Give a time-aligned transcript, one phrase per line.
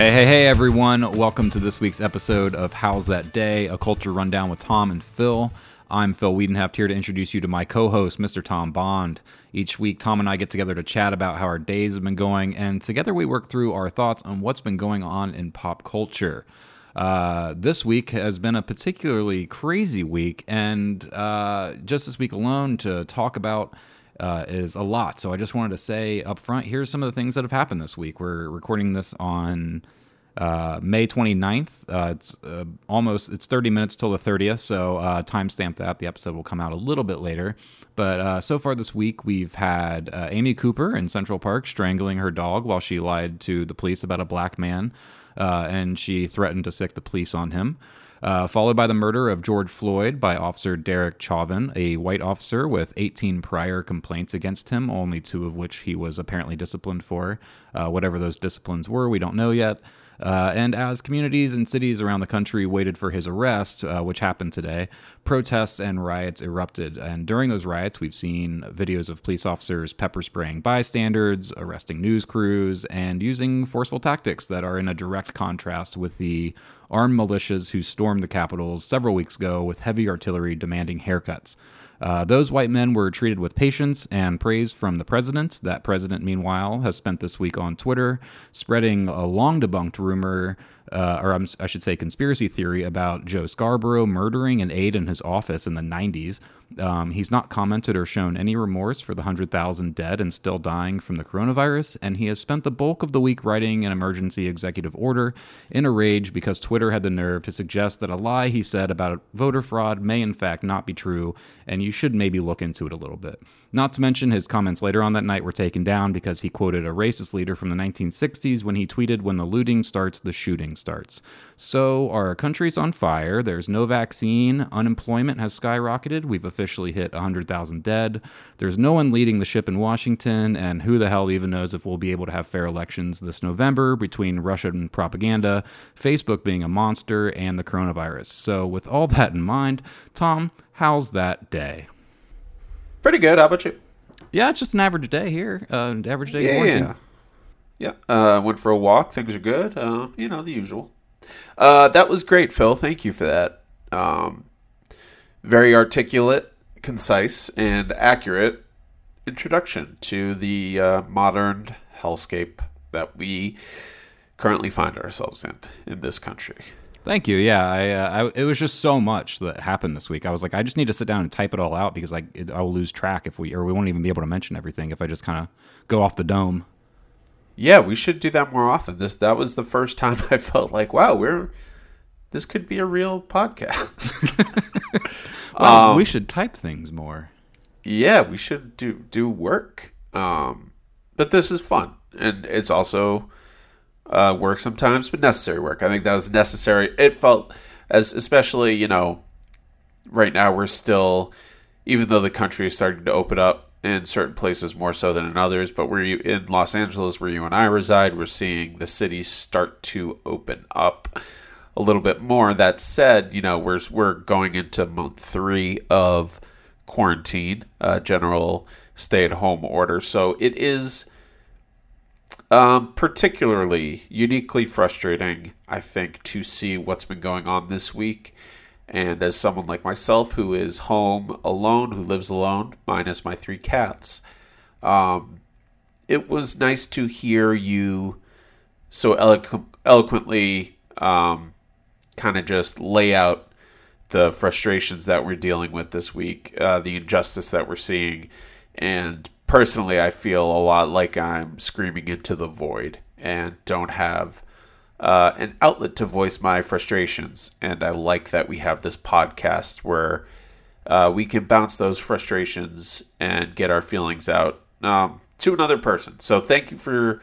[0.00, 1.12] Hey, hey, hey, everyone.
[1.12, 5.04] Welcome to this week's episode of How's That Day, a culture rundown with Tom and
[5.04, 5.52] Phil.
[5.90, 8.42] I'm Phil Wiedenheft here to introduce you to my co host, Mr.
[8.42, 9.20] Tom Bond.
[9.52, 12.14] Each week, Tom and I get together to chat about how our days have been
[12.14, 15.84] going, and together we work through our thoughts on what's been going on in pop
[15.84, 16.46] culture.
[16.96, 22.78] Uh, this week has been a particularly crazy week, and uh, just this week alone,
[22.78, 23.74] to talk about
[24.20, 25.18] uh, is a lot.
[25.18, 27.50] So I just wanted to say up front here's some of the things that have
[27.50, 28.20] happened this week.
[28.20, 29.82] We're recording this on
[30.36, 31.68] uh, May 29th.
[31.88, 35.98] Uh, it's uh, almost it's 30 minutes till the 30th, so uh, timestamp that.
[35.98, 37.56] The episode will come out a little bit later.
[37.96, 42.18] But uh, so far this week, we've had uh, Amy Cooper in Central Park strangling
[42.18, 44.92] her dog while she lied to the police about a black man,
[45.36, 47.78] uh, and she threatened to sick the police on him.
[48.22, 52.68] Uh, followed by the murder of George Floyd by Officer Derek Chauvin, a white officer
[52.68, 57.40] with 18 prior complaints against him, only two of which he was apparently disciplined for.
[57.74, 59.80] Uh, whatever those disciplines were, we don't know yet.
[60.22, 64.20] Uh, and as communities and cities around the country waited for his arrest, uh, which
[64.20, 64.88] happened today,
[65.24, 66.98] protests and riots erupted.
[66.98, 72.24] And during those riots, we've seen videos of police officers pepper spraying bystanders, arresting news
[72.26, 76.54] crews, and using forceful tactics that are in a direct contrast with the
[76.90, 81.56] armed militias who stormed the capitals several weeks ago with heavy artillery demanding haircuts.
[82.00, 85.60] Uh, those white men were treated with patience and praise from the president.
[85.62, 88.20] That president, meanwhile, has spent this week on Twitter
[88.52, 90.56] spreading a long debunked rumor,
[90.90, 95.20] uh, or I should say, conspiracy theory about Joe Scarborough murdering an aide in his
[95.20, 96.40] office in the 90s.
[96.78, 101.00] Um, he's not commented or shown any remorse for the 100,000 dead and still dying
[101.00, 104.46] from the coronavirus, and he has spent the bulk of the week writing an emergency
[104.46, 105.34] executive order
[105.70, 108.90] in a rage because Twitter had the nerve to suggest that a lie he said
[108.90, 111.34] about voter fraud may in fact not be true,
[111.66, 113.42] and you should maybe look into it a little bit.
[113.72, 116.84] Not to mention, his comments later on that night were taken down because he quoted
[116.84, 120.74] a racist leader from the 1960s when he tweeted, When the looting starts, the shooting
[120.74, 121.22] starts.
[121.56, 123.44] So, our country's on fire.
[123.44, 124.66] There's no vaccine.
[124.72, 126.24] Unemployment has skyrocketed.
[126.24, 128.20] We've officially hit 100,000 dead.
[128.58, 130.56] There's no one leading the ship in Washington.
[130.56, 133.40] And who the hell even knows if we'll be able to have fair elections this
[133.40, 135.62] November between Russian propaganda,
[135.94, 138.26] Facebook being a monster, and the coronavirus.
[138.26, 139.80] So, with all that in mind,
[140.12, 141.86] Tom, how's that day?
[143.02, 143.38] Pretty good.
[143.38, 143.80] How about you?
[144.32, 145.66] Yeah, it's just an average day here.
[145.70, 146.44] Uh, average day.
[146.44, 146.94] Yeah,
[147.78, 147.92] yeah.
[148.08, 149.12] Uh, went for a walk.
[149.12, 149.76] Things are good.
[149.76, 150.92] Uh, you know the usual.
[151.56, 152.74] Uh, that was great, Phil.
[152.74, 153.62] Thank you for that.
[153.90, 154.44] Um,
[155.42, 156.52] very articulate,
[156.82, 158.64] concise, and accurate
[159.26, 162.60] introduction to the uh, modern hellscape
[162.92, 163.56] that we
[164.36, 166.56] currently find ourselves in in this country.
[167.04, 167.36] Thank you.
[167.36, 170.26] Yeah, I, uh, I, it was just so much that happened this week.
[170.26, 172.12] I was like, I just need to sit down and type it all out because
[172.12, 174.56] like it, I'll lose track if we or we won't even be able to mention
[174.56, 175.48] everything if I just kind of
[175.88, 176.66] go off the dome.
[177.56, 178.98] Yeah, we should do that more often.
[178.98, 181.50] This that was the first time I felt like, wow, we're
[182.32, 184.14] this could be a real podcast.
[185.58, 187.30] well, um, we should type things more.
[187.82, 189.94] Yeah, we should do do work.
[190.12, 190.72] Um,
[191.16, 193.30] but this is fun, and it's also
[194.10, 195.82] uh, work sometimes, but necessary work.
[195.82, 196.94] I think that was necessary.
[196.98, 197.54] It felt
[197.88, 199.22] as especially you know,
[200.10, 201.32] right now we're still,
[201.86, 205.24] even though the country is starting to open up in certain places more so than
[205.24, 208.86] in others, but we're in Los Angeles, where you and I reside, we're seeing the
[208.86, 211.08] cities start to open up
[211.76, 212.52] a little bit more.
[212.52, 216.40] That said, you know, we're we're going into month three of
[216.86, 220.00] quarantine, uh, general stay at home order.
[220.00, 221.09] So it is
[222.50, 228.34] um, particularly uniquely frustrating, I think, to see what's been going on this week.
[228.88, 233.58] And as someone like myself who is home alone, who lives alone, minus my three
[233.58, 234.20] cats,
[234.82, 235.40] um,
[236.08, 238.20] it was nice to hear you
[238.88, 241.54] so elo- eloquently um,
[242.16, 243.52] kind of just lay out
[244.08, 248.28] the frustrations that we're dealing with this week, uh, the injustice that we're seeing,
[248.74, 254.44] and personally, I feel a lot like I'm screaming into the void and don't have
[255.00, 257.56] uh, an outlet to voice my frustrations.
[257.60, 260.24] And I like that we have this podcast where
[260.86, 266.20] uh, we can bounce those frustrations and get our feelings out um, to another person.
[266.20, 267.20] So thank you for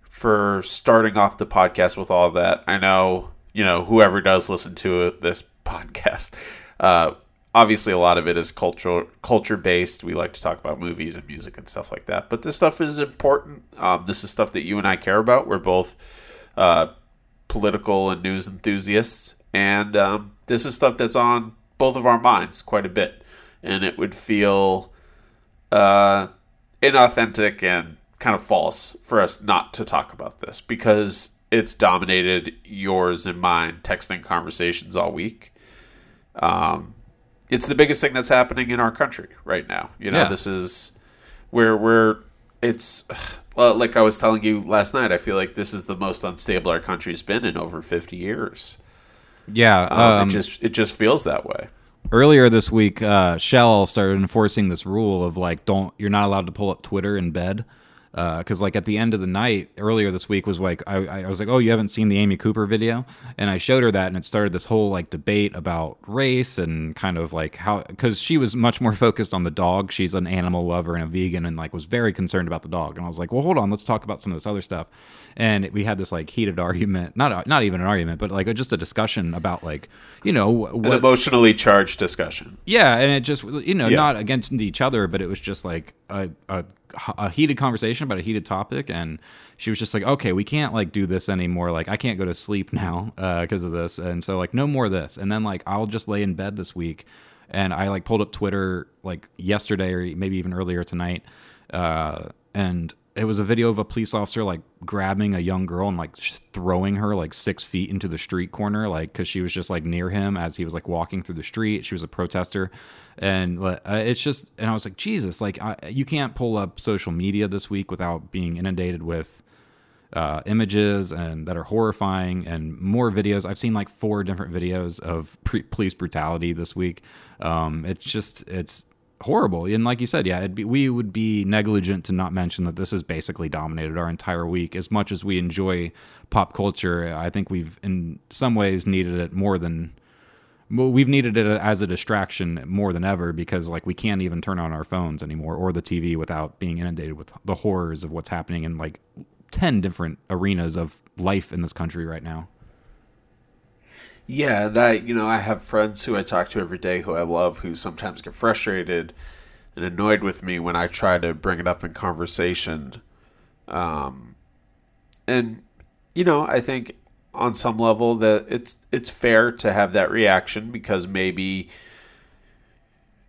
[0.00, 2.64] for starting off the podcast with all that.
[2.66, 6.40] I know you know whoever does listen to this podcast.
[6.80, 7.12] Uh,
[7.56, 11.16] obviously a lot of it is cultural culture based we like to talk about movies
[11.16, 12.28] and music and stuff like that.
[12.28, 13.62] But this stuff is important.
[13.78, 15.48] Um, this is stuff that you and i care about.
[15.48, 15.96] We're both
[16.54, 16.88] uh,
[17.48, 19.42] political and news enthusiasts.
[19.54, 23.22] And um, this is stuff that's on both of our minds quite a bit.
[23.62, 24.92] And it would feel
[25.72, 26.26] uh,
[26.82, 32.52] inauthentic and kind of false for us not to talk about this because it's dominated
[32.66, 35.54] yours and mine texting conversations all week.
[36.34, 36.95] Um,
[37.50, 39.90] it's the biggest thing that's happening in our country right now.
[39.98, 40.28] You know, Yeah.
[40.28, 40.92] this is
[41.50, 42.18] where we're
[42.62, 43.04] it's
[43.56, 45.12] like I was telling you last night.
[45.12, 48.78] I feel like this is the most unstable our country's been in over fifty years.
[49.52, 51.68] Yeah, Um, um, it just it just feels that way.
[52.10, 56.46] earlier this week, uh, Shell started enforcing this rule of like, don't you're not allowed
[56.46, 57.64] to pull up Twitter in bed.
[58.16, 60.96] Uh, because like at the end of the night earlier this week was like I,
[61.24, 63.04] I was like oh you haven't seen the Amy Cooper video
[63.36, 66.96] and I showed her that and it started this whole like debate about race and
[66.96, 70.26] kind of like how because she was much more focused on the dog she's an
[70.26, 73.08] animal lover and a vegan and like was very concerned about the dog and I
[73.08, 74.88] was like well hold on let's talk about some of this other stuff
[75.36, 78.72] and we had this like heated argument not not even an argument but like just
[78.72, 79.90] a discussion about like
[80.24, 82.56] you know An emotionally charged discussion.
[82.64, 83.96] yeah, and it just you know Yeah.
[83.96, 86.64] not against each other, but it was just like a, a
[87.18, 89.20] a heated conversation about a heated topic, and
[89.56, 91.70] she was just like, okay, we can't like do this anymore.
[91.70, 93.12] Like I can't go to sleep now
[93.42, 95.16] because of this, and so like no more of this.
[95.16, 97.06] And then like I'll just lay in bed this week,
[97.50, 101.24] and I like pulled up Twitter like yesterday or maybe even earlier tonight,
[101.72, 105.88] uh, and it was a video of a police officer like grabbing a young girl
[105.88, 106.14] and like
[106.52, 109.84] throwing her like six feet into the street corner, like because she was just like
[109.84, 111.86] near him as he was like walking through the street.
[111.86, 112.70] She was a protester,
[113.18, 116.80] and uh, it's just and I was like, Jesus, like I, you can't pull up
[116.80, 119.42] social media this week without being inundated with
[120.12, 123.44] uh, images and that are horrifying and more videos.
[123.44, 127.02] I've seen like four different videos of pre- police brutality this week.
[127.40, 128.86] Um, it's just it's
[129.22, 129.64] horrible.
[129.66, 132.90] And like you said, yeah, be, we would be negligent to not mention that this
[132.90, 134.76] has basically dominated our entire week.
[134.76, 135.90] As much as we enjoy
[136.30, 139.94] pop culture, I think we've in some ways needed it more than
[140.70, 144.40] well, we've needed it as a distraction more than ever because like we can't even
[144.40, 148.10] turn on our phones anymore or the TV without being inundated with the horrors of
[148.10, 149.00] what's happening in like
[149.52, 152.48] 10 different arenas of life in this country right now.
[154.26, 157.14] Yeah, and I, you know, I have friends who I talk to every day who
[157.14, 159.12] I love who sometimes get frustrated
[159.76, 163.02] and annoyed with me when I try to bring it up in conversation.
[163.68, 164.34] Um,
[165.28, 165.62] and
[166.14, 166.96] you know, I think
[167.36, 171.68] on some level that it's it's fair to have that reaction because maybe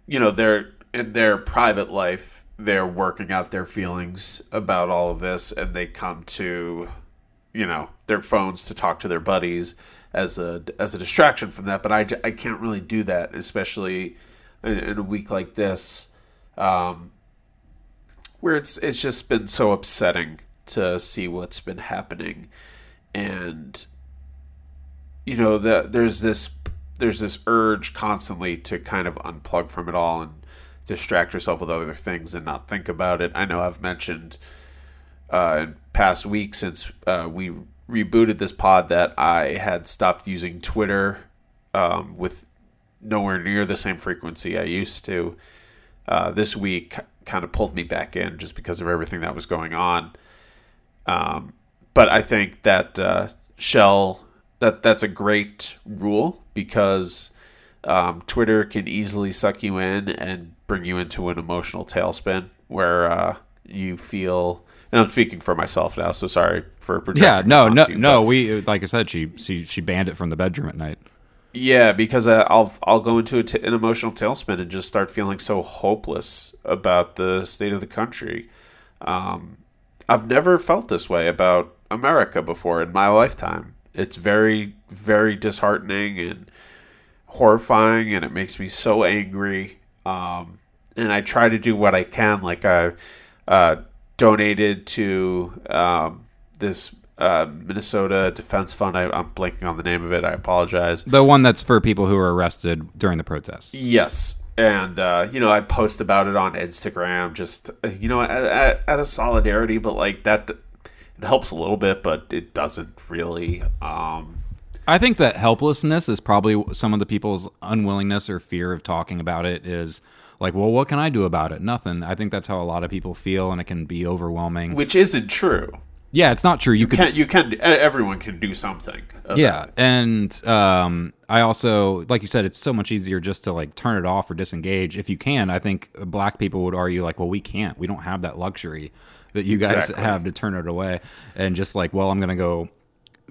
[0.06, 5.20] you know they're in their private life they're working out their feelings about all of
[5.20, 6.88] this and they come to
[7.54, 9.76] you know their phones to talk to their buddies
[10.14, 11.84] as a as a distraction from that.
[11.84, 14.16] But i, I can't really do that especially
[14.64, 16.10] in, in a week like this
[16.58, 17.12] um,
[18.40, 22.50] where it's it's just been so upsetting to see what's been happening.
[23.14, 23.86] And
[25.28, 26.52] you know the, there's this
[27.00, 30.32] there's this urge constantly to kind of unplug from it all and
[30.88, 33.32] distract yourself with other things and not think about it.
[33.36, 34.38] I know I've mentioned
[35.30, 37.52] uh, in past weeks since uh, we
[37.90, 41.26] rebooted this pod that I had stopped using Twitter
[41.74, 42.50] um, with
[43.02, 45.36] nowhere near the same frequency I used to.
[46.08, 46.96] Uh, this week
[47.26, 50.14] kind of pulled me back in just because of everything that was going on.
[51.06, 51.52] Um,
[51.94, 53.28] but I think that uh,
[53.58, 54.27] Shell
[54.60, 57.32] that that's a great rule because
[57.84, 63.10] um, Twitter can easily suck you in and bring you into an emotional tailspin where
[63.12, 63.38] uh,
[63.68, 64.64] you feel.
[64.92, 67.50] And I'm speaking for myself now, so sorry for projecting.
[67.52, 68.22] Yeah, no, no, you, no.
[68.22, 70.98] but- We like I said, she she she banned it from the bedroom at night.
[71.54, 75.10] Yeah, because uh, I'll I'll go into a t- an emotional tailspin and just start
[75.12, 78.50] feeling so hopeless about the state of the country.
[79.02, 79.58] Um,
[80.08, 83.74] I've never felt this way about America before in my lifetime.
[83.98, 86.52] It's very very disheartening and
[87.28, 89.80] horrifying, and it makes me so angry.
[90.06, 90.60] Um,
[90.96, 92.94] and I try to do what I can, like I
[93.48, 93.78] uh,
[94.18, 96.26] donated to um,
[96.60, 98.98] this uh, Minnesota Defense Fund.
[98.98, 100.24] I, I'm blanking on the name of it.
[100.24, 101.04] I apologize.
[101.04, 103.74] The one that's for people who were arrested during the protests.
[103.74, 108.82] Yes, and uh, you know I post about it on Instagram, just you know, at,
[108.88, 110.52] at a solidarity, but like that,
[111.22, 113.62] it helps a little bit, but it doesn't really.
[113.82, 114.38] Um,
[114.88, 119.20] I think that helplessness is probably some of the people's unwillingness or fear of talking
[119.20, 120.02] about it is
[120.40, 121.62] like, well, what can I do about it?
[121.62, 122.04] Nothing.
[122.04, 124.76] I think that's how a lot of people feel, and it can be overwhelming.
[124.76, 125.72] which isn't true.
[126.14, 126.74] Yeah, it's not true.
[126.74, 129.02] You could Can you can everyone can do something.
[129.36, 129.74] yeah it.
[129.76, 133.98] and um, i also like you said it's so much easier just to like turn
[133.98, 137.28] it off or disengage if you can i think black people would argue like well
[137.28, 138.90] we can't we don't have that luxury
[139.34, 140.04] that you guys Exactly.
[140.04, 141.00] have to turn it away
[141.36, 142.70] and just like well i'm gonna go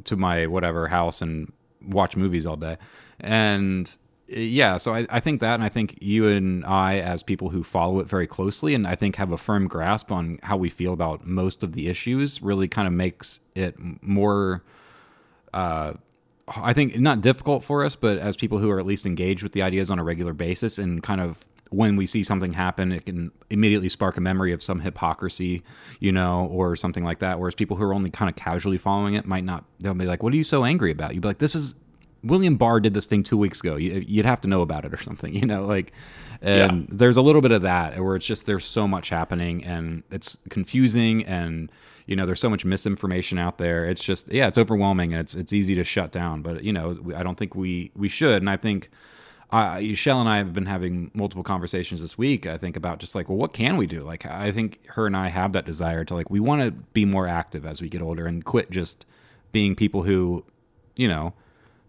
[0.05, 2.77] to my whatever house and watch movies all day
[3.21, 3.97] and
[4.29, 7.63] yeah so I, I think that and i think you and i as people who
[7.63, 10.93] follow it very closely and i think have a firm grasp on how we feel
[10.93, 14.65] about most of the issues really kind of makes it more
[15.55, 15.95] uh,
[16.49, 19.51] I think not difficult for us, but as people who are at least engaged with
[19.53, 23.07] the ideas on a regular basis and kind of when we see something happen, it
[23.07, 25.63] can immediately spark a memory of some hypocrisy,
[26.01, 27.41] you know, or something like that.
[27.41, 30.23] Whereas people who are only kind of casually following it might not, they'll be like,
[30.23, 31.15] what are you so angry about?
[31.15, 31.75] You'd be like, this is,
[32.23, 33.77] William Barr did this thing two weeks ago.
[33.77, 35.93] You, would have to know about it or something, you know, like,
[36.41, 36.87] and yeah.
[36.91, 40.39] there's a little bit of that where it's just, there's so much happening and it's
[40.51, 41.73] confusing and,
[42.07, 43.87] you know, there's so much misinformation out there.
[43.87, 46.97] It's just, yeah, it's overwhelming and it's, it's easy to shut down, but you know,
[47.17, 48.43] I don't think we, we should.
[48.43, 48.91] And I think,
[49.51, 52.47] uh, Shell and I have been having multiple conversations this week.
[52.47, 54.01] I think about just like, well, what can we do?
[54.01, 57.05] Like, I think her and I have that desire to like, we want to be
[57.05, 59.07] more active as we get older and quit just
[59.53, 60.45] being people who,
[60.97, 61.33] you know,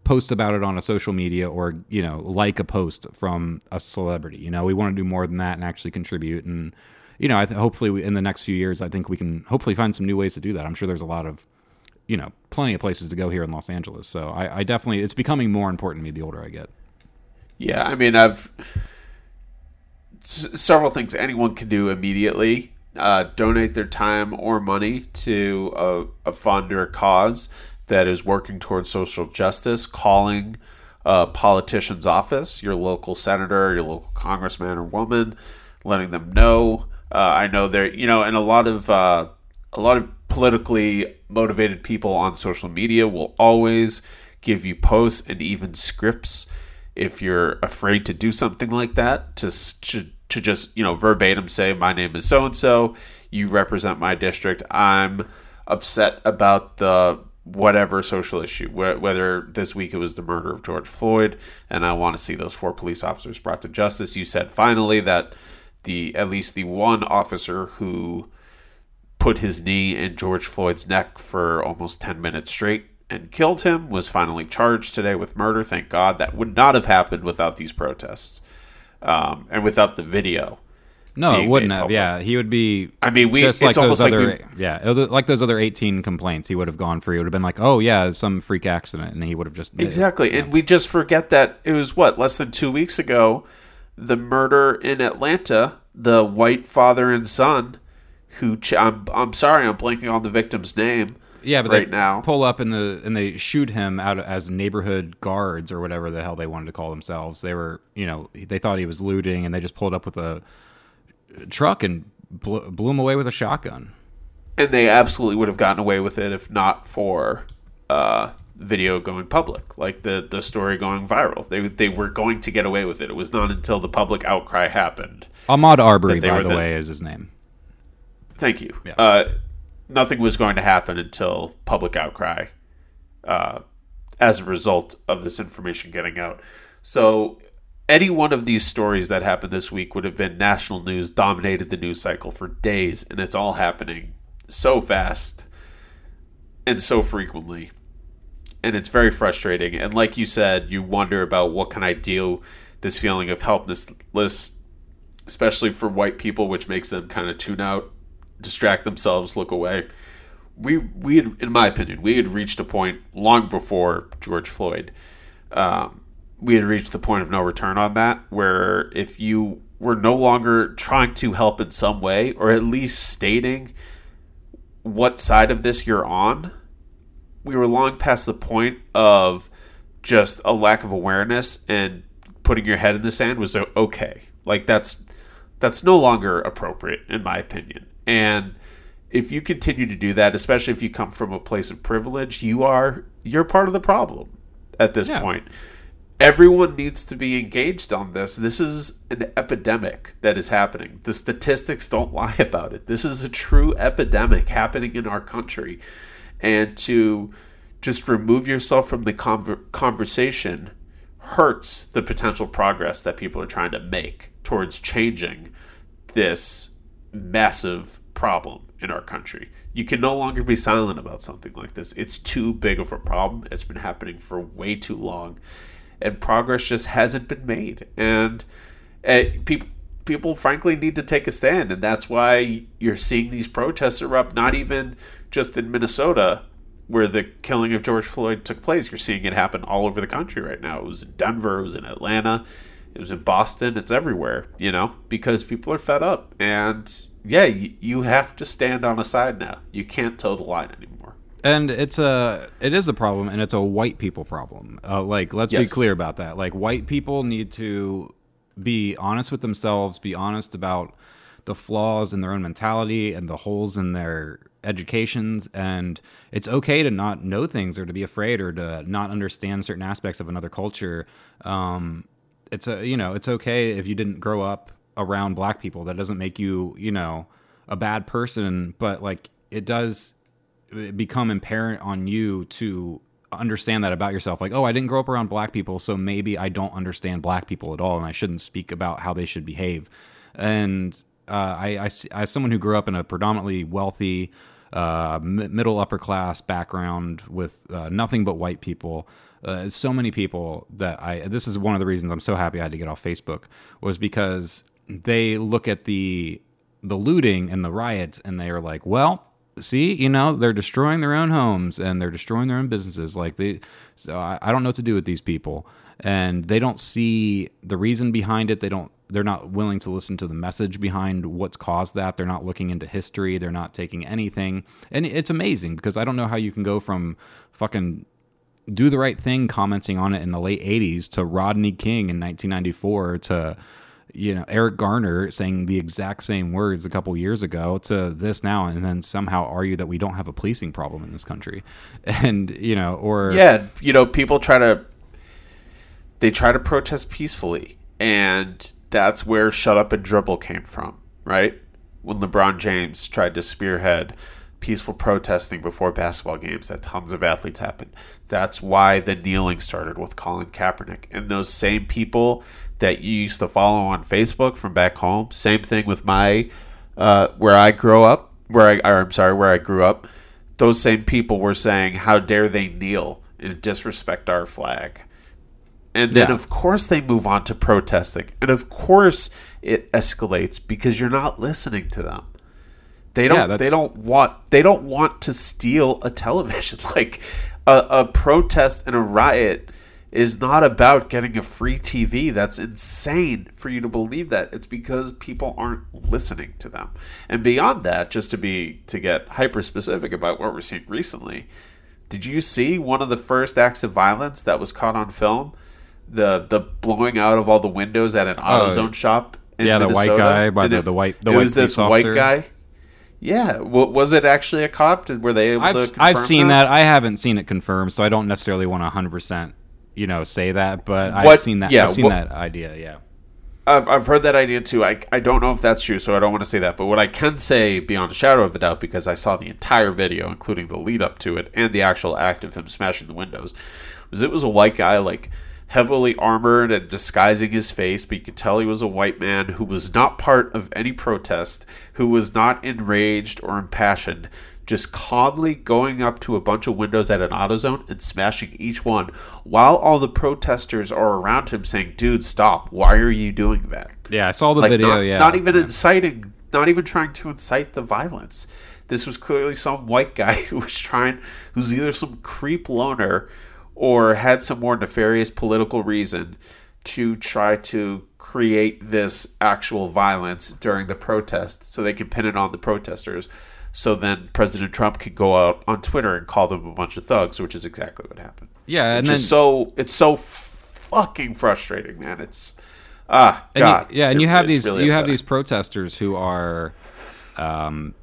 [0.08, 3.80] post about it on a social media or you know like a post from a
[3.80, 4.38] celebrity.
[4.38, 6.46] You know, we want to do more than that and actually contribute.
[6.46, 6.74] And
[7.20, 9.44] you know, I th- hopefully we, in the next few years, I think we can
[9.50, 10.66] hopefully find some new ways to do that.
[10.66, 11.46] I'm sure there's a lot of
[12.08, 14.08] you know plenty of places to go here in Los Angeles.
[14.08, 16.70] So I, I definitely it's becoming more important to me the older I get.
[17.58, 18.52] Yeah, I mean, I've
[20.24, 22.72] s- several things anyone can do immediately.
[22.96, 27.48] Uh, donate their time or money to a, a fund or a cause
[27.88, 30.56] that is working towards social justice, calling
[31.06, 35.36] a politician's office, your local senator, your local congressman or woman,
[35.86, 36.88] letting them know.
[37.12, 39.30] Uh, I know there, you know, and a lot of uh,
[39.74, 44.02] a lot of politically motivated people on social media will always
[44.42, 46.48] give you posts and even scripts
[46.98, 49.52] if you're afraid to do something like that to
[49.82, 52.96] to, to just you know verbatim say my name is so and so
[53.32, 55.26] you represent my district i'm
[55.68, 60.88] upset about the whatever social issue whether this week it was the murder of george
[60.88, 61.38] floyd
[61.70, 64.18] and i want to see those four police officers brought to justice.
[64.18, 65.34] You said finally that
[65.84, 68.30] the at least the one officer who
[69.20, 73.90] put his knee in george floyd's neck for almost 10 minutes straight and killed him,
[73.90, 75.64] was finally charged today with murder.
[75.64, 78.42] Thank God that would not have happened without these protests
[79.02, 80.60] um, and without the video.
[81.16, 81.82] No, it wouldn't have.
[81.82, 81.94] Public.
[81.96, 82.92] Yeah, he would be.
[83.02, 84.28] I mean, we just like those other.
[84.28, 87.16] Like yeah, like those other eighteen complaints, he would have gone free.
[87.16, 89.72] It would have been like, oh yeah, some freak accident, and he would have just
[89.80, 90.38] exactly.
[90.38, 93.46] And we just forget that it was what less than two weeks ago,
[93.98, 97.78] the murder in Atlanta, the white father and son,
[98.40, 101.16] who ch- I'm I'm sorry, I'm blanking on the victim's name
[101.48, 104.50] yeah, but right they now pull up in the and they shoot him out as
[104.50, 107.42] neighborhood guards or whatever the hell they wanted to call themselves.
[107.42, 110.18] They were, you know, they thought he was looting, and they just pulled up with
[110.18, 110.42] a
[111.50, 113.94] truck and blew, blew him away with a shotgun.
[114.58, 117.46] And they absolutely would have gotten away with it if not for
[117.90, 121.48] uh, video going public, like the the story going viral.
[121.48, 123.10] They they were going to get away with it.
[123.10, 125.28] It was not until the public outcry happened.
[125.48, 127.32] Ahmaud Arbery, by the, the way, is his name.
[128.38, 128.76] Thank you.
[128.86, 128.94] Yeah.
[128.98, 129.30] Uh,
[129.90, 132.48] nothing was going to happen until public outcry
[133.24, 133.60] uh,
[134.20, 136.42] as a result of this information getting out.
[136.82, 137.40] So,
[137.90, 141.70] any one of these stories that happened this week would have been national news, dominated
[141.70, 144.14] the news cycle for days, and it's all happening
[144.50, 145.46] so fast
[146.66, 147.72] and so frequently.
[148.62, 149.76] And it's very frustrating.
[149.76, 152.42] And like you said, you wonder about what can I do,
[152.82, 154.58] this feeling of helplessness,
[155.26, 157.92] especially for white people, which makes them kind of tune out
[158.42, 159.88] distract themselves, look away.
[160.56, 164.92] We we had, in my opinion, we had reached a point long before George Floyd.
[165.52, 166.02] Um,
[166.40, 170.16] we had reached the point of no return on that, where if you were no
[170.16, 173.74] longer trying to help in some way, or at least stating
[174.84, 176.52] what side of this you're on,
[177.44, 179.50] we were long past the point of
[180.02, 182.04] just a lack of awareness and
[182.44, 184.22] putting your head in the sand was okay.
[184.46, 185.04] Like that's
[185.60, 187.86] that's no longer appropriate in my opinion.
[188.08, 188.56] And
[189.12, 192.42] if you continue to do that, especially if you come from a place of privilege,
[192.42, 194.38] you are you're part of the problem
[194.80, 195.22] at this yeah.
[195.22, 195.48] point.
[196.20, 198.38] Everyone needs to be engaged on this.
[198.38, 201.00] This is an epidemic that is happening.
[201.04, 202.88] The statistics don't lie about it.
[202.88, 205.80] This is a true epidemic happening in our country.
[206.40, 207.32] And to
[207.82, 210.72] just remove yourself from the conver- conversation
[211.20, 215.52] hurts the potential progress that people are trying to make towards changing
[216.14, 216.72] this
[217.12, 219.50] massive problem in our country.
[219.74, 221.94] You can no longer be silent about something like this.
[221.94, 223.46] It's too big of a problem.
[223.52, 225.40] It's been happening for way too long,
[226.02, 227.88] and progress just hasn't been made.
[227.96, 228.44] And
[229.06, 229.70] uh, people
[230.06, 234.36] people frankly need to take a stand, and that's why you're seeing these protests erupt.
[234.36, 234.96] Not even
[235.30, 236.44] just in Minnesota,
[236.88, 238.92] where the killing of George Floyd took place.
[238.92, 240.80] You're seeing it happen all over the country right now.
[240.80, 241.60] It was in Denver.
[241.60, 242.46] It was in Atlanta.
[242.98, 243.78] It was in Boston.
[243.78, 246.34] It's everywhere, you know, because people are fed up.
[246.40, 249.60] And yeah, you, you have to stand on a side now.
[249.72, 251.14] You can't toe the line anymore.
[251.44, 255.32] and it's a it is a problem and it's a white people problem uh, like
[255.32, 255.68] let's Yes.
[255.68, 258.12] be clear about that like white people need to
[258.72, 260.96] be honest with themselves be honest about
[261.46, 266.02] the flaws in their own mentality and the holes in their educations and
[266.32, 269.84] it's okay to not know things or to be afraid or to not understand certain
[269.84, 271.06] aspects of another culture
[271.46, 272.04] um,
[272.52, 275.84] it's a you know it's okay if you didn't grow up around black people.
[275.86, 277.28] That doesn't make you you know
[277.68, 280.14] a bad person but like it does
[280.96, 283.02] become apparent on you to
[283.32, 284.42] understand that about yourself.
[284.42, 287.48] Like oh i didn't grow up around black people so maybe i don't understand black
[287.48, 289.90] people at all and i shouldn't speak about how they should behave.
[290.36, 294.32] And uh, I, I as someone who grew up in a predominantly wealthy
[294.74, 299.08] uh, middle upper class background with uh, nothing but white people
[299.48, 302.60] uh, so many people that i this is one of the reasons i'm so happy
[302.60, 303.44] i had to get off facebook
[303.82, 306.42] was because they look at the
[306.84, 309.28] the looting and the riots and they are like well
[309.60, 313.16] see you know they're destroying their own homes and they're destroying their own businesses.
[313.16, 313.60] Like they
[313.96, 315.68] so I, I don't know what to do with these people.
[316.02, 318.60] And they don't see the reason behind it.
[318.60, 322.18] They don't they're not willing to listen to the message behind what's caused that.
[322.18, 323.38] They're not looking into history.
[323.38, 324.64] They're not taking anything.
[324.92, 327.18] And it's amazing because i don't know how you can go from
[327.52, 328.06] fucking
[328.74, 332.20] do the right thing commenting on it in the late 80s to rodney king in
[332.20, 333.58] 1994 to
[334.14, 338.44] you know Eric Garner saying the exact same words a couple years ago to this
[338.44, 341.64] now, and then somehow argue that we don't have a policing problem in this country,
[342.04, 344.86] and you know, or Yeah, you know, people try to
[346.20, 351.60] they try to protest peacefully, and that's where "Shut Up and Dribble" came from, right?
[352.02, 354.16] When LeBron James tried to spearhead
[354.68, 357.90] peaceful protesting before basketball games that tons of athletes happened.
[358.28, 361.06] That's why the kneeling started with Colin Kaepernick.
[361.10, 362.44] And those same people
[362.80, 366.50] that you used to follow on Facebook from back home, same thing with my
[366.98, 370.06] uh, where I grew up, where I or I'm sorry, where I grew up.
[370.58, 375.04] Those same people were saying, "How dare they kneel and disrespect our flag?"
[375.96, 376.34] And then, Yeah.
[376.36, 379.30] of course, they move on to protesting, and of course,
[379.62, 382.24] it escalates because you're not listening to them.
[383.18, 383.38] They don't.
[383.50, 384.34] that's- they don't want.
[384.52, 386.80] They don't want to steal a television.
[386.96, 387.22] Like
[387.68, 389.70] a, a protest and a riot
[390.10, 392.32] is not about getting a free TV.
[392.32, 394.54] That's insane for you to believe that.
[394.54, 396.92] It's because people aren't listening to them.
[397.28, 401.48] And beyond that, just to be to get hyper specific about what we're seeing recently,
[402.10, 405.52] did you see one of the first acts of violence that was caught on film?
[406.08, 409.36] The the blowing out of all the windows at an oh, AutoZone shop.
[409.60, 411.44] In Oh, Yeah, the white guy by And the- it- the white- the it white
[411.44, 412.14] was this police white officer.
[412.14, 412.46] guy.
[413.20, 415.06] Yeah, w- was it actually a cop?
[415.06, 415.68] Did, were they able to?
[415.68, 416.68] I've confirm I've seen that.
[416.68, 419.56] I haven't seen it confirmed, so I don't necessarily want to 100 percent
[419.96, 421.72] you know say that, but I've seen that.
[421.72, 422.76] yeah, I've seen what- that idea.
[422.76, 422.98] Yeah.
[423.66, 424.86] I've, I've heard that idea too.
[424.86, 426.78] I, I don't know if that's true, so I don't want to say that.
[426.78, 429.48] But what I can say beyond a shadow of a doubt, because I saw the
[429.50, 433.08] entire video, including the lead up to it and the actual act of him smashing
[433.08, 433.54] the windows,
[434.10, 435.30] was it was a white guy, like
[435.68, 439.50] heavily armored and disguising his face, but you could tell he was a white man
[439.50, 444.30] who was not part of any protest, who was not enraged or impassioned,
[444.66, 448.86] just calmly going up to a bunch of windows at an AutoZone and smashing each
[448.86, 449.08] one,
[449.44, 452.72] while all the protesters are around him saying, "Dude, stop!
[452.72, 454.88] Why are you doing that?" Yeah, I saw the like video.
[454.88, 455.20] not, yeah.
[455.20, 455.62] not even yeah.
[455.62, 458.48] inciting not even trying to incite the violence
[458.88, 461.20] this was clearly some white guy who was trying
[461.54, 463.30] who's either some creep loner
[463.80, 466.36] or had some more nefarious political reason
[466.84, 472.36] to try to create this actual violence during the protest so they can pin it
[472.36, 473.30] on the protesters.
[473.72, 477.06] So then president trump could go out on twitter and call them a bunch of
[477.06, 478.50] thugs which is exactly what happened.
[478.66, 482.20] Yeah, and which then so it's so fucking frustrating man.
[482.20, 482.56] It's
[483.10, 483.92] ah And god.
[483.92, 486.74] you, yeah, and It- you have these really you have these protesters who are,
[487.38, 487.94] um,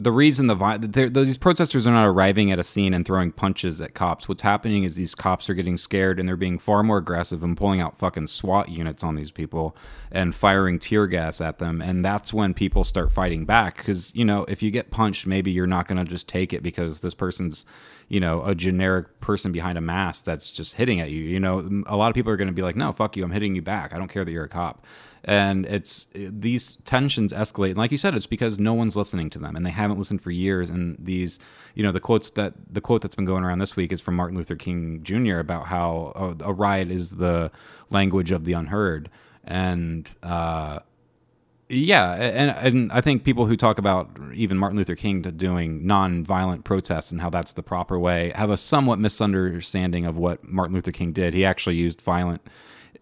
[0.00, 3.80] the reason the vi- these protesters are not arriving at a scene and throwing punches
[3.80, 4.28] at cops.
[4.28, 7.56] What's happening is these cops are getting scared and they're being far more aggressive and
[7.56, 9.76] pulling out fucking SWAT units on these people
[10.12, 11.82] and firing tear gas at them.
[11.82, 15.50] And that's when people start fighting back because you know if you get punched, maybe
[15.50, 17.66] you're not going to just take it because this person's
[18.06, 21.22] you know a generic person behind a mask that's just hitting at you.
[21.22, 23.32] You know, a lot of people are going to be like, no, fuck you, I'm
[23.32, 23.92] hitting you back.
[23.92, 24.86] I don't care that you're a cop
[25.28, 27.70] and it's these tensions escalate.
[27.70, 30.22] And like you said it's because no one's listening to them and they haven't listened
[30.22, 30.70] for years.
[30.70, 31.38] And these
[31.74, 34.16] you know the quotes that the quote that's been going around this week is from
[34.16, 37.50] martin luther king jr about how a, a riot is the
[37.90, 39.10] language of the unheard.
[39.44, 40.80] And uh
[41.70, 45.86] yeah, and and I think people who talk about even Martin Luther King to doing
[45.86, 50.74] non-violent protests and how that's the proper way have a somewhat misunderstanding of what Martin
[50.74, 51.34] Luther King did.
[51.34, 52.40] He actually used violent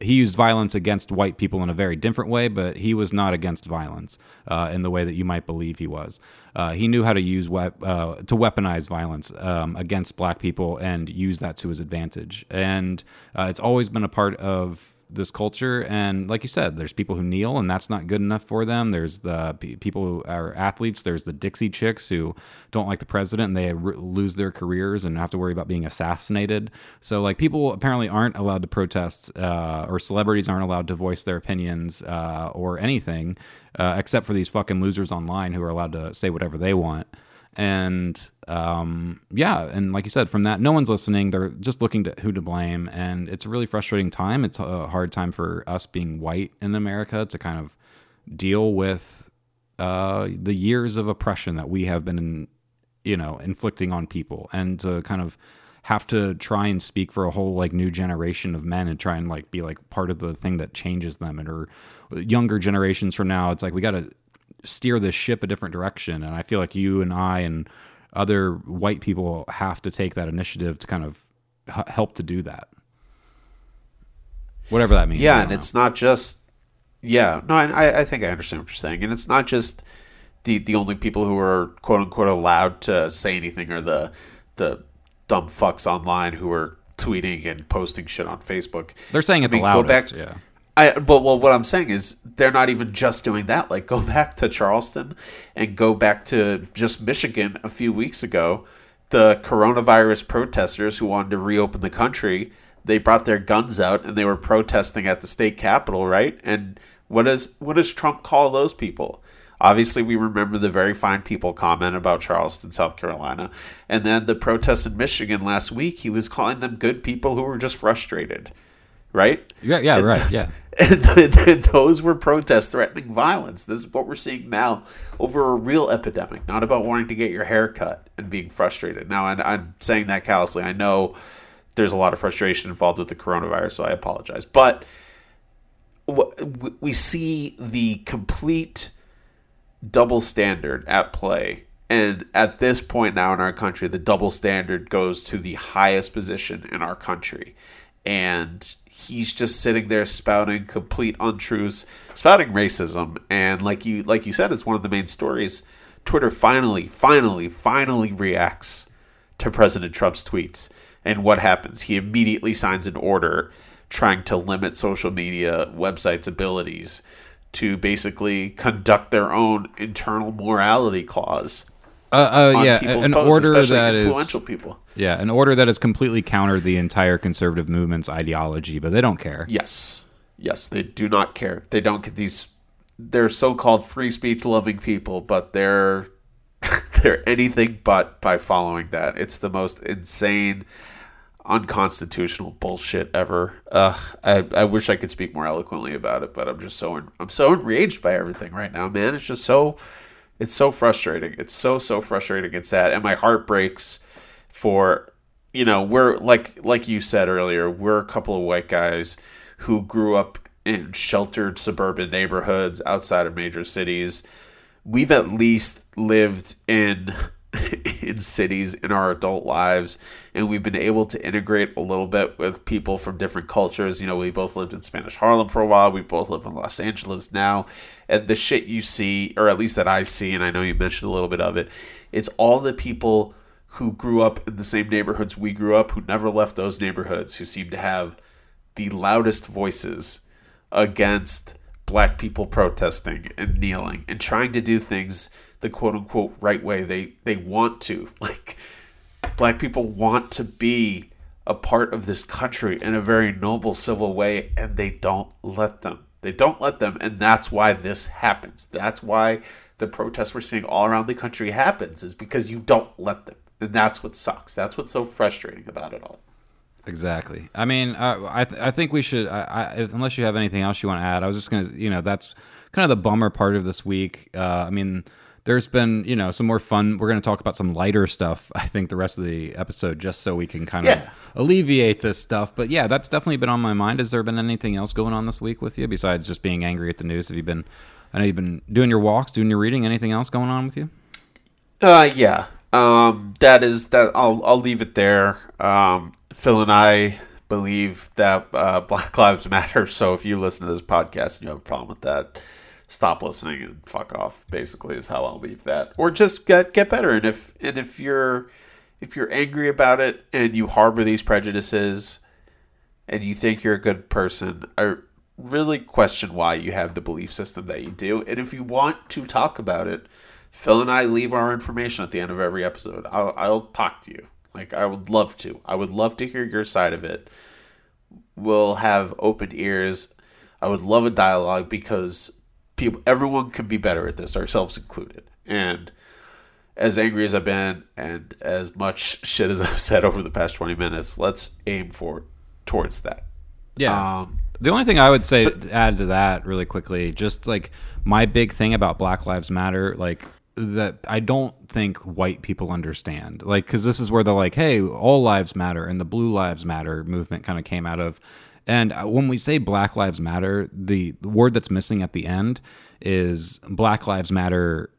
[0.00, 3.32] he used violence against white people in a very different way, but he was not
[3.32, 6.20] against violence uh, in the way that you might believe he was.
[6.54, 11.08] Uh, he knew how to use uh, to weaponize violence um, against black people and
[11.08, 12.44] use that to his advantage.
[12.50, 13.02] And
[13.34, 15.84] uh, it's always been a part of this culture.
[15.84, 18.90] And like you said there's people who kneel and that's not good enough for them.
[18.90, 21.02] There's the p- people who are athletes.
[21.02, 22.34] There's the dixie chicks who
[22.72, 25.86] don't like the president and they lose their careers and have to worry about being
[25.86, 26.70] assassinated.
[27.00, 31.22] So like people apparently aren't allowed to protest uh, or celebrities aren't allowed to voice
[31.22, 33.36] their opinions uh, or anything
[33.78, 37.06] uh, except for these fucking losers online who are allowed to say whatever they want.
[37.56, 41.30] And um, yeah, and like you said, from that, no one's listening.
[41.30, 44.44] They're just looking to who to blame, and it's a really frustrating time.
[44.44, 47.76] It's a hard time for us being white in America to kind of
[48.36, 49.28] deal with
[49.78, 52.48] uh, the years of oppression that we have been,
[53.04, 55.36] you know, inflicting on people, and to kind of
[55.82, 59.16] have to try and speak for a whole like new generation of men and try
[59.16, 61.68] and like be like part of the thing that changes them and or
[62.10, 64.10] younger generations from now it's like we got to
[64.66, 66.22] steer this ship a different direction.
[66.22, 67.68] And I feel like you and I and
[68.16, 71.24] other white people have to take that initiative to kind of
[71.68, 72.68] h- help to do that.
[74.70, 75.20] Whatever that means.
[75.20, 75.56] Yeah, and know.
[75.56, 76.40] it's not just.
[77.02, 79.84] Yeah, no, I, I think I understand what you're saying, and it's not just
[80.44, 84.12] the the only people who are quote unquote allowed to say anything are the
[84.56, 84.82] the
[85.28, 88.92] dumb fucks online who are tweeting and posting shit on Facebook.
[89.12, 90.14] They're saying it I mean, the loudest.
[90.14, 90.38] Go back, yeah.
[90.76, 93.70] I but well, what I'm saying is they're not even just doing that.
[93.70, 95.16] Like go back to Charleston
[95.54, 98.64] and go back to just Michigan a few weeks ago.
[99.10, 102.52] The coronavirus protesters who wanted to reopen the country,
[102.84, 106.38] they brought their guns out and they were protesting at the state capitol, right?
[106.42, 109.22] And what does what does Trump call those people?
[109.58, 113.50] Obviously, we remember the very fine people comment about Charleston, South Carolina.
[113.88, 117.42] And then the protests in Michigan last week, he was calling them good people who
[117.42, 118.52] were just frustrated
[119.16, 119.52] right?
[119.62, 120.50] Yeah, yeah, and, right, yeah.
[121.72, 123.64] Those were protests threatening violence.
[123.64, 124.82] This is what we're seeing now
[125.18, 129.08] over a real epidemic, not about wanting to get your hair cut and being frustrated.
[129.08, 130.62] Now, I'm, I'm saying that callously.
[130.62, 131.14] I know
[131.76, 134.44] there's a lot of frustration involved with the coronavirus, so I apologize.
[134.44, 134.84] But
[136.80, 138.90] we see the complete
[139.88, 141.64] double standard at play.
[141.88, 146.12] And at this point now in our country, the double standard goes to the highest
[146.12, 147.54] position in our country
[148.06, 154.32] and he's just sitting there spouting complete untruths, spouting racism, and like you like you
[154.32, 155.64] said, it's one of the main stories.
[156.04, 158.86] Twitter finally, finally, finally reacts
[159.38, 160.70] to President Trump's tweets,
[161.04, 161.82] and what happens?
[161.82, 163.50] He immediately signs an order
[163.88, 167.02] trying to limit social media websites' abilities
[167.52, 171.66] to basically conduct their own internal morality clause
[172.12, 174.78] uh, uh, yeah, an posts, order that influential is, people.
[174.94, 179.18] Yeah, an order that has completely countered the entire conservative movement's ideology, but they don't
[179.18, 179.46] care.
[179.48, 180.04] Yes,
[180.38, 181.64] yes, they do not care.
[181.70, 182.48] They don't get these.
[182.98, 186.08] They're so-called free speech loving people, but they're
[187.02, 189.18] they're anything but by following that.
[189.18, 190.64] It's the most insane,
[191.44, 193.54] unconstitutional bullshit ever.
[193.72, 197.02] Ugh, I I wish I could speak more eloquently about it, but I'm just so
[197.18, 199.14] I'm so enraged by everything right now, man.
[199.14, 199.76] It's just so
[200.38, 201.34] it's so frustrating.
[201.38, 204.00] It's so so frustrating and sad, and my heart breaks
[204.48, 205.12] for
[205.52, 207.70] you know we're like like you said earlier.
[207.70, 209.16] We're a couple of white guys
[209.58, 214.22] who grew up in sheltered suburban neighborhoods outside of major cities.
[214.84, 217.14] We've at least lived in
[218.02, 219.98] in cities in our adult lives
[220.34, 224.00] and we've been able to integrate a little bit with people from different cultures.
[224.00, 225.90] You know we both lived in spanish harlem for a while.
[225.90, 227.66] We both live in los angeles now.
[228.08, 230.74] And the shit you see or at least that i see and i know you
[230.74, 231.68] mentioned a little bit of it
[232.12, 233.34] it's all the people
[233.66, 237.36] who grew up in the same neighborhoods we grew up who never left those neighborhoods
[237.36, 238.16] who seem to have
[238.76, 240.26] the loudest voices
[240.72, 246.62] against black people protesting and kneeling and trying to do things the quote unquote right
[246.62, 246.82] way.
[246.82, 248.56] They they want to like
[249.36, 251.10] black people want to be
[251.46, 255.82] a part of this country in a very noble civil way and they don't let
[255.82, 256.04] them.
[256.22, 258.66] They don't let them and that's why this happens.
[258.66, 259.40] That's why
[259.78, 263.36] the protests we're seeing all around the country happens is because you don't let them.
[263.60, 264.54] And that's what sucks.
[264.54, 266.18] That's what's so frustrating about it all.
[266.86, 267.48] Exactly.
[267.54, 270.62] I mean uh, I, th- I think we should I, I, unless you have anything
[270.62, 272.34] else you want to add i was just gonna you know that's
[272.72, 274.30] kind of the bummer part of this week.
[274.34, 275.04] Uh, i mean
[275.46, 276.98] there's been you know some more fun.
[276.98, 279.98] We're going to talk about some lighter stuff i think the rest of the episode
[279.98, 281.04] just so we can kind yeah.
[281.04, 282.54] of alleviate this stuff.
[282.54, 284.00] But yeah that's definitely been on my mind.
[284.00, 286.90] Has there been anything else going on this week with you besides just being angry
[286.90, 287.28] at the news?
[287.28, 287.64] Have you been
[288.12, 289.86] i know you've been doing your walks doing your reading.
[289.86, 290.90] Anything else going on with you?
[291.80, 292.46] Uh yeah.
[292.72, 295.38] Um that is that i'll i'll leave it there.
[295.58, 299.86] Um phil and i believe that uh, Black Lives Matter.
[299.96, 302.42] So if you listen to this podcast and you have a problem with that,
[302.88, 304.44] stop listening and fuck off.
[304.50, 307.10] Basically, is how I'll leave that, or just get get better.
[307.10, 308.48] And if and if you're
[309.00, 312.20] if you're angry about it and you harbor these prejudices
[313.08, 314.96] and you think you're a good person, I
[315.38, 318.22] really question why you have the belief system that you do.
[318.22, 320.06] And if you want to talk about it,
[320.50, 323.06] Phil and I leave our information at the end of every episode.
[323.10, 324.28] I'll, I'll talk to you.
[324.54, 325.60] Like, I would love to.
[325.66, 327.28] I would love to hear your side of it.
[328.34, 330.14] We'll have open ears.
[330.62, 332.32] I would love a dialogue because
[332.76, 335.24] people, everyone can be better at this, ourselves included.
[335.44, 335.90] And
[336.76, 340.56] as angry as I've been and as much shit as I've said over the past
[340.56, 342.24] 20 minutes, let's aim for
[342.64, 343.24] towards that.
[343.76, 344.20] Yeah.
[344.20, 347.46] Um, the only thing I would say but, to add to that really quickly, just
[347.46, 347.70] like
[348.04, 350.24] my big thing about Black Lives Matter, like
[350.56, 353.42] that I don't think white people understand.
[353.42, 356.64] Like, because this is where they're like, hey, all lives matter, and the Blue Lives
[356.64, 358.18] Matter movement kind of came out of.
[358.66, 362.60] And uh, when we say Black Lives Matter, the, word that's missing at the end
[363.00, 364.90] is Black Lives Matter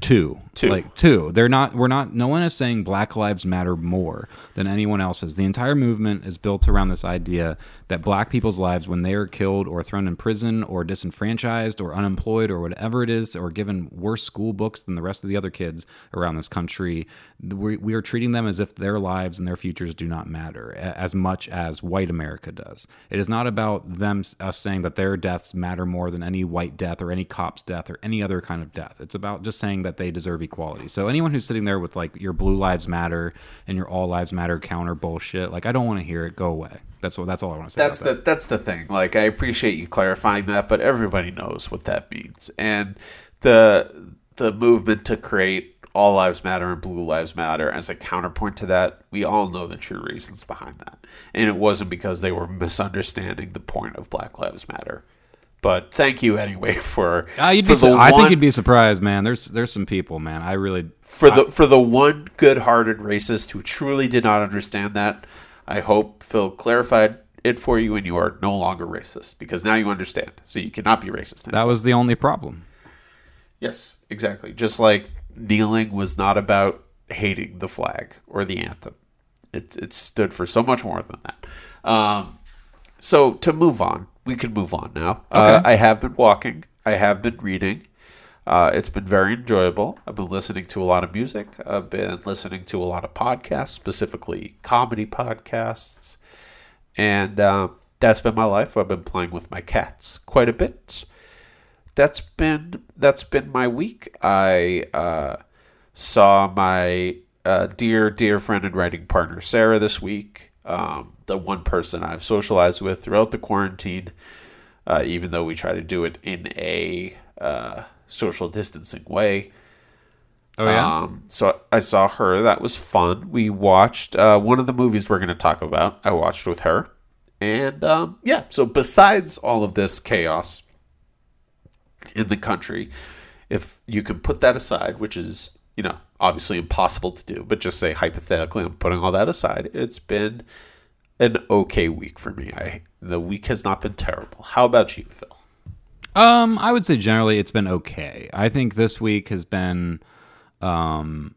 [0.00, 0.38] too.
[0.54, 0.68] Too.
[0.68, 1.32] Like too.
[1.32, 5.36] They're not we're not no one is saying black lives matter more than anyone else's.
[5.36, 7.56] The entire movement is built around this idea
[7.88, 11.94] that black people's lives when they are killed or thrown in prison or disenfranchised or
[11.94, 15.36] unemployed or whatever it is or given worse school books than the rest of the
[15.36, 17.06] other kids around this country,
[17.40, 20.74] we, we are treating them as if their lives and their futures do not matter
[20.74, 22.86] as much as white America does.
[23.08, 26.76] It is not about them us saying that their deaths matter more than any white
[26.76, 28.96] death or any cop's death or any other kind of death.
[29.00, 30.88] It's about just saying that they deserve equality.
[30.88, 33.34] So anyone who's sitting there with like your blue lives matter
[33.66, 36.36] and your all lives matter counter bullshit, like I don't want to hear it.
[36.36, 36.78] Go away.
[37.00, 37.26] That's what.
[37.26, 37.82] That's all I want to say.
[37.82, 38.24] That's the that.
[38.24, 38.86] that's the thing.
[38.88, 42.50] Like I appreciate you clarifying that, but everybody knows what that means.
[42.58, 42.96] And
[43.40, 48.56] the the movement to create all lives matter and blue lives matter as a counterpoint
[48.56, 52.32] to that we all know the true reasons behind that and it wasn't because they
[52.32, 55.04] were misunderstanding the point of black lives matter
[55.62, 57.26] but thank you anyway for.
[57.40, 59.24] Uh, you'd for be, I one, think you'd be surprised, man.
[59.24, 60.42] There's there's some people, man.
[60.42, 64.92] I really for I, the for the one good-hearted racist who truly did not understand
[64.94, 65.26] that.
[65.66, 69.76] I hope Phil clarified it for you, and you are no longer racist because now
[69.76, 70.32] you understand.
[70.42, 71.46] So you cannot be racist.
[71.46, 71.62] Anymore.
[71.62, 72.64] That was the only problem.
[73.60, 74.52] Yes, exactly.
[74.52, 78.94] Just like kneeling was not about hating the flag or the anthem.
[79.52, 81.46] It it stood for so much more than that.
[81.88, 82.38] Um,
[82.98, 85.24] so to move on, we can move on now.
[85.30, 85.54] Uh, okay.
[85.54, 86.64] Uh, I have been walking.
[86.84, 87.86] I have been reading.
[88.46, 89.98] Uh, it's been very enjoyable.
[90.06, 91.48] I've been listening to a lot of music.
[91.64, 96.16] I've been listening to a lot of podcasts, specifically comedy podcasts,
[96.96, 97.68] and uh,
[98.00, 98.76] that's been my life.
[98.76, 101.04] I've been playing with my cats quite a bit.
[101.94, 104.16] That's been that's been my week.
[104.22, 105.36] I uh,
[105.94, 110.52] saw my uh, dear dear friend and writing partner Sarah this week.
[110.64, 114.08] Um, the one person I've socialized with throughout the quarantine,
[114.86, 119.50] uh, even though we try to do it in a uh, social distancing way.
[120.58, 120.98] Oh yeah.
[120.98, 122.42] Um, so I saw her.
[122.42, 123.30] That was fun.
[123.30, 126.00] We watched uh, one of the movies we're going to talk about.
[126.04, 126.90] I watched with her,
[127.40, 128.44] and um, yeah.
[128.50, 130.64] So besides all of this chaos
[132.14, 132.90] in the country,
[133.48, 137.58] if you can put that aside, which is you know obviously impossible to do, but
[137.58, 139.70] just say hypothetically, I'm putting all that aside.
[139.72, 140.42] It's been
[141.18, 142.52] an okay week for me.
[142.54, 144.42] I the week has not been terrible.
[144.42, 145.36] How about you, Phil?
[146.14, 148.28] Um, I would say generally it's been okay.
[148.32, 150.00] I think this week has been
[150.60, 151.34] um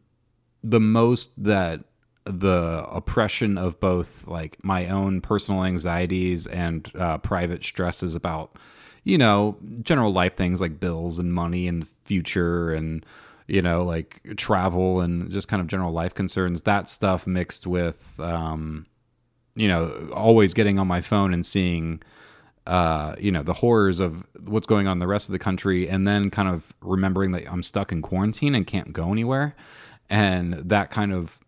[0.62, 1.84] the most that
[2.24, 8.56] the oppression of both like my own personal anxieties and uh, private stresses about
[9.04, 13.06] you know general life things like bills and money and future and
[13.46, 17.96] you know like travel and just kind of general life concerns that stuff mixed with
[18.18, 18.84] um
[19.56, 22.02] you know, always getting on my phone and seeing,
[22.66, 25.88] uh, you know, the horrors of what's going on in the rest of the country,
[25.88, 29.56] and then kind of remembering that I'm stuck in quarantine and can't go anywhere,
[30.08, 31.40] and that kind of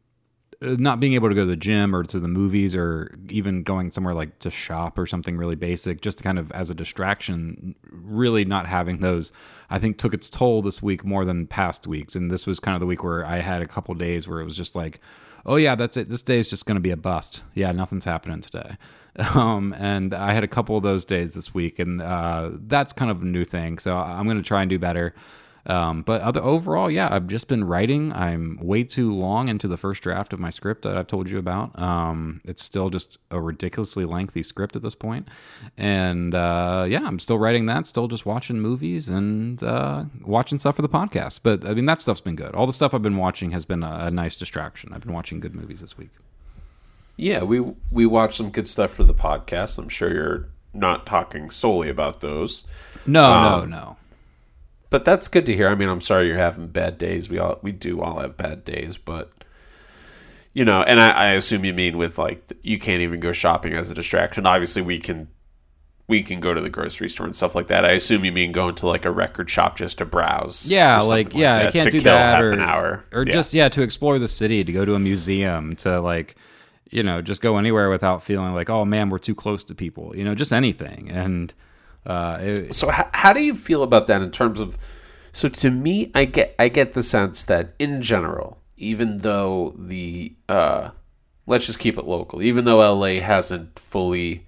[0.60, 3.62] uh, not being able to go to the gym or to the movies or even
[3.62, 6.74] going somewhere like to shop or something really basic just to kind of as a
[6.74, 9.32] distraction really not having those
[9.70, 12.16] i think took its toll this week more than past weeks.
[12.16, 14.44] And this was kind of the week where i had a couple days where it
[14.44, 15.00] was just like
[15.46, 16.08] oh yeah, that's it.
[16.08, 17.42] This day is just going to be a bust.
[17.54, 18.76] Yeah, nothing's happening today.
[19.34, 23.10] Um, and I had a couple of those days this week, and uh, that's kind
[23.10, 23.78] of a new thing.
[23.78, 25.12] So I'm going to try and do better.
[25.68, 28.12] Um, but other, overall, yeah, I've just been writing.
[28.12, 31.38] I'm way too long into the first draft of my script that I've told you
[31.38, 31.78] about.
[31.78, 35.28] Um, it's still just a ridiculously lengthy script at this point.
[35.76, 40.76] And uh, yeah, I'm still writing that, still just watching movies and uh, watching stuff
[40.76, 41.40] for the podcast.
[41.42, 42.54] But I mean, that stuff's been good.
[42.54, 44.92] All the stuff I've been watching has been a, a nice distraction.
[44.94, 46.10] I've been watching good movies this week.
[47.16, 49.78] Yeah, we we watched some good stuff for the podcast.
[49.78, 52.64] I'm sure you're not talking solely about those,
[53.06, 53.96] No, no, Um, no.
[54.90, 55.68] But that's good to hear.
[55.68, 57.28] I mean, I'm sorry you're having bad days.
[57.28, 59.32] We all we do all have bad days, but
[60.54, 63.74] you know, and I, I assume you mean with like you can't even go shopping
[63.74, 64.46] as a distraction.
[64.46, 65.28] Obviously, we can
[66.08, 67.84] we can go to the grocery store and stuff like that.
[67.84, 70.70] I assume you mean going to like a record shop just to browse.
[70.70, 73.32] Yeah, like yeah, I can't to do kill that half or an hour or Yeah.
[73.34, 76.34] just yeah to explore the city, to go to a museum, to like
[76.90, 80.16] you know just go anywhere without feeling like oh man we're too close to people,
[80.16, 81.10] you know just anything.
[81.10, 81.52] And
[82.08, 84.76] uh, it, So how, how do you feel about that in terms of
[85.32, 90.34] so to me I get I get the sense that in general even though the
[90.48, 90.90] uh
[91.46, 94.46] let's just keep it local even though LA hasn't fully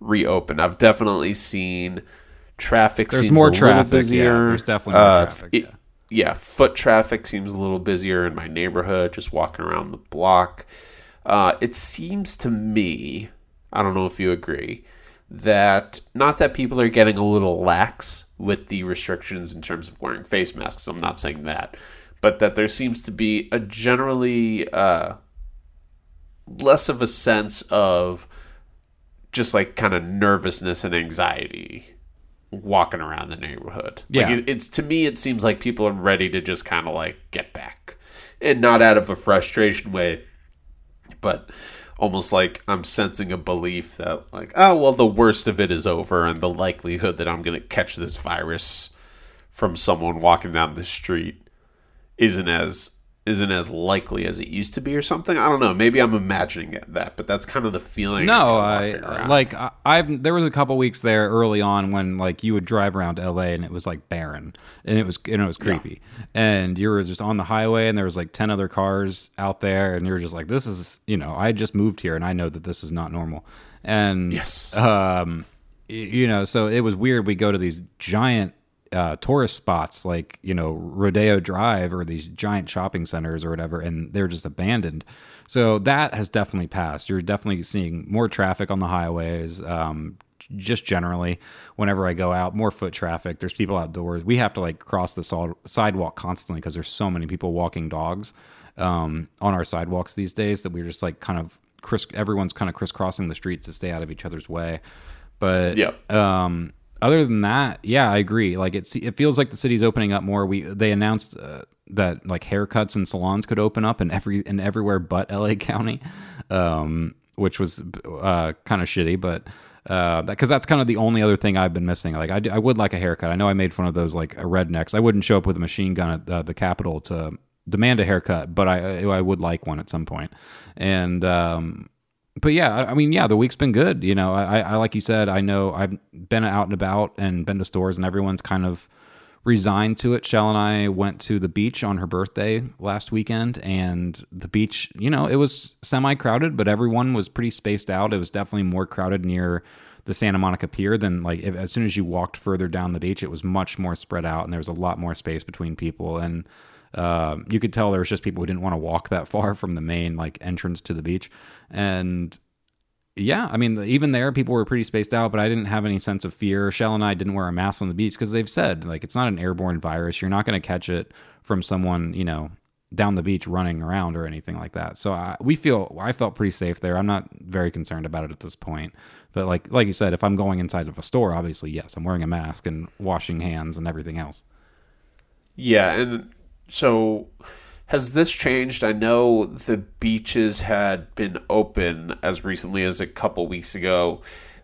[0.00, 2.02] reopened I've definitely seen
[2.56, 4.22] traffic There's seems more a little traffic, yeah.
[4.24, 5.70] There's definitely more Uh, traffic, it- yeah.
[6.10, 10.66] yeah foot traffic seems a little busier in my neighborhood just walking around the block
[11.26, 13.28] uh, it seems to me,
[13.74, 14.84] I don't know if you agree,
[15.30, 20.00] that not that people are getting a little lax with the restrictions in terms of
[20.02, 20.88] wearing face masks.
[20.88, 21.76] I'm not saying that,
[22.20, 25.14] but that there seems to be a generally uh,
[26.46, 28.26] less of a sense of
[29.30, 31.94] just like kind of nervousness and anxiety
[32.50, 34.02] walking around the neighborhood.
[34.08, 34.26] Yeah.
[34.26, 36.94] Like it, it's to me, it seems like people are ready to just kind of
[36.94, 37.96] like get back,
[38.40, 40.24] and not out of a frustration way,
[41.20, 41.50] but
[42.00, 45.86] almost like I'm sensing a belief that like, oh well, the worst of it is
[45.86, 48.90] over, and the likelihood that I'm gonna catch this virus
[49.50, 51.46] from someone walking down the street
[52.16, 52.92] isn't as
[53.26, 55.36] isn't as likely as it used to be or something.
[55.36, 55.74] I don't know.
[55.74, 58.24] Maybe I'm imagining it, that, but that's kind of the feeling.
[58.26, 59.28] No, I I get walking around.
[59.28, 62.64] like I, I've there was a couple weeks there early on when like you would
[62.64, 64.54] drive around LA and it was like barren
[64.86, 66.00] and it was and it was creepy
[66.34, 69.60] and you were just on the highway and there was like 10 other cars out
[69.60, 72.24] there and you were just like this is you know I just moved here and
[72.24, 73.44] I know that this is not normal
[73.84, 74.74] and Yes.
[74.76, 75.44] um
[75.88, 78.54] you know so it was weird we go to these giant
[78.92, 83.80] uh, tourist spots like you know Rodeo Drive or these giant shopping centers or whatever,
[83.80, 85.04] and they're just abandoned.
[85.48, 87.08] So that has definitely passed.
[87.08, 89.62] You're definitely seeing more traffic on the highways.
[89.62, 90.16] Um,
[90.56, 91.38] just generally,
[91.76, 93.38] whenever I go out, more foot traffic.
[93.38, 94.24] There's people outdoors.
[94.24, 97.88] We have to like cross the sol- sidewalk constantly because there's so many people walking
[97.88, 98.32] dogs
[98.76, 102.06] um, on our sidewalks these days that we're just like kind of criss.
[102.14, 104.80] Everyone's kind of crisscrossing the streets to stay out of each other's way.
[105.38, 106.10] But Yep.
[106.12, 108.56] um, other than that, yeah, I agree.
[108.56, 110.46] Like it's it feels like the city's opening up more.
[110.46, 114.60] We they announced uh, that like haircuts and salons could open up in every in
[114.60, 116.00] everywhere but LA County,
[116.50, 119.46] um, which was uh, kind of shitty, but.
[119.88, 122.14] Uh, because that's kind of the only other thing I've been missing.
[122.14, 123.30] Like, I, d- I would like a haircut.
[123.30, 124.94] I know I made fun of those like uh, rednecks.
[124.94, 127.32] I wouldn't show up with a machine gun at uh, the Capitol to
[127.66, 130.32] demand a haircut, but I I would like one at some point.
[130.76, 131.88] And um,
[132.40, 134.02] but yeah, I- mean, yeah, the week's been good.
[134.02, 135.96] You know, I, I like you said, I know I've
[136.28, 138.88] been out and about and been to stores, and everyone's kind of
[139.44, 140.24] resigned to it.
[140.26, 144.92] Shell and I went to the beach on her birthday last weekend, and the beach,
[144.98, 148.12] you know, it was semi crowded, but everyone was pretty spaced out.
[148.12, 149.62] It was definitely more crowded near
[150.06, 153.00] the Santa Monica Pier than like if, as soon as you walked further down the
[153.00, 155.76] beach, it was much more spread out, and there was a lot more space between
[155.76, 156.46] people and.
[156.94, 159.54] Uh, you could tell there was just people who didn't want to walk that far
[159.54, 161.30] from the main like entrance to the beach,
[161.70, 162.38] and
[163.16, 165.98] yeah, I mean, even there, people were pretty spaced out, but I didn't have any
[165.98, 166.70] sense of fear.
[166.70, 169.14] Shell and I didn't wear a mask on the beach because they've said like it's
[169.14, 170.20] not an airborne virus.
[170.20, 172.50] You're not going to catch it from someone you know
[172.94, 174.96] down the beach running around or anything like that.
[174.96, 176.96] So I, we feel I felt pretty safe there.
[176.96, 178.94] I'm not very concerned about it at this point.
[179.32, 182.04] But like like you said, if I'm going inside of a store, obviously yes, I'm
[182.04, 184.44] wearing a mask and washing hands and everything else.
[185.56, 186.30] Yeah, and
[186.70, 187.26] so
[187.86, 188.84] has this changed?
[188.84, 194.22] I know the beaches had been open as recently as a couple weeks ago,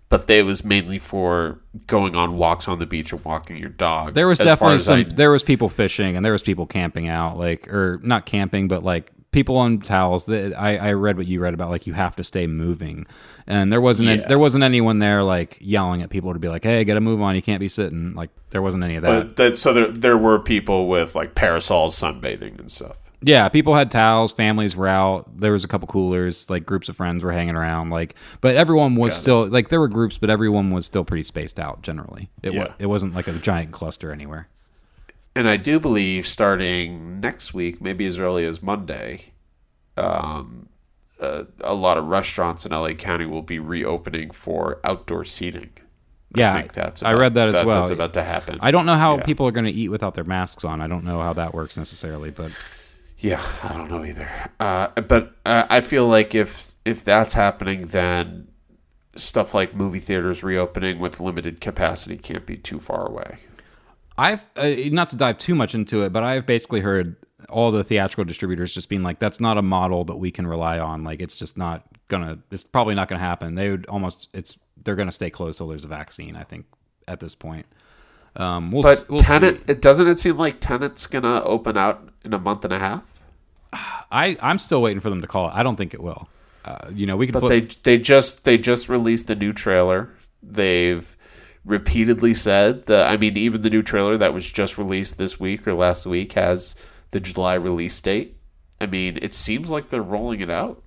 [0.09, 4.15] but they was mainly for going on walks on the beach or walking your dog.
[4.15, 4.99] There was As definitely some.
[5.01, 8.69] I- there was people fishing and there was people camping out, like or not camping,
[8.69, 10.27] but like people on towels.
[10.27, 13.07] That I, I read what you read about, like you have to stay moving,
[13.47, 14.27] and there wasn't Yeah.
[14.29, 17.21] there wasn't anyone there like yelling at people to be like, hey, get a move
[17.21, 18.15] on, you can't be sitting.
[18.15, 19.27] Like there wasn't any of that.
[19.29, 22.99] but that, so there there were people with like parasols sunbathing and stuff.
[23.23, 25.41] Yeah, people had towels, families were out.
[25.41, 28.95] There was a couple coolers, like groups of friends were hanging around, like but everyone
[28.95, 29.21] was Got it.
[29.23, 32.29] still like there were groups, but everyone was still pretty spaced out generally.
[32.43, 32.73] It Yeah.
[32.79, 34.49] it wasn't like a giant cluster anywhere.
[35.35, 39.33] And I do believe starting next week, maybe as early as Monday,
[39.97, 40.69] um,
[41.21, 45.71] uh, a lot of restaurants in LA County will be reopening for outdoor seating.
[46.35, 47.03] Yeah, I think that's.
[47.03, 47.81] I read that as well.
[47.81, 48.59] That's about to happen.
[48.61, 49.23] I don't know how Yeah.
[49.23, 50.81] people are going to eat without their masks on.
[50.83, 52.51] I don't know how that works necessarily, but
[53.19, 54.29] Yeah, I don't know either.
[54.61, 58.49] Uh, but uh, I feel like if if that's happening, then
[59.17, 63.39] stuff like movie theaters reopening with limited capacity can't be too far away.
[64.19, 67.17] I've uh, not to dive too much into it, but I've basically heard
[67.49, 70.79] all the theatrical distributors just being like, "That's not a model that we can rely
[70.79, 71.05] on.
[71.05, 72.39] Like, it's just not gonna.
[72.51, 73.55] It's probably not gonna happen.
[73.55, 74.29] They would almost.
[74.33, 76.37] It's they're gonna stay closed till there's a vaccine.
[76.37, 76.67] I think
[77.09, 77.67] at this point.
[78.37, 79.63] Um, we'll, But s- we'll Tenet, see.
[79.73, 83.21] it doesn't it seem like Tenet's gonna open out in a month and a half?
[83.73, 85.53] I I'm still waiting for them to call it.
[85.55, 86.29] I don't think it will.
[86.65, 87.33] Uh, you know, we could.
[87.35, 90.11] But flip, they they just they just released a new trailer.
[90.43, 91.17] They've
[91.65, 93.09] repeatedly said that.
[93.11, 96.33] I mean, even the new trailer that was just released this week or last week
[96.35, 96.77] has
[97.11, 98.37] the July release date.
[98.81, 100.83] I mean, it seems like they're rolling it out.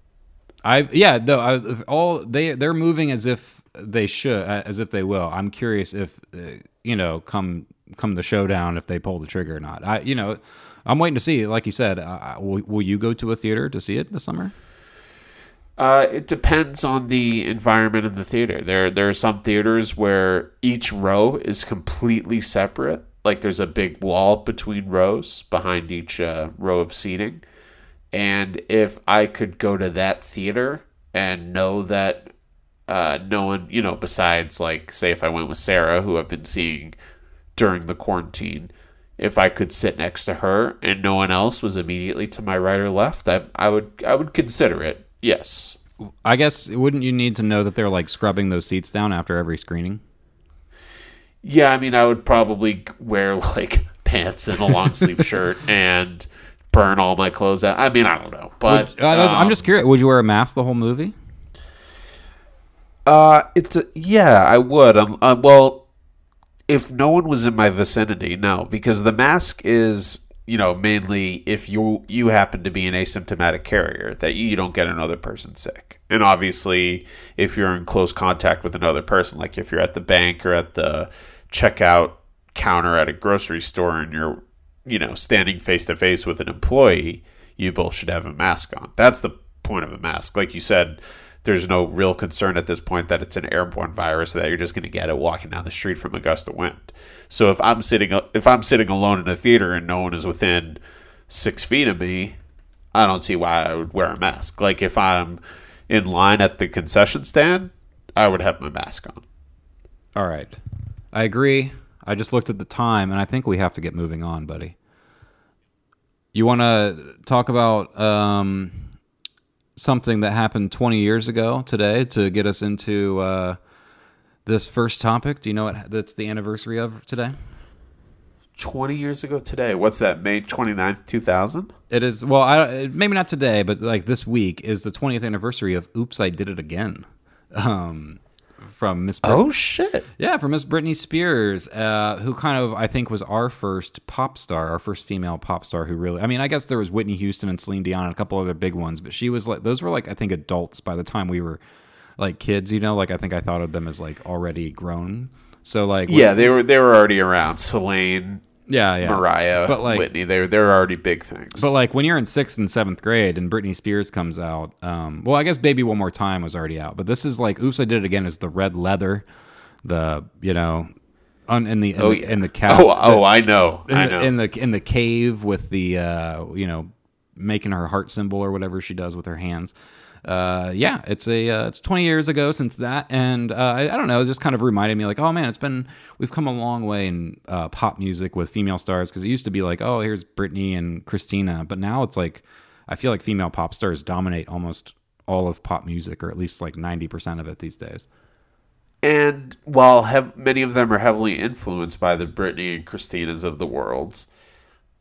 [0.63, 4.91] I yeah, though I, all they they're moving as if they should, uh, as if
[4.91, 5.29] they will.
[5.31, 7.65] I'm curious if uh, you know come
[7.97, 9.85] come the showdown if they pull the trigger or not.
[9.85, 10.37] I you know
[10.85, 11.47] I'm waiting to see.
[11.47, 14.23] Like you said, uh, will, will you go to a theater to see it this
[14.23, 14.51] summer?
[15.77, 18.59] Uh, it depends on the environment in the theater.
[18.61, 23.05] There, there are some theaters where each row is completely separate.
[23.29, 27.43] Like there's a big wall between rows behind each uh, row of seating.
[28.11, 30.81] And if I could go to that theater
[31.13, 32.31] and know that
[32.87, 36.27] uh, no one, you know, besides like say if I went with Sarah, who I've
[36.27, 36.95] been seeing
[37.55, 38.71] during the quarantine,
[39.19, 42.57] if I could sit next to her and no one else was immediately to my
[42.57, 45.05] right or left, I, I would I would consider it.
[45.21, 45.77] Yes.
[46.25, 49.37] I guess wouldn't you need to know that they're like scrubbing those seats down after
[49.37, 49.99] every screening?
[51.41, 56.25] Yeah, I mean, I would probably wear like pants and a long sleeve shirt and
[56.71, 57.79] burn all my clothes out.
[57.79, 59.85] I mean, I don't know, but Uh, that's- I'm um, just curious.
[59.85, 61.13] Would you wear a mask the whole movie?
[63.05, 64.95] Uh, it's a, yeah, I would.
[64.97, 65.87] Um, uh, well,
[66.67, 70.19] if no one was in my vicinity, no, because the mask is
[70.49, 74.73] you know mainly if you you happen to be an asymptomatic carrier that you don't
[74.73, 77.05] get another person sick, and obviously
[77.37, 80.53] if you're in close contact with another person, like if you're at the bank or
[80.53, 81.07] at the
[81.51, 82.13] checkout
[82.55, 84.41] counter at a grocery store and you're
[84.87, 87.23] you know standing face to face with an employee,
[87.55, 88.91] you both should have a mask on.
[88.95, 90.99] That's the point of a mask, like you said
[91.43, 94.75] there's no real concern at this point that it's an airborne virus that you're just
[94.75, 96.91] going to get it walking down the street from a gust of wind.
[97.29, 100.27] So if I'm sitting if I'm sitting alone in a theater and no one is
[100.27, 100.77] within
[101.27, 102.35] six feet of me,
[102.93, 104.59] I don't see why I would wear a mask.
[104.59, 105.39] Like if I'm
[105.87, 107.71] in line at the concession stand,
[108.15, 109.23] I would have my mask on.
[110.15, 110.59] All right.
[111.13, 111.71] I agree.
[112.03, 114.45] I just looked at the time and I think we have to get moving on,
[114.45, 114.75] buddy.
[116.33, 118.88] You want to talk about um,
[119.79, 123.55] something that happened 20 years ago today to get us into uh,
[124.45, 125.41] this first topic?
[125.41, 127.31] Do you know what that's the anniversary of today?
[128.57, 129.73] 20 years ago today.
[129.73, 130.21] What's that?
[130.21, 131.73] May 29th, 2000?
[131.89, 135.73] It is, well, I, maybe not today, but like this week is the 20th anniversary
[135.73, 137.05] of Oops, I Did It Again.
[137.55, 138.19] Um,
[138.79, 140.05] from Miss Brit- Oh shit.
[140.17, 144.37] Yeah, for Miss Britney Spears, uh, who kind of I think was our first pop
[144.37, 146.21] star, our first female pop star who really.
[146.21, 148.53] I mean, I guess there was Whitney Houston and Celine Dion and a couple other
[148.53, 151.27] big ones, but she was like those were like I think adults by the time
[151.27, 151.59] we were
[152.17, 152.71] like kids.
[152.71, 155.29] You know, like I think I thought of them as like already grown.
[155.61, 157.57] So like Yeah, they were they were already around.
[157.57, 158.39] Celine,
[158.69, 161.59] yeah, yeah, Mariah, But, like- Whitney, they're they were already big things.
[161.59, 165.23] But like when you're in sixth and seventh grade and Britney Spears comes out, um,
[165.25, 167.79] well, I guess Baby One More Time was already out, but this is like Oops,
[167.79, 169.25] I Did It Again is the red leather,
[169.83, 170.87] the you know,
[171.47, 172.29] un, in the in, oh the, yeah.
[172.29, 172.79] in the cat.
[172.79, 173.85] oh, oh, I know.
[173.89, 174.21] in I know.
[174.21, 176.89] in the in the cave with the uh, you know
[177.35, 179.73] making her heart symbol or whatever she does with her hands.
[180.25, 183.97] Uh, yeah, it's a uh, it's 20 years ago since that, and uh, I, I
[183.97, 186.47] don't know, it just kind of reminded me like, oh man, it's been we've come
[186.47, 189.61] a long way in uh, pop music with female stars because it used to be
[189.61, 192.43] like, oh, here's Britney and Christina, but now it's like
[192.87, 194.93] I feel like female pop stars dominate almost
[195.25, 198.07] all of pop music, or at least like 90 percent of it these days.
[199.01, 203.65] And while many of them are heavily influenced by the Britney and Christinas of the
[203.65, 204.25] world,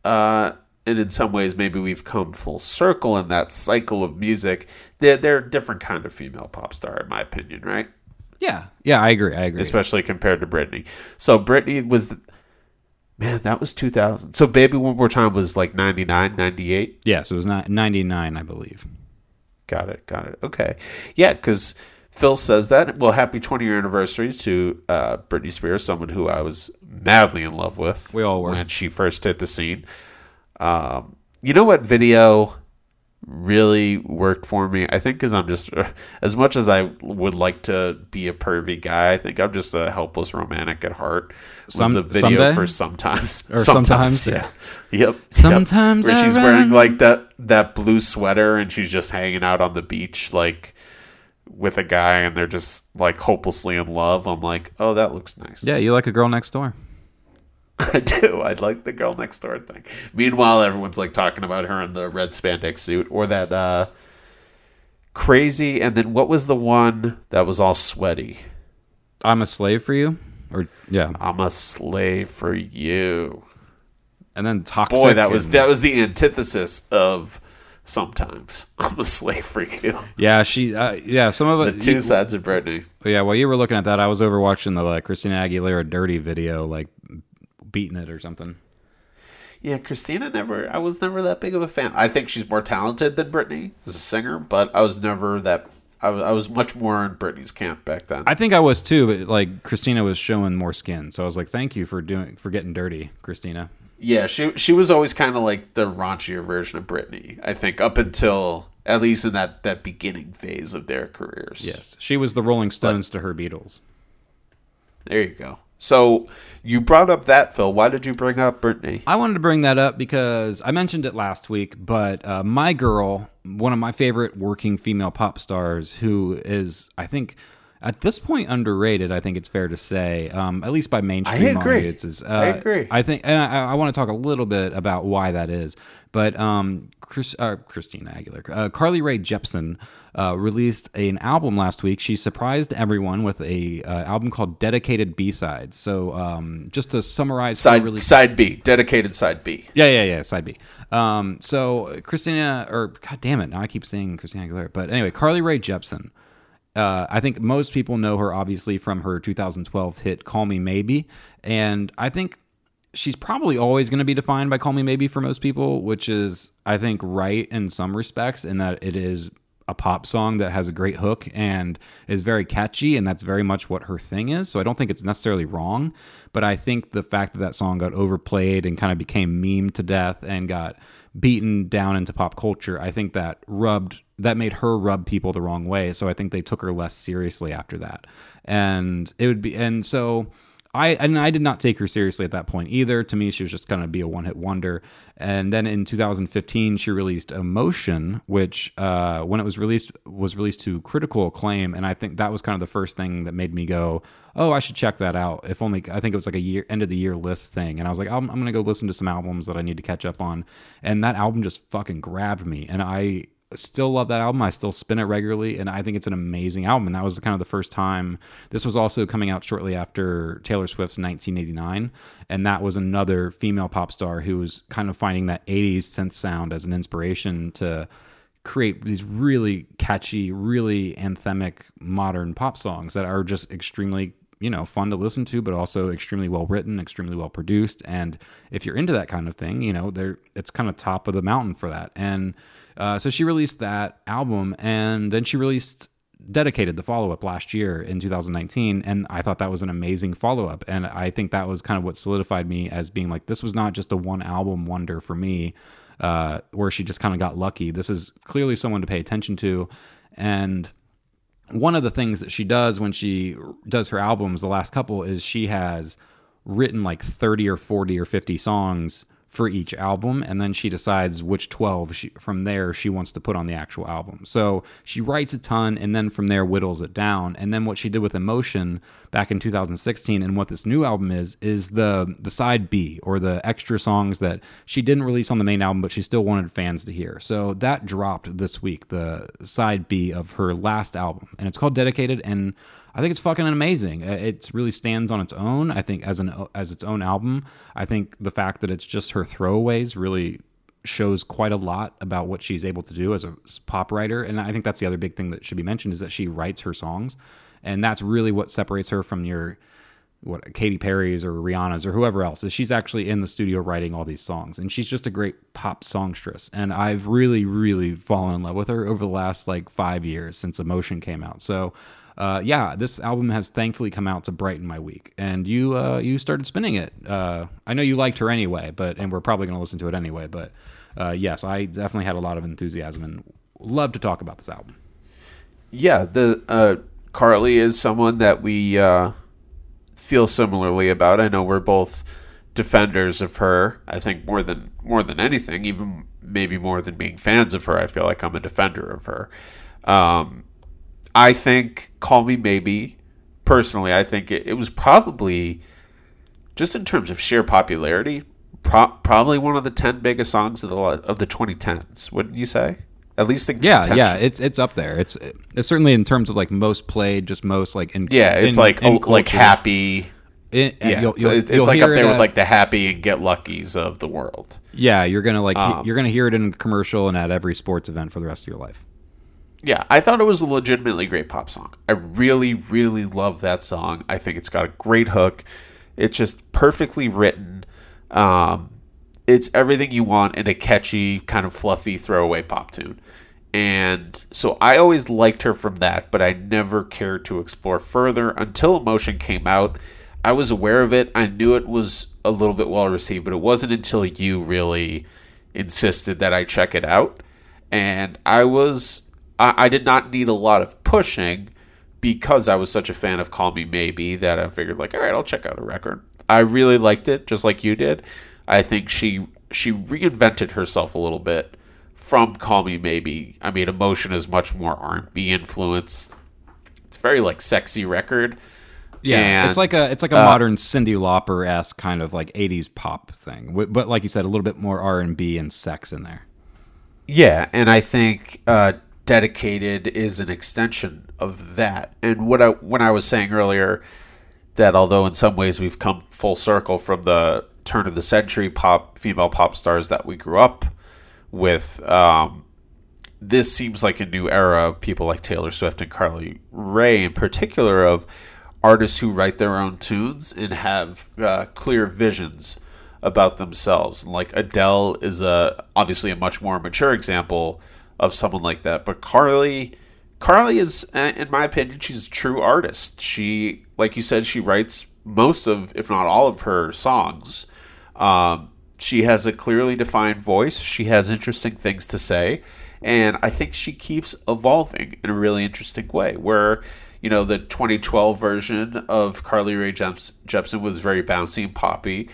[0.05, 0.53] uh,
[0.89, 4.69] and in some ways maybe we've come full circle in that cycle of music,
[4.99, 7.89] they're, they're a different kind of female pop star, in my opinion, right?
[8.41, 9.61] Yeah, yeah, I agree, I agree.
[9.61, 10.87] Especially compared to Britney.
[11.17, 12.21] So Britney was, the,
[13.19, 14.35] man, that was 2000.
[14.35, 17.01] So Baby One More Time was like 99, 98.
[17.05, 18.87] yeah, so it was not 99, I believe.
[19.69, 20.07] Got it.
[20.07, 20.39] Got it.
[20.43, 20.77] Okay.
[21.15, 21.75] Yeah, because
[22.11, 22.97] Phil says that.
[22.97, 27.53] Well, happy 20 year anniversary to uh, Britney Spears, someone who I was madly in
[27.53, 28.13] love with.
[28.13, 28.51] We all were.
[28.51, 29.85] When she first hit the scene.
[30.59, 32.55] Um, you know what video
[33.27, 34.87] really worked for me?
[34.89, 35.71] I think because I'm just,
[36.23, 39.75] as much as I would like to be a pervy guy, I think I'm just
[39.75, 41.33] a helpless romantic at heart.
[41.67, 42.55] Was Some- the video someday?
[42.55, 43.49] for sometimes.
[43.51, 44.49] Or sometimes, yeah.
[44.91, 45.17] Yep.
[45.31, 46.15] Sometimes Yep.
[46.15, 49.75] Where I she's wearing like that that blue sweater and she's just hanging out on
[49.75, 50.75] the beach like
[51.49, 54.27] with a guy and they're just like hopelessly in love.
[54.27, 55.63] I'm like, oh, that looks nice.
[55.65, 56.75] Yeah, you like a girl next door.
[57.95, 58.41] I do.
[58.41, 59.85] I like the girl next door thing.
[60.13, 63.87] Meanwhile, everyone's like talking about her in the red spandex suit or that uh,
[65.15, 65.81] crazy.
[65.81, 68.39] And then what was the one that was all sweaty?
[69.23, 70.19] I'm a slave for you,
[70.53, 73.45] or yeah, I'm a slave for you.
[74.37, 74.97] and then toxic.
[74.97, 77.41] Boy, that was and- that was the antithesis of
[77.85, 79.99] sometimes I'm a slave for you.
[80.17, 80.75] Yeah, she.
[80.75, 81.83] Uh, yeah, some of The it.
[81.83, 82.85] two you- sides of Britney.
[83.05, 85.89] yeah, while you were looking at that, I was over watching the like Christina Aguilera
[85.89, 86.87] "Dirty" video, like
[87.71, 88.57] beating it or something.
[89.61, 90.71] Yeah, Christina never.
[90.73, 91.93] I was never that big of a fan.
[91.95, 95.69] I think she's more talented than Britney as a singer, but I was never that.
[96.01, 98.23] I was, I was much more in Britney's camp back then.
[98.29, 101.37] I think I was too, but like Christina was showing more skin, so I was
[101.37, 105.37] like, "Thank you for doing for getting dirty, Christina." yeah, she she was always kind
[105.37, 107.41] of like the raunchier version of Britney.
[107.43, 111.65] I think up until at least in that that beginning phase of their careers.
[111.67, 113.81] Yes, she was the Rolling Stones to her Beatles.
[115.07, 115.59] there you go.
[115.79, 116.29] So
[116.63, 117.73] you brought up that Phil.
[117.73, 119.03] Why did you bring up Britney?
[119.07, 122.73] I wanted to bring that up because I mentioned it last week, but uh, my
[122.73, 127.37] girl, one of my favorite working female pop stars, who is, I think,
[127.83, 129.13] at this point underrated.
[129.13, 131.79] I think it's fair to say, um, at least by mainstream agree.
[131.79, 132.23] audiences.
[132.23, 132.87] Uh, I agree.
[132.91, 135.77] I think, and I, I want to talk a little bit about why that is.
[136.13, 139.77] But um, Chris, uh, Christina Aguilera, uh, Carly Rae Jepsen
[140.19, 142.01] uh, released an album last week.
[142.01, 145.77] She surprised everyone with a uh, album called Dedicated B Sides.
[145.77, 149.67] So um, just to summarize, Side release- side B, dedicated side B.
[149.75, 150.23] yeah, yeah, yeah.
[150.23, 150.57] Side B.
[150.91, 155.11] Um, so Christina, or God damn it, now I keep saying Christina Aguilera, but anyway,
[155.11, 156.11] Carly Rae Jepsen.
[156.77, 161.09] Uh, I think most people know her obviously from her 2012 hit "Call Me Maybe,"
[161.43, 162.39] and I think
[162.95, 166.09] she's probably always going to be defined by "Call Me Maybe" for most people, which
[166.09, 169.31] is I think right in some respects in that it is
[169.69, 173.43] a pop song that has a great hook and is very catchy, and that's very
[173.43, 174.49] much what her thing is.
[174.49, 175.93] So I don't think it's necessarily wrong,
[176.33, 179.71] but I think the fact that that song got overplayed and kind of became meme
[179.71, 180.77] to death and got
[181.19, 185.41] beaten down into pop culture, I think that rubbed that made her rub people the
[185.41, 185.93] wrong way.
[185.93, 188.07] So I think they took her less seriously after that.
[188.45, 190.27] And it would be and so
[190.75, 193.03] I and I did not take her seriously at that point either.
[193.03, 194.83] To me, she was just going to be a one-hit wonder.
[195.17, 200.61] And then in 2015, she released "Emotion," which, uh, when it was released, was released
[200.61, 201.75] to critical acclaim.
[201.75, 204.03] And I think that was kind of the first thing that made me go,
[204.37, 206.67] "Oh, I should check that out." If only I think it was like a year
[206.69, 207.79] end of the year list thing.
[207.79, 209.63] And I was like, "I'm, I'm going to go listen to some albums that I
[209.63, 210.45] need to catch up on."
[210.83, 214.43] And that album just fucking grabbed me, and I still love that album.
[214.43, 216.87] I still spin it regularly, and I think it's an amazing album.
[216.87, 218.19] And that was kind of the first time.
[218.51, 221.91] This was also coming out shortly after Taylor Swift's 1989,
[222.29, 226.13] and that was another female pop star who was kind of finding that 80s synth
[226.13, 227.89] sound as an inspiration to
[228.45, 234.65] create these really catchy, really anthemic modern pop songs that are just extremely you know
[234.65, 238.17] fun to listen to but also extremely well written extremely well produced and
[238.53, 241.15] if you're into that kind of thing you know there it's kind of top of
[241.15, 242.35] the mountain for that and
[242.79, 245.91] uh, so she released that album and then she released
[246.33, 250.65] dedicated the follow-up last year in 2019 and i thought that was an amazing follow-up
[250.67, 253.55] and i think that was kind of what solidified me as being like this was
[253.55, 255.55] not just a one album wonder for me
[256.01, 257.71] uh, where she just kind of got lucky.
[257.71, 259.69] This is clearly someone to pay attention to
[260.17, 260.71] and
[261.51, 263.35] one of the things that she does when she
[263.67, 265.97] does her albums, the last couple, is she has
[266.45, 269.07] written like 30 or 40 or 50 songs
[269.39, 273.21] for each album and then she decides which 12 she, from there she wants to
[273.21, 274.19] put on the actual album.
[274.25, 277.37] So she writes a ton and then from there whittles it down.
[277.37, 278.81] And then what she did with emotion
[279.13, 283.21] back in 2016 and what this new album is is the the side b or
[283.21, 286.51] the extra songs that she didn't release on the main album but she still wanted
[286.51, 287.21] fans to hear.
[287.21, 291.77] So that dropped this week the side b of her last album and it's called
[291.77, 292.55] dedicated and
[292.95, 294.03] I think it's fucking amazing.
[294.03, 295.71] Uh, It really stands on its own.
[295.71, 297.45] I think as an as its own album.
[297.77, 300.41] I think the fact that it's just her throwaways really
[300.85, 303.35] shows quite a lot about what she's able to do as a
[303.67, 304.23] pop writer.
[304.23, 306.29] And I think that's the other big thing that should be mentioned is that she
[306.29, 307.17] writes her songs,
[307.63, 309.59] and that's really what separates her from your
[310.21, 313.95] what Katy Perry's or Rihanna's or whoever else is she's actually in the studio writing
[313.95, 318.35] all these songs and she's just a great pop songstress and I've really really fallen
[318.35, 321.41] in love with her over the last like 5 years since Emotion came out.
[321.41, 321.73] So
[322.19, 325.99] uh, yeah, this album has thankfully come out to brighten my week, and you uh,
[325.99, 326.93] you started spinning it.
[327.07, 329.89] Uh, I know you liked her anyway, but and we're probably going to listen to
[329.89, 330.27] it anyway.
[330.27, 330.51] But
[330.97, 333.23] uh, yes, I definitely had a lot of enthusiasm and
[333.61, 334.75] love to talk about this album.
[335.71, 336.77] Yeah, the uh,
[337.13, 339.13] Carly is someone that we uh,
[339.95, 341.21] feel similarly about.
[341.21, 342.03] I know we're both
[342.53, 343.81] defenders of her.
[343.87, 347.79] I think more than more than anything, even maybe more than being fans of her.
[347.79, 349.31] I feel like I'm a defender of her.
[349.85, 350.43] Um,
[351.15, 352.97] I think "Call Me Maybe."
[353.45, 355.61] Personally, I think it, it was probably
[356.55, 358.23] just in terms of sheer popularity,
[358.63, 362.13] pro- probably one of the ten biggest songs of the of the 2010s.
[362.13, 362.79] Wouldn't you say?
[363.17, 363.97] At least in Yeah, contention.
[363.99, 364.99] yeah, it's it's up there.
[365.01, 365.17] It's
[365.55, 368.35] it's certainly in terms of like most played, just most like in yeah.
[368.35, 370.11] It's in- like in oh, like happy.
[370.53, 372.87] It- Yeah, you'll- so you'll- it's, it's like up there it with like the happy
[372.93, 374.59] and get luckies of the world.
[374.73, 375.05] yeah.
[375.05, 377.89] You're gonna like Um, you're gonna hear it in a commercial and at every sports
[377.89, 378.85] event for the rest of your life.
[379.63, 381.75] Yeah, I thought it was a legitimately great pop song.
[381.89, 384.05] I really, really love that song.
[384.09, 385.43] I think it's got a great hook.
[385.97, 387.65] It's just perfectly written.
[388.11, 388.71] Um,
[389.27, 393.01] it's everything you want in a catchy, kind of fluffy throwaway pop tune.
[393.53, 398.31] And so I always liked her from that, but I never cared to explore further
[398.31, 399.79] until Emotion came out.
[400.25, 401.11] I was aware of it.
[401.15, 405.07] I knew it was a little bit well received, but it wasn't until you really
[405.55, 407.23] insisted that I check it out.
[407.71, 409.08] And I was,
[409.39, 411.51] I, I did not need a lot of pushing
[412.01, 415.01] because I was such a fan of Call Me Maybe that I figured like, all
[415.01, 416.03] right, I'll check out a record.
[416.29, 418.03] I really liked it, just like you did.
[418.47, 421.57] I think she she reinvented herself a little bit
[421.95, 423.37] from Call Me Maybe.
[423.41, 426.15] I mean, Emotion is much more R&B influenced.
[426.87, 428.39] It's very like sexy record.
[429.03, 432.33] Yeah, it's like a it's like a uh, modern Cyndi Lauper esque kind of like
[432.33, 435.53] '80s pop thing, but like you said, a little bit more R and B and
[435.53, 436.27] sex in there.
[437.07, 438.73] Yeah, and I think uh,
[439.09, 441.95] dedicated is an extension of that.
[442.03, 443.83] And what I when I was saying earlier
[444.57, 448.51] that although in some ways we've come full circle from the turn of the century
[448.51, 450.67] pop female pop stars that we grew up
[451.31, 452.45] with, um,
[453.19, 457.15] this seems like a new era of people like Taylor Swift and Carly Rae, in
[457.15, 458.05] particular, of
[458.63, 462.61] artists who write their own tunes and have uh, clear visions
[463.03, 464.07] about themselves.
[464.07, 467.63] Like Adele is a obviously a much more mature example
[467.99, 469.73] of someone like that, but Carly.
[470.21, 473.01] Carly is, in my opinion, she's a true artist.
[473.01, 477.47] She, like you said, she writes most of, if not all of her songs.
[477.95, 480.59] Um, she has a clearly defined voice.
[480.61, 482.43] She has interesting things to say.
[482.81, 486.17] And I think she keeps evolving in a really interesting way.
[486.17, 486.63] Where,
[487.01, 492.09] you know, the 2012 version of Carly Rae Jepsen was very bouncy and poppy.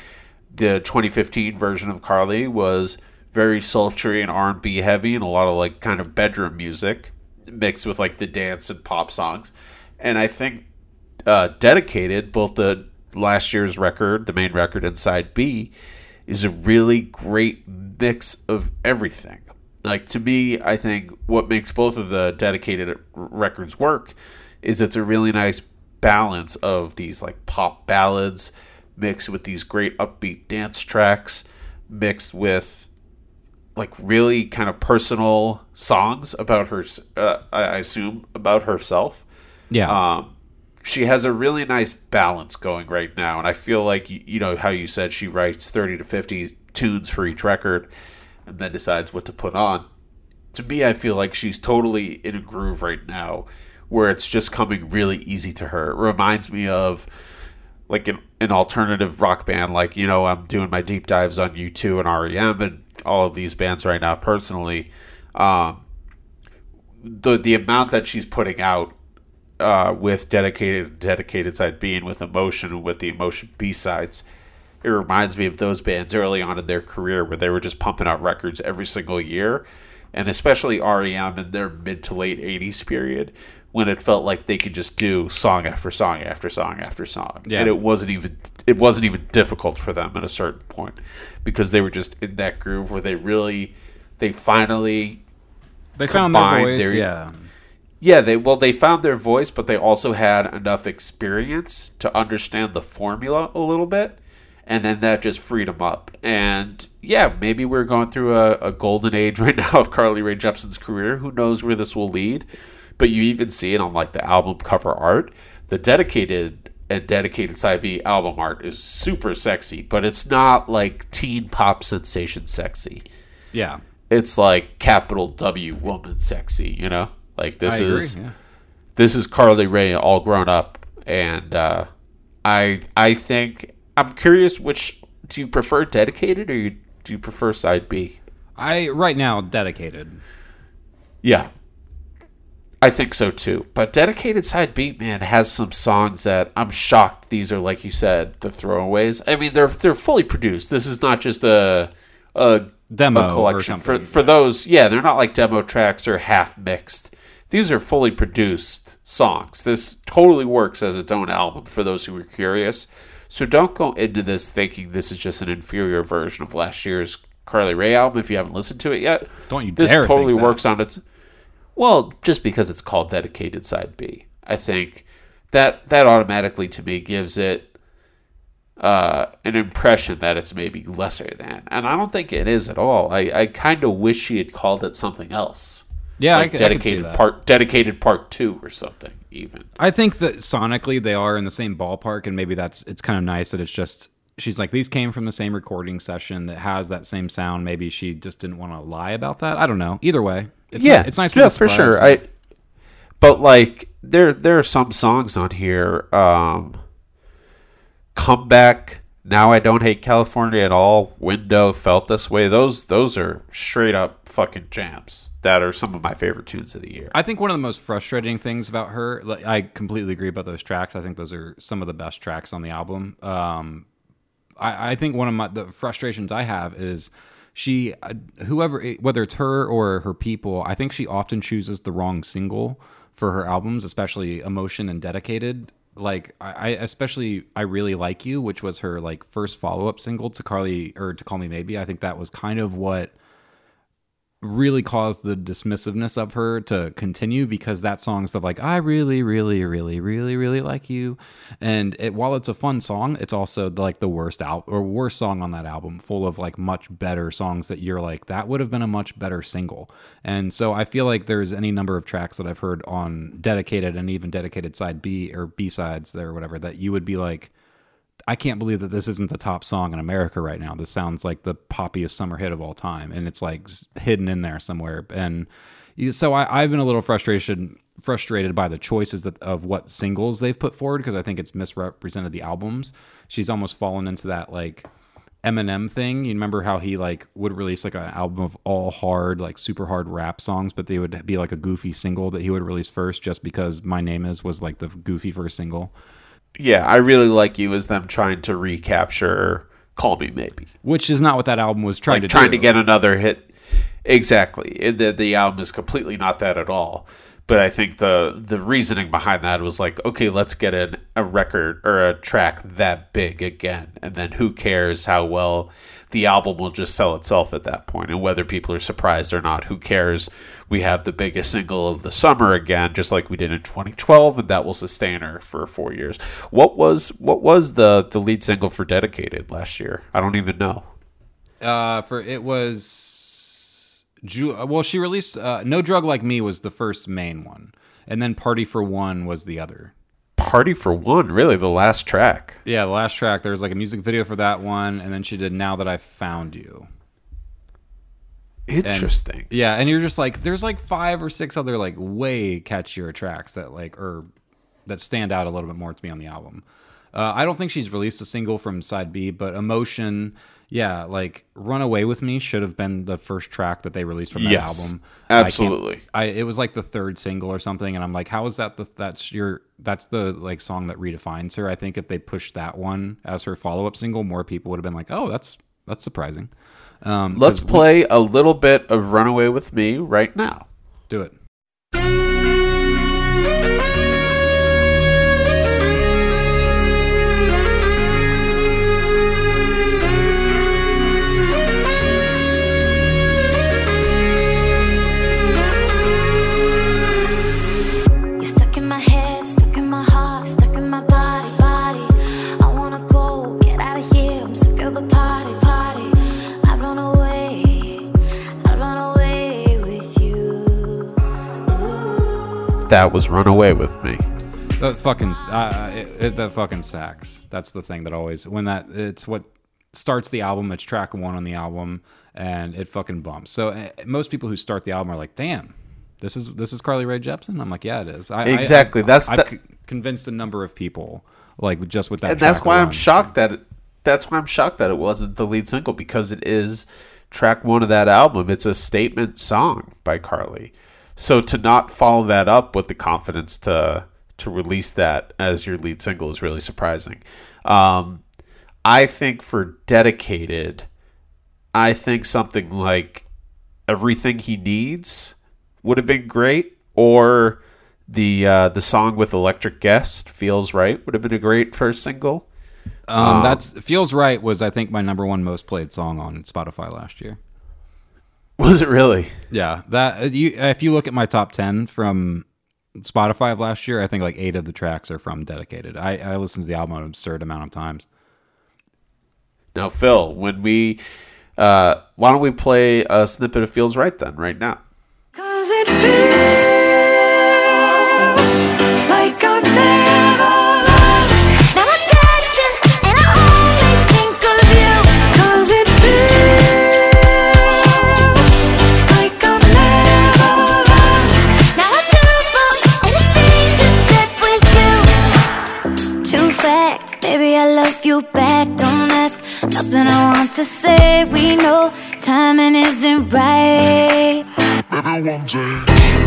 [0.55, 2.97] The 2015 version of Carly was
[3.35, 7.11] very sultry and R&B heavy and a lot of like kind of bedroom music
[7.51, 9.51] mixed with like the dance and pop songs.
[9.99, 10.67] And I think
[11.27, 15.73] uh, dedicated both the last year's record, the main record, and side B,
[16.27, 19.41] is a really great mix of everything.
[19.83, 24.15] Like to me, I think what makes both of the dedicated records work
[24.63, 25.61] is it's a really nice
[26.01, 28.53] balance of these like pop ballads
[28.97, 31.45] mixed with these great upbeat dance tracks
[31.89, 32.84] mixed with
[33.77, 36.85] like really kind of personal songs about her
[37.17, 39.25] uh, i assume about herself.
[39.71, 40.37] Yeah, um,
[40.83, 44.57] she has a really nice balance going right now and i feel like you, know
[44.57, 47.91] how you said she writes 30 to 50 tunes for each record
[48.47, 49.87] and then decides what to put on.
[50.53, 53.47] To me i feel like she's totally in a groove right now
[53.89, 55.91] where it's just coming really easy to her.
[55.91, 57.07] It reminds me of
[57.89, 61.55] like an, an alternative rock band like you know i'm doing my deep dives on
[61.55, 64.87] u2 and rem and all of these bands right now personally
[65.35, 65.85] um,
[67.05, 68.95] the the amount that she's putting out
[69.61, 74.25] uh, with dedicated dedicated side B and with emotion with the emotion B sides.
[74.83, 77.79] It reminds me of those bands early on in their career where they were just
[77.79, 79.65] pumping out records every single year,
[80.13, 83.33] and especially REM in their mid to late '80s period
[83.75, 87.43] when it felt like they could just do song after song after song after song,
[87.45, 87.59] Yeah.
[87.59, 88.37] and it wasn't even
[88.69, 90.95] it wasn't even difficult for them at a certain point
[91.43, 93.75] because they were just in that groove where they really
[94.21, 95.25] they finally
[95.97, 96.79] they found their voice.
[96.79, 97.33] their- yeah,
[97.99, 102.75] yeah, they well they found their voice, but they also had enough experience to understand
[102.75, 104.19] the formula a little bit,
[104.69, 106.13] and then that just freed them up.
[106.23, 110.37] And yeah, maybe we're going through a, a golden age right now of Carly Rae
[110.37, 111.17] Jepsen's career.
[111.17, 112.45] Who knows where this will lead?
[112.99, 115.33] But you even see it on like the album cover art.
[115.69, 121.11] The dedicated and dedicated side B album art is super sexy, but it's not like
[121.11, 123.03] teen pop sensation sexy
[123.55, 123.81] yeah.
[124.11, 127.09] it's like capital W woman sexy, you know?
[127.39, 127.97] Like this I agree.
[127.97, 128.31] is yeah.
[128.97, 131.87] this is Carly Rae all grown up and uh
[132.45, 137.53] I I think I'm curious which do you prefer dedicated or you, do you prefer
[137.53, 138.21] side B?
[138.57, 140.21] I right now dedicated.
[141.23, 141.49] Yeah.
[142.85, 143.67] I think so too.
[143.73, 147.91] But dedicated side B man has some songs that I'm shocked these are like you
[147.91, 149.23] said the throwaways.
[149.27, 150.69] I mean they're they're fully produced.
[150.69, 151.89] This is not just a
[152.35, 154.67] a Demo a collection or for for those.
[154.67, 157.17] Yeah, they're not like demo tracks or half mixed.
[157.49, 159.65] These are fully produced songs.
[159.65, 162.87] This totally works as its own album for those who are curious.
[163.29, 167.17] So don't go into this thinking this is just an inferior version of last year's
[167.47, 169.27] Carly Rae album if you haven't listened to it yet.
[169.49, 171.01] Don't you This totally works on its
[171.77, 174.23] well, just because it's called dedicated side B.
[174.45, 175.05] I think
[175.51, 177.77] that that automatically to me gives it
[178.77, 182.77] uh, an impression that it's maybe lesser than, and I don't think it is at
[182.79, 183.13] all.
[183.13, 185.85] I, I kind of wish she had called it something else,
[186.19, 187.17] Yeah, like I, c- I could see dedicated that.
[187.17, 189.13] part, dedicated part two or something.
[189.31, 193.01] Even I think that sonically they are in the same ballpark, and maybe that's it's
[193.03, 196.47] kind of nice that it's just she's like these came from the same recording session
[196.47, 197.65] that has that same sound.
[197.65, 199.57] Maybe she just didn't want to lie about that.
[199.57, 199.99] I don't know.
[200.03, 201.33] Either way, it's yeah, it's nice.
[201.33, 202.03] For yeah, for sure.
[202.03, 202.21] I,
[203.21, 206.09] but like there there are some songs on here.
[206.13, 206.75] Um,
[208.15, 209.51] Come back now.
[209.51, 211.15] I don't hate California at all.
[211.19, 212.47] Window felt this way.
[212.47, 215.33] Those those are straight up fucking jams.
[215.43, 217.11] That are some of my favorite tunes of the year.
[217.13, 220.47] I think one of the most frustrating things about her, like, I completely agree about
[220.47, 220.95] those tracks.
[220.97, 223.17] I think those are some of the best tracks on the album.
[223.21, 223.87] Um,
[224.57, 227.11] I, I think one of my the frustrations I have is
[227.55, 231.93] she, uh, whoever, whether it's her or her people, I think she often chooses the
[231.93, 232.81] wrong single
[233.15, 235.71] for her albums, especially Emotion and Dedicated.
[235.95, 240.29] Like I, especially I really like you, which was her like first follow up single
[240.31, 241.79] to Carly or to Call Me Maybe.
[241.79, 243.13] I think that was kind of what
[244.45, 249.23] really caused the dismissiveness of her to continue because that song's the like I really
[249.23, 251.17] really really really really like you.
[251.61, 255.17] And it while it's a fun song it's also like the worst out or worst
[255.17, 258.61] song on that album full of like much better songs that you're like that would
[258.61, 259.89] have been a much better single.
[260.23, 263.97] And so I feel like there's any number of tracks that I've heard on dedicated
[263.97, 267.17] and even dedicated side B or B sides there or whatever that you would be
[267.17, 267.51] like
[268.27, 270.75] I can't believe that this isn't the top song in America right now.
[270.75, 273.69] This sounds like the poppiest summer hit of all time, and it's like
[273.99, 275.07] hidden in there somewhere.
[275.11, 275.47] And
[276.11, 280.41] so I, I've been a little frustration frustrated by the choices that, of what singles
[280.41, 282.93] they've put forward because I think it's misrepresented the albums.
[283.29, 284.87] She's almost fallen into that like
[285.45, 286.25] Eminem thing.
[286.25, 289.87] You remember how he like would release like an album of all hard, like super
[289.87, 292.89] hard rap songs, but they would be like a goofy single that he would release
[292.89, 295.95] first, just because "My Name Is" was like the goofy first single.
[296.59, 300.67] Yeah, I really like you as them trying to recapture Call Me Maybe.
[300.83, 302.57] which is not what that album was trying Like to trying do.
[302.57, 303.53] to get another hit.
[304.05, 304.91] Exactly.
[304.91, 307.07] The, the album is completely not that at all.
[307.47, 311.23] But I think the the reasoning behind that was like, okay, let's get an, a
[311.23, 315.71] record or a track that big again, and then who cares how well
[316.15, 319.43] the album will just sell itself at that point, and whether people are surprised or
[319.43, 320.31] not, who cares?
[320.71, 324.39] We have the biggest single of the summer again, just like we did in 2012,
[324.39, 326.17] and that will sustain her for four years.
[326.51, 330.03] What was what was the the lead single for Dedicated last year?
[330.15, 330.85] I don't even know.
[331.61, 336.71] uh, for it was Ju- well, she released uh, "No Drug Like Me" was the
[336.71, 337.73] first main one,
[338.07, 339.95] and then "Party for One" was the other.
[340.55, 342.59] Party for One, really the last track.
[342.65, 345.25] Yeah, the last track there was like a music video for that one, and then
[345.25, 346.87] she did "Now That I Found You."
[348.69, 349.47] Interesting.
[349.51, 353.55] Yeah, and you're just like, there's like five or six other like way catchier tracks
[353.55, 354.27] that like or
[354.87, 356.63] that stand out a little bit more to me on the album.
[357.13, 360.37] Uh, I don't think she's released a single from side B, but Emotion,
[360.69, 364.33] yeah, like Run Away with Me should have been the first track that they released
[364.33, 365.03] from that Yes, album.
[365.31, 366.01] Absolutely.
[366.13, 368.77] I, it was like the third single or something, and I'm like, how is that
[368.77, 371.69] the that's your that's the like song that redefines her?
[371.69, 374.79] I think if they pushed that one as her follow up single, more people would
[374.79, 375.57] have been like, oh, that's
[375.87, 376.49] that's surprising.
[377.03, 380.67] Um, Let's play a little bit of Runaway with Me right now.
[381.09, 381.33] do it.
[412.95, 414.15] That was "Run Away with Me.
[414.79, 417.43] That fucking uh, it, it, that fucking sax.
[417.51, 419.43] That's the thing that always when that it's what
[419.93, 420.71] starts the album.
[420.71, 422.03] It's track one on the album,
[422.37, 423.51] and it fucking bumps.
[423.51, 425.75] So uh, most people who start the album are like, "Damn,
[426.21, 429.03] this is this is Carly Rae Jepsen." I'm like, "Yeah, it is." I, I- Exactly,
[429.03, 431.25] I, that's I've the- convinced a number of people
[431.59, 432.31] like just with that.
[432.31, 433.61] and that's why I'm shocked that it,
[434.05, 436.87] that's why I'm shocked that it wasn't the lead single because it is
[437.31, 438.49] track one of that album.
[438.51, 440.73] It's a statement song by Carly.
[441.17, 444.07] So to not follow that up with the confidence to
[444.37, 447.23] to release that as your lead single is really surprising.
[447.65, 448.25] Um,
[448.85, 450.85] I think for dedicated,
[451.73, 453.27] I think something like
[453.89, 455.37] everything he needs
[455.83, 457.63] would have been great, or
[458.09, 462.03] the uh, the song with Electric Guest feels right would have been a great first
[462.03, 462.49] single.
[463.09, 464.43] Um, that's feels right.
[464.43, 467.39] Was I think my number one most played song on Spotify last year.
[468.59, 469.27] Was it really?
[469.51, 472.45] Yeah, that uh, you if you look at my top ten from
[472.99, 475.97] Spotify of last year, I think like eight of the tracks are from Dedicated.
[475.97, 478.07] I, I listened to the album an absurd amount of times.
[479.75, 481.01] Now, Phil, when we
[481.59, 484.81] uh, why don't we play a snippet of "Feels Right" then, right now?
[485.33, 486.05] Cause it feels
[508.15, 508.69] you back.
[508.77, 511.25] Don't ask, nothing I want to say.
[511.25, 514.45] We know timing isn't right.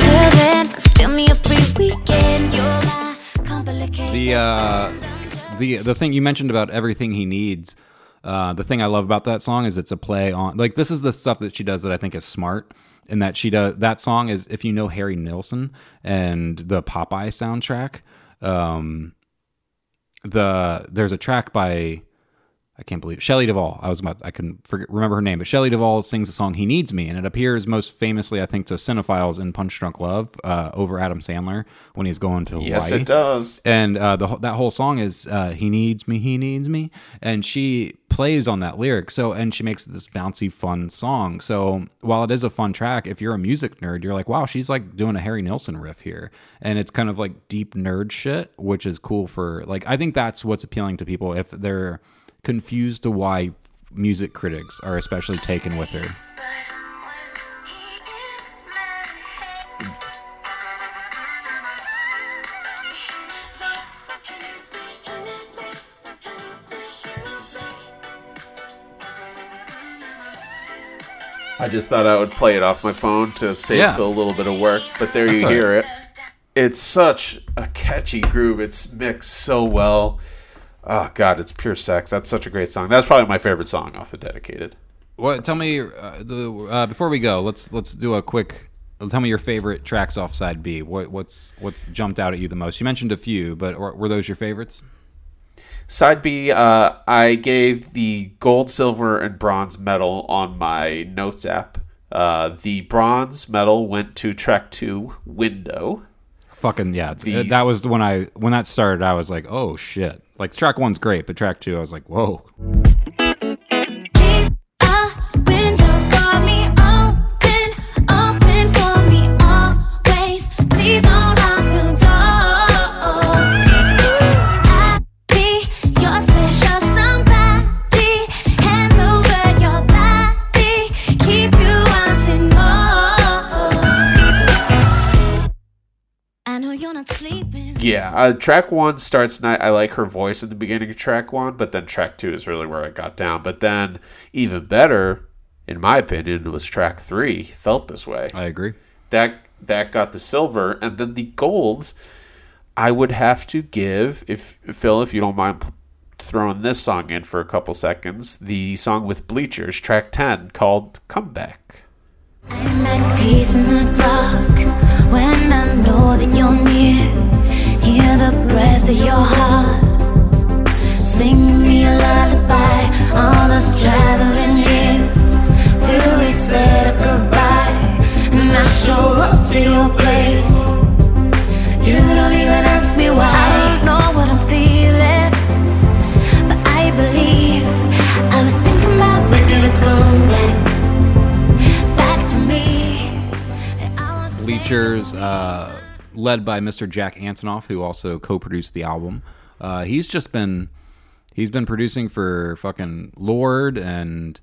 [0.04, 2.54] Till then, steal me a free weekend.
[2.54, 3.16] You're my
[3.46, 4.14] complicated.
[4.14, 7.76] The uh, the the thing you mentioned about everything he needs.
[8.24, 10.92] Uh, the thing I love about that song is it's a play on like this
[10.92, 12.74] is the stuff that she does that I think is smart.
[13.10, 15.72] And that she does that song is if you know Harry Nilsson
[16.04, 18.02] and the Popeye soundtrack.
[18.42, 19.14] Um,
[20.32, 22.02] the there's a track by
[22.80, 23.80] I can't believe Shelley Duvall.
[23.82, 26.54] I was about I couldn't forget, remember her name, but Shelley Duvall sings the song
[26.54, 30.00] "He Needs Me," and it appears most famously, I think, to cinephiles in Punch Drunk
[30.00, 31.66] Love uh, over Adam Sandler
[31.96, 33.62] when he's going to Yes, it does.
[33.66, 37.44] And uh, the that whole song is uh, "He needs me, he needs me," and
[37.44, 39.10] she plays on that lyric.
[39.10, 41.40] So and she makes this bouncy, fun song.
[41.40, 44.46] So while it is a fun track, if you're a music nerd, you're like, wow,
[44.46, 46.30] she's like doing a Harry Nilsson riff here,
[46.62, 49.88] and it's kind of like deep nerd shit, which is cool for like.
[49.88, 52.02] I think that's what's appealing to people if they're
[52.44, 53.52] confused to why
[53.92, 56.06] music critics are especially taken with her.
[71.60, 73.96] I just thought I would play it off my phone to save Yeah.
[73.96, 75.86] Phil a little bit of work, but there you hear it.
[76.56, 78.60] It's such a catchy groove.
[78.60, 80.20] It's mixed so well.
[80.90, 82.10] Oh God, it's pure sex.
[82.10, 82.88] That's such a great song.
[82.88, 84.78] That's probably my favorite song off of Dedicated.
[85.18, 85.44] What?
[85.44, 85.90] Tell me uh,
[86.22, 87.42] the uh, before we go.
[87.42, 88.70] Let's let's do a quick.
[89.10, 90.82] Tell me your favorite tracks off side B.
[90.82, 92.80] What what's what's jumped out at you the most?
[92.80, 94.82] You mentioned a few, but were, were those your favorites?
[95.88, 101.78] Side B, uh, I gave the gold, silver, and bronze medal on my notes app.
[102.12, 106.06] Uh, the bronze medal went to track two, Window.
[106.56, 107.14] Fucking yeah.
[107.14, 109.04] These- That was when I when that started.
[109.04, 110.22] I was like, oh shit.
[110.40, 112.44] Like track one's great, but track two, I was like, whoa.
[137.88, 139.62] Yeah, uh, track one starts night.
[139.62, 142.46] I like her voice in the beginning of track one, but then track two is
[142.46, 143.44] really where I got down.
[143.44, 144.00] But then,
[144.34, 145.30] even better,
[145.68, 147.44] in my opinion, was track three.
[147.44, 148.30] Felt this way.
[148.34, 148.74] I agree.
[149.12, 151.94] That that got the silver, and then the golds.
[152.76, 155.72] I would have to give if Phil, if you don't mind
[156.20, 161.00] throwing this song in for a couple seconds, the song with Bleachers, track ten, called
[161.08, 161.84] "Comeback."
[162.50, 164.60] I'm at peace in the dark
[165.12, 167.28] when I know that you're near.
[167.82, 170.68] Hear the breath of your heart.
[171.04, 172.80] Sing me a lullaby.
[173.14, 175.18] All those traveling years
[175.86, 177.74] till we said a goodbye.
[178.32, 180.54] And I show up to your place.
[181.88, 183.32] You don't even ask me why.
[183.32, 185.32] I don't know what I'm feeling,
[186.50, 187.66] but I believe
[188.36, 190.56] I was thinking about making a comeback
[191.98, 193.22] back to me.
[193.80, 195.77] And I was Bleachers, uh,
[196.18, 196.90] led by Mr.
[196.90, 199.24] Jack Antonoff, who also co-produced the album.
[199.62, 200.70] Uh, he's just been
[201.34, 204.40] he's been producing for fucking Lorde and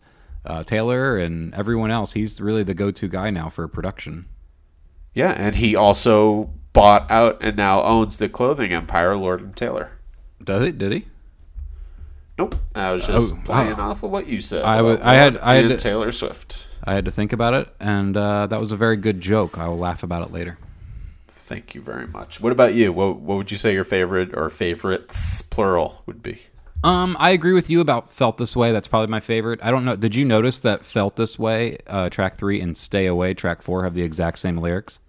[0.47, 2.13] uh, Taylor and everyone else.
[2.13, 4.27] He's really the go-to guy now for production.
[5.15, 9.93] Yeah, and he also bought out and now owns the clothing empire, Lord and Taylor.
[10.43, 10.79] Does it?
[10.79, 11.07] Did he?
[12.39, 12.57] Nope.
[12.75, 13.91] I was just Oh, playing wow.
[13.91, 14.65] off of what you said.
[14.65, 16.67] I would- I had- I had to- Taylor Swift.
[16.83, 19.57] I had to think about it, and uh, that was a very good joke.
[19.57, 20.59] I will laugh about it later.
[21.45, 22.41] Thank you very much.
[22.41, 22.91] What about you?
[22.91, 26.39] What, what would you say your favorite or favorites plural would be?
[26.83, 29.61] Um, I agree with you about "Felt This Way." That's probably my favorite.
[29.63, 29.95] I don't know.
[29.95, 33.85] Did you notice that "Felt This Way" uh, track three and "Stay Away" track four
[33.85, 35.01] have the exact same lyrics?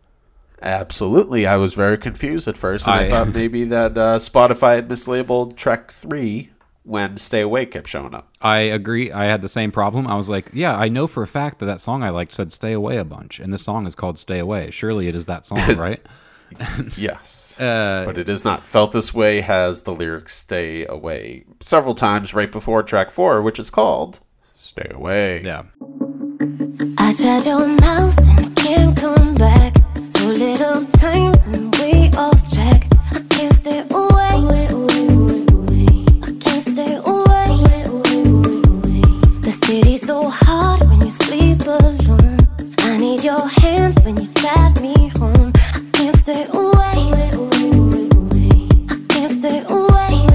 [0.61, 1.45] Absolutely.
[1.45, 4.87] I was very confused at first, and I, I- thought maybe that uh, Spotify had
[4.89, 6.49] mislabeled track three
[6.83, 8.29] when "Stay Away" kept showing up.
[8.41, 9.11] I agree.
[9.11, 10.05] I had the same problem.
[10.07, 12.51] I was like, yeah, I know for a fact that that song I liked said
[12.51, 15.45] "Stay Away" a bunch, and this song is called "Stay Away." Surely it is that
[15.45, 16.01] song, right?
[16.97, 18.65] Yes, Uh, but it is not.
[18.67, 23.59] "Felt This Way" has the lyrics "Stay Away" several times right before track four, which
[23.59, 24.19] is called
[24.53, 25.63] "Stay Away." Yeah.
[26.97, 29.73] I tried your mouth and I can't come back.
[30.17, 32.87] So little time and we off track.
[33.11, 34.35] I can't stay away.
[36.27, 37.51] I can't stay away.
[39.45, 42.37] The city's so hard when you sleep alone.
[42.79, 45.51] I need your hands when you drive me home.
[46.27, 47.11] I can't stay away.
[48.89, 50.25] I can't stay away.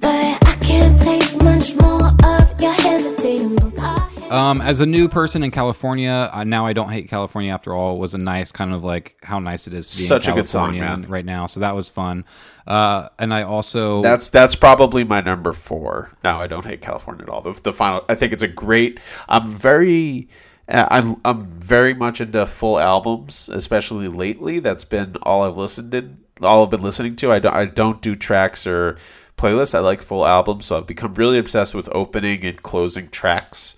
[0.00, 3.54] But I can't take much more of your hesitating.
[3.54, 7.08] Both our hands- Um, as a new person in California, uh, now I don't hate
[7.08, 7.98] California after all.
[7.98, 10.36] Was a nice kind of like how nice it is to be Such in a
[10.36, 11.08] good song, California man.
[11.10, 11.46] right now.
[11.46, 12.24] So that was fun.
[12.66, 16.10] Uh, and I also That's that's probably my number four.
[16.24, 17.42] No, I don't hate California at all.
[17.42, 18.98] The, the final, I think it's a great.
[19.28, 20.32] I'm very, uh,
[20.68, 24.58] I'm I'm very much into full albums, especially lately.
[24.58, 27.32] That's been all I've listened in, all I've been listening to.
[27.32, 28.96] I don't I don't do tracks or
[29.36, 29.74] playlists.
[29.74, 33.76] I like full albums, so I've become really obsessed with opening and closing tracks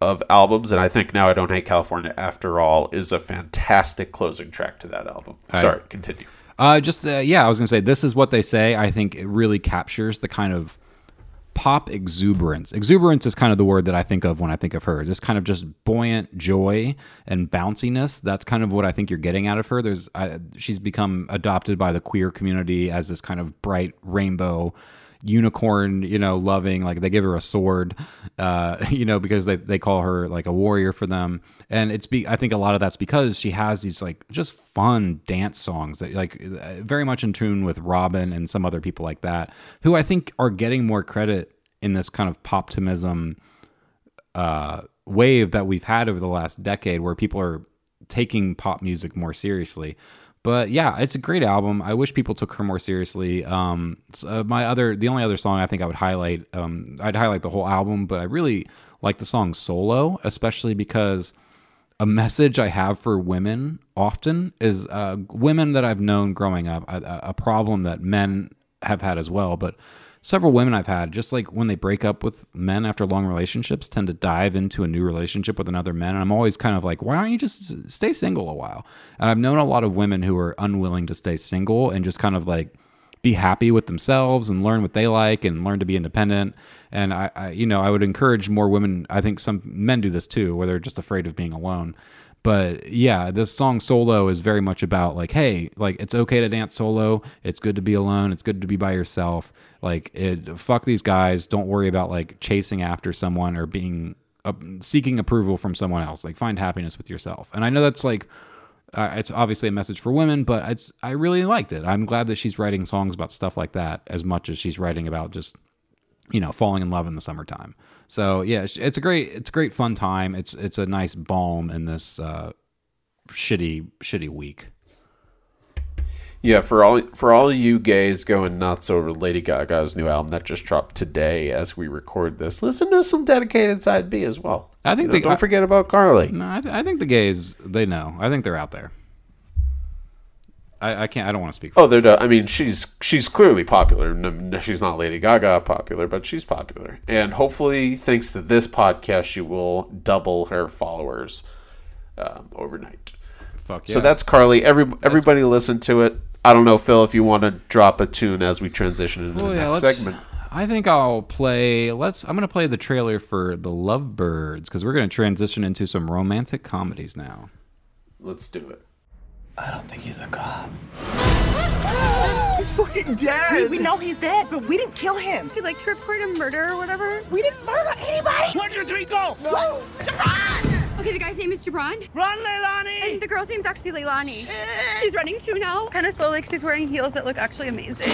[0.00, 0.70] of albums.
[0.70, 4.78] And I think now I don't hate California after all is a fantastic closing track
[4.80, 5.36] to that album.
[5.54, 6.26] Sorry, continue.
[6.58, 8.76] Uh, just uh, yeah, I was gonna say this is what they say.
[8.76, 10.76] I think it really captures the kind of
[11.58, 12.70] pop exuberance.
[12.70, 15.04] Exuberance is kind of the word that I think of when I think of her.
[15.04, 16.94] This kind of just buoyant joy
[17.26, 18.20] and bounciness.
[18.20, 19.82] That's kind of what I think you're getting out of her.
[19.82, 24.72] There's I, she's become adopted by the queer community as this kind of bright rainbow
[25.22, 27.96] unicorn you know loving like they give her a sword
[28.38, 32.06] uh you know because they, they call her like a warrior for them and it's
[32.06, 35.58] be i think a lot of that's because she has these like just fun dance
[35.58, 39.22] songs that like uh, very much in tune with Robyn and some other people like
[39.22, 39.52] that
[39.82, 41.52] who i think are getting more credit
[41.82, 43.36] in this kind of poptimism
[44.34, 47.62] uh, wave that we've had over the last decade where people are
[48.08, 49.96] taking pop music more seriously.
[50.48, 51.82] But yeah, it's a great album.
[51.82, 53.44] I wish people took her more seriously.
[53.44, 56.96] Um, s- uh, my other, the only other song I think I would highlight, um,
[57.02, 58.66] I'd highlight the whole album, but I really
[59.02, 61.34] like the song "Solo," especially because
[62.00, 66.82] a message I have for women often is uh, women that I've known growing up,
[66.88, 68.48] a, a problem that men
[68.80, 69.74] have had as well, but
[70.22, 73.88] several women I've had, just like when they break up with men after long relationships,
[73.88, 76.14] tend to dive into a new relationship with another man.
[76.14, 78.86] And I'm always kind of like, why don't you just stay single a while?
[79.18, 82.18] And I've known a lot of women who are unwilling to stay single and just
[82.18, 82.74] kind of like
[83.22, 86.54] be happy with themselves and learn what they like and learn to be independent.
[86.92, 89.06] And I, I you know, I would encourage more women.
[89.10, 91.96] I think some men do this too, where they're just afraid of being alone.
[92.42, 96.48] But yeah, this song solo is very much about like, hey, like it's okay to
[96.48, 97.22] dance solo.
[97.42, 98.32] It's good to be alone.
[98.32, 99.52] It's good to be by yourself.
[99.80, 101.46] Like, it, fuck these guys.
[101.46, 106.24] Don't worry about like chasing after someone or being uh, seeking approval from someone else.
[106.24, 107.50] Like, find happiness with yourself.
[107.52, 108.26] And I know that's like
[108.94, 111.84] uh, it's obviously a message for women, but it's I really liked it.
[111.84, 115.06] I'm glad that she's writing songs about stuff like that as much as she's writing
[115.06, 115.56] about just
[116.30, 117.74] you know falling in love in the summertime.
[118.06, 120.34] So yeah, it's a great it's a great fun time.
[120.34, 122.52] It's it's a nice balm in this uh,
[123.28, 124.68] shitty shitty week.
[126.40, 130.44] Yeah, for all for all you gays going nuts over Lady Gaga's new album that
[130.44, 134.70] just dropped today as we record this, listen to some dedicated side B as well.
[134.84, 136.28] I think You know, they- don't I- forget about Carly.
[136.30, 138.14] No, I, I think the gays they know.
[138.20, 138.92] I think they're out there.
[140.80, 141.28] I, I can't.
[141.28, 141.74] I don't want to speak.
[141.74, 142.22] For Oh, they're.
[142.22, 144.14] I mean, she's she's clearly popular.
[144.60, 147.00] She's not Lady Gaga popular, but she's popular.
[147.08, 151.42] And hopefully, thanks to this podcast, she will double her followers
[152.16, 153.10] um, overnight.
[153.56, 153.94] fuck yeah.
[153.94, 154.64] So that's Carly.
[154.64, 156.16] Every everybody listen to it.
[156.44, 159.36] I don't know, Phil, if you want to drop a tune as we transition into
[159.44, 160.16] Well, the oh, yeah, next let's- segment.
[160.50, 161.92] I think I'll play.
[161.92, 162.24] Let's.
[162.24, 166.62] I'm gonna play the trailer for the Lovebirds because we're gonna transition into some romantic
[166.62, 167.50] comedies now.
[168.18, 168.80] Let's do it.
[169.58, 170.70] I don't think he's a cop.
[172.56, 173.52] He's fucking dead.
[173.70, 175.50] We, we know he's dead, but we didn't kill him.
[175.50, 177.20] He like to report a murder or whatever.
[177.30, 178.58] We didn't murder anybody.
[178.58, 179.36] One, two, three, go.
[179.42, 179.82] What?
[180.98, 181.06] Run!
[181.06, 182.08] Okay, the guy's name is Jabron.
[182.12, 183.12] Run, Leilani!
[183.12, 184.46] And the girl's name's actually Leilani.
[184.46, 184.56] Shit.
[185.00, 185.86] She's running too now.
[185.88, 188.10] Kind of slow, like she's wearing heels that look actually amazing.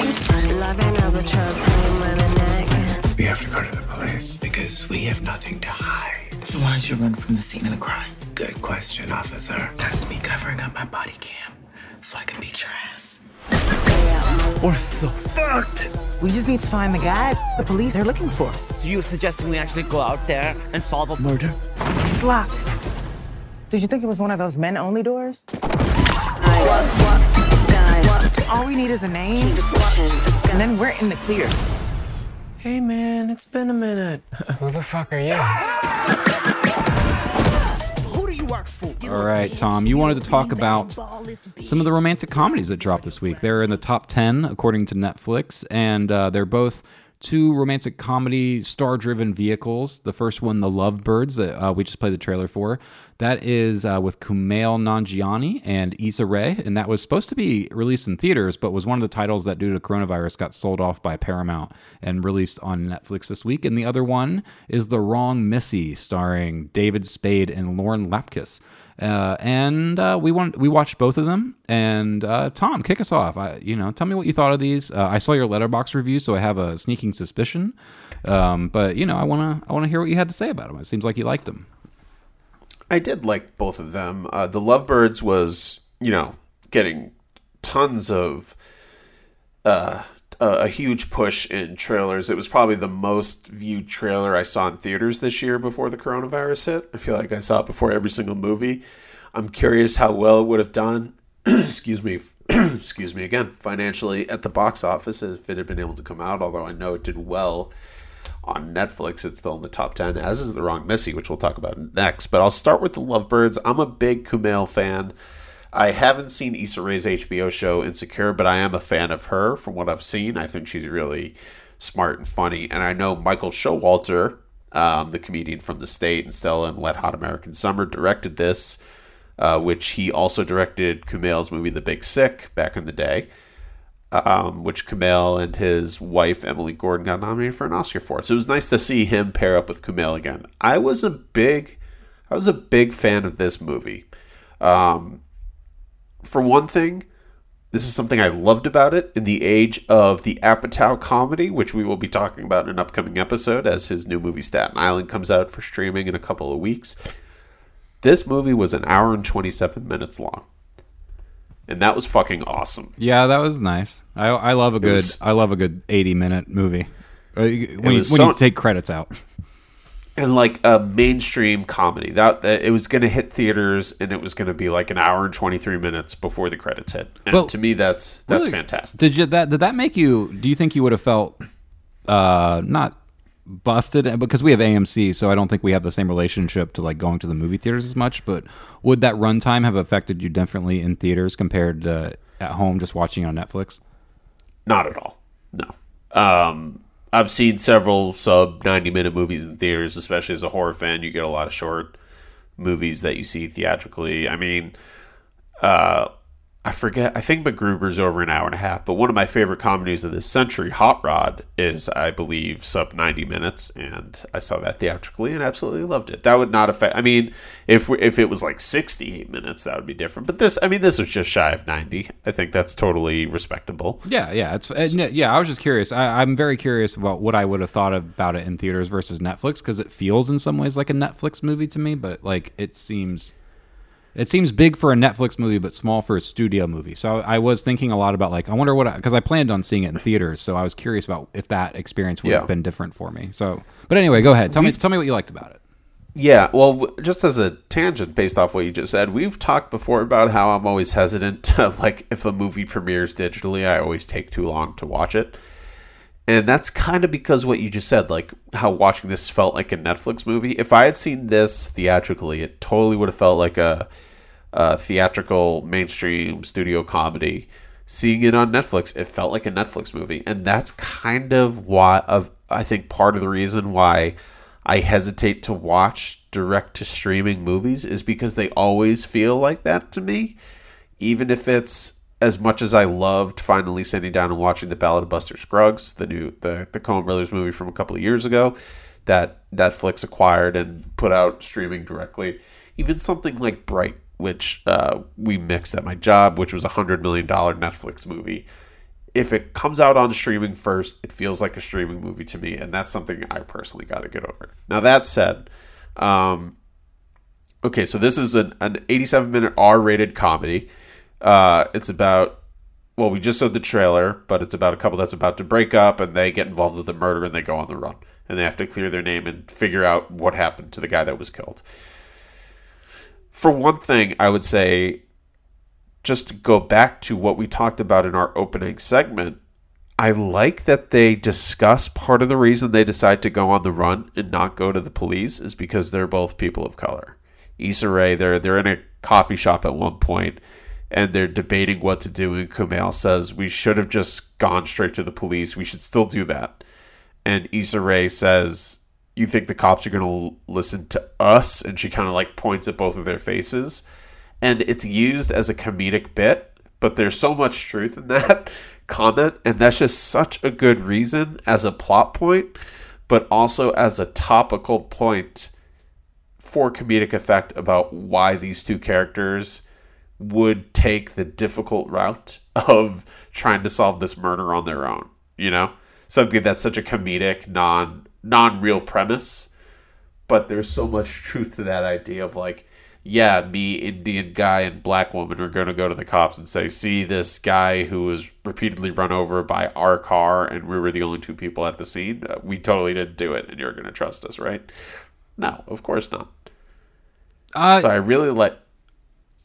[3.16, 6.34] We have to go to the police because we have nothing to hide.
[6.52, 8.10] Why did you run from the scene of the crime?
[8.34, 9.70] Good question, officer.
[9.76, 11.52] That's me covering up my body cam
[12.02, 13.13] so I can beat your ass.
[14.62, 15.88] We're so fucked.
[16.22, 18.52] We just need to find the guy the police are looking for.
[18.80, 21.52] So you suggesting we actually go out there and solve a murder?
[21.76, 22.60] It's locked.
[23.68, 25.42] Did you think it was one of those men only doors?
[28.48, 31.48] All we need is a name, and then we're in the clear.
[32.58, 34.22] Hey man, it's been a minute.
[34.58, 35.93] Who the fuck are you?
[39.10, 40.92] All right, Tom, you wanted to talk about
[41.62, 43.40] some of the romantic comedies that dropped this week.
[43.40, 46.82] They're in the top 10 according to Netflix, and uh, they're both
[47.20, 50.00] two romantic comedy star driven vehicles.
[50.00, 52.78] The first one, The Lovebirds, that uh, we just played the trailer for.
[53.18, 57.68] That is uh, with Kumail Nanjiani and Issa Rae, and that was supposed to be
[57.70, 60.80] released in theaters, but was one of the titles that, due to coronavirus, got sold
[60.80, 63.64] off by Paramount and released on Netflix this week.
[63.64, 68.60] And the other one is The Wrong Missy, starring David Spade and Lauren Lapkus.
[69.00, 71.56] Uh, and uh, we want we watched both of them.
[71.68, 73.36] And uh, Tom, kick us off.
[73.36, 74.90] I, you know, tell me what you thought of these.
[74.90, 77.74] Uh, I saw your Letterboxd review, so I have a sneaking suspicion.
[78.26, 80.68] Um, but you know, I wanna I wanna hear what you had to say about
[80.68, 80.78] them.
[80.78, 81.66] It seems like you liked them.
[82.90, 84.26] I did like both of them.
[84.32, 86.32] Uh, the Lovebirds was, you know,
[86.70, 87.12] getting
[87.62, 88.54] tons of
[89.64, 90.02] uh,
[90.40, 92.30] a, a huge push in trailers.
[92.30, 95.96] It was probably the most viewed trailer I saw in theaters this year before the
[95.96, 96.90] coronavirus hit.
[96.92, 98.82] I feel like I saw it before every single movie.
[99.32, 101.14] I'm curious how well it would have done.
[101.46, 103.50] excuse me, excuse me again.
[103.50, 106.42] Financially at the box office, if it had been able to come out.
[106.42, 107.72] Although I know it did well
[108.46, 109.24] on Netflix.
[109.24, 111.94] It's still in the top 10, as is The Wrong Missy, which we'll talk about
[111.94, 112.28] next.
[112.28, 113.58] But I'll start with The Lovebirds.
[113.64, 115.12] I'm a big Kumail fan.
[115.72, 119.56] I haven't seen Issa Rae's HBO show Insecure, but I am a fan of her
[119.56, 120.36] from what I've seen.
[120.36, 121.34] I think she's really
[121.78, 122.70] smart and funny.
[122.70, 124.38] And I know Michael Showalter,
[124.72, 128.78] um, the comedian from The State and Stella and Wet Hot American Summer, directed this,
[129.38, 133.28] uh, which he also directed Kumail's movie The Big Sick back in the day
[134.24, 138.22] um, which Kumail and his wife Emily Gordon got nominated for an Oscar for.
[138.22, 140.46] So it was nice to see him pair up with Kumail again.
[140.60, 141.78] I was a big,
[142.30, 144.04] I was a big fan of this movie.
[144.60, 145.20] Um,
[146.22, 147.04] for one thing,
[147.72, 151.74] this is something I loved about it in the age of the Apatow comedy, which
[151.74, 155.08] we will be talking about in an upcoming episode as his new movie Staten Island
[155.08, 156.94] comes out for streaming in a couple of weeks.
[158.02, 160.44] This movie was an hour and 27 minutes long.
[161.66, 162.92] And that was fucking awesome.
[162.98, 164.02] Yeah, that was nice.
[164.14, 166.86] I I love a good was- I love a good eighty minute movie.
[167.36, 169.20] Uh, when you, when was you take credits out.
[170.16, 174.20] and like a mainstream comedy that, that it was going to hit theaters and it
[174.20, 177.32] was going to be like an hour and 23 minutes before the credits hit and
[177.34, 178.50] Well, to me that's that's Really?
[178.52, 180.32] fantastic Did you that did that make you?
[180.40, 181.40] Do you think you would have felt
[182.06, 182.96] uh not
[183.46, 186.82] busted because we have AMC, so I don't think we have the same relationship to
[186.82, 188.24] like going to the movie theaters as much.
[188.24, 188.44] But
[188.82, 193.24] would that runtime have affected you differently in theaters compared to at home just watching
[193.24, 193.80] on Netflix?
[194.66, 195.20] not at all
[195.52, 195.64] no
[196.12, 196.80] um
[197.12, 201.10] i've seen several sub 90 minute movies in theaters especially as a horror fan you
[201.10, 201.96] get a lot of short
[202.56, 204.74] movies that you see theatrically i mean
[205.60, 206.08] uh
[206.66, 207.12] I forget.
[207.14, 210.02] I think MacGruber's over an hour and a half, but one of my favorite comedies
[210.02, 214.80] of this century, Hot Rod, is I believe sub ninety minutes, and I saw that
[214.80, 216.22] theatrically and absolutely loved it.
[216.22, 216.96] That would not affect.
[216.96, 217.34] I mean,
[217.66, 220.26] if if it was like sixty eight minutes, that would be different.
[220.26, 222.08] But this, I mean, this was just shy of ninety.
[222.24, 224.00] I think that's totally respectable.
[224.06, 225.34] Yeah, yeah, it's yeah.
[225.34, 225.92] I was just curious.
[225.92, 229.18] I, I'm very curious about what I would have thought about it in theaters versus
[229.18, 232.54] Netflix because it feels in some ways like a Netflix movie to me, but like
[232.56, 233.34] it seems,
[234.14, 236.94] it seems big for a Netflix movie but small for a studio movie.
[236.94, 239.62] So I was thinking a lot about like I wonder what because I, planned on
[239.62, 242.38] seeing it in theaters, so I was curious about if that experience would Yeah.
[242.38, 243.30] have been different for me.
[243.32, 244.52] So, but anyway, go ahead.
[244.52, 245.60] Tell me, We've- tell me what you liked about it.
[246.16, 250.00] Yeah, well, just as a tangent based off what you just said, we've talked before
[250.00, 254.30] about how I'm always hesitant to, like, if a movie premieres digitally, I always take
[254.30, 255.34] too long to watch it.
[256.26, 259.72] And that's kind of because what you just said, like how watching this felt like
[259.72, 260.52] a Netflix movie.
[260.52, 263.88] If I had seen this theatrically, it totally would have felt like a,
[264.52, 267.48] a theatrical mainstream studio comedy.
[267.86, 271.98] Seeing it on Netflix, it felt like a Netflix movie, and that's kind of why
[272.08, 274.14] of I think part of the reason why
[274.64, 279.92] I hesitate to watch direct to streaming movies is because they always feel like that
[279.92, 280.36] to me.
[280.98, 285.02] Even if it's as much as I loved finally sitting down and watching the Ballad
[285.02, 288.24] of Buster Scruggs, the new the the Coen Brothers movie from a couple of years
[288.24, 288.56] ago,
[289.04, 292.40] that Netflix acquired and put out streaming directly.
[292.78, 297.02] even something like Bright, which uh, we mixed at my job, which was a hundred
[297.02, 298.46] million dollar Netflix movie.
[299.14, 302.54] If it comes out on streaming first, it feels like a streaming movie to me,
[302.56, 304.54] and that's something I personally got to get over.
[304.66, 305.50] Now that said,
[305.96, 306.56] um,
[307.62, 310.70] okay, so this is an, an 87 minute R rated comedy.
[311.24, 312.44] Uh, it's about
[312.96, 315.74] well, we just saw the trailer, but it's about a couple that's about to break
[315.74, 317.96] up and they get involved with a murder and they go on the run.
[318.28, 321.02] And they have to clear their name and figure out what happened to the guy
[321.04, 321.62] that was killed.
[323.28, 325.02] For one thing, I would say,
[326.04, 329.40] just go back to what we talked about in our opening segment,
[329.98, 333.72] I like that they discuss part of the reason they decide to go on the
[333.72, 337.16] run and not go to the police is because they're both people of color.
[337.58, 340.40] Issa Rae, they're they're in a coffee shop at one point
[340.94, 342.34] and they're debating what to do.
[342.34, 345.56] And Kumail says we should have just gone straight to the police.
[345.56, 346.64] We should still do that.
[347.26, 348.78] And Issa Rae says,
[349.16, 352.36] "You think the cops are going to listen to us?" And she kind of like
[352.36, 353.82] points at both of their faces,
[354.40, 356.52] and it's used as a comedic bit.
[356.78, 358.50] But there's so much truth in that
[358.86, 362.56] comment, and that's just such a good reason as a plot point,
[363.08, 365.50] but also as a topical point
[366.38, 369.62] for comedic effect about why these two characters
[370.18, 372.38] would take the difficult route
[372.68, 375.08] of trying to solve this murder on their own.
[375.36, 375.72] You know,
[376.08, 379.50] something that's such a comedic, non non real premise,
[380.28, 382.66] but there's so much truth to that idea of like,
[383.02, 386.48] yeah, me, Indian guy, and black woman are going to go to the cops and
[386.48, 390.90] say, see this guy who was repeatedly run over by our car, and we were
[390.90, 392.24] the only two people at the scene.
[392.28, 394.72] Uh, we totally didn't do it, and you're going to trust us, right?
[395.36, 396.32] No, of course not.
[397.54, 398.56] Uh, so I really like.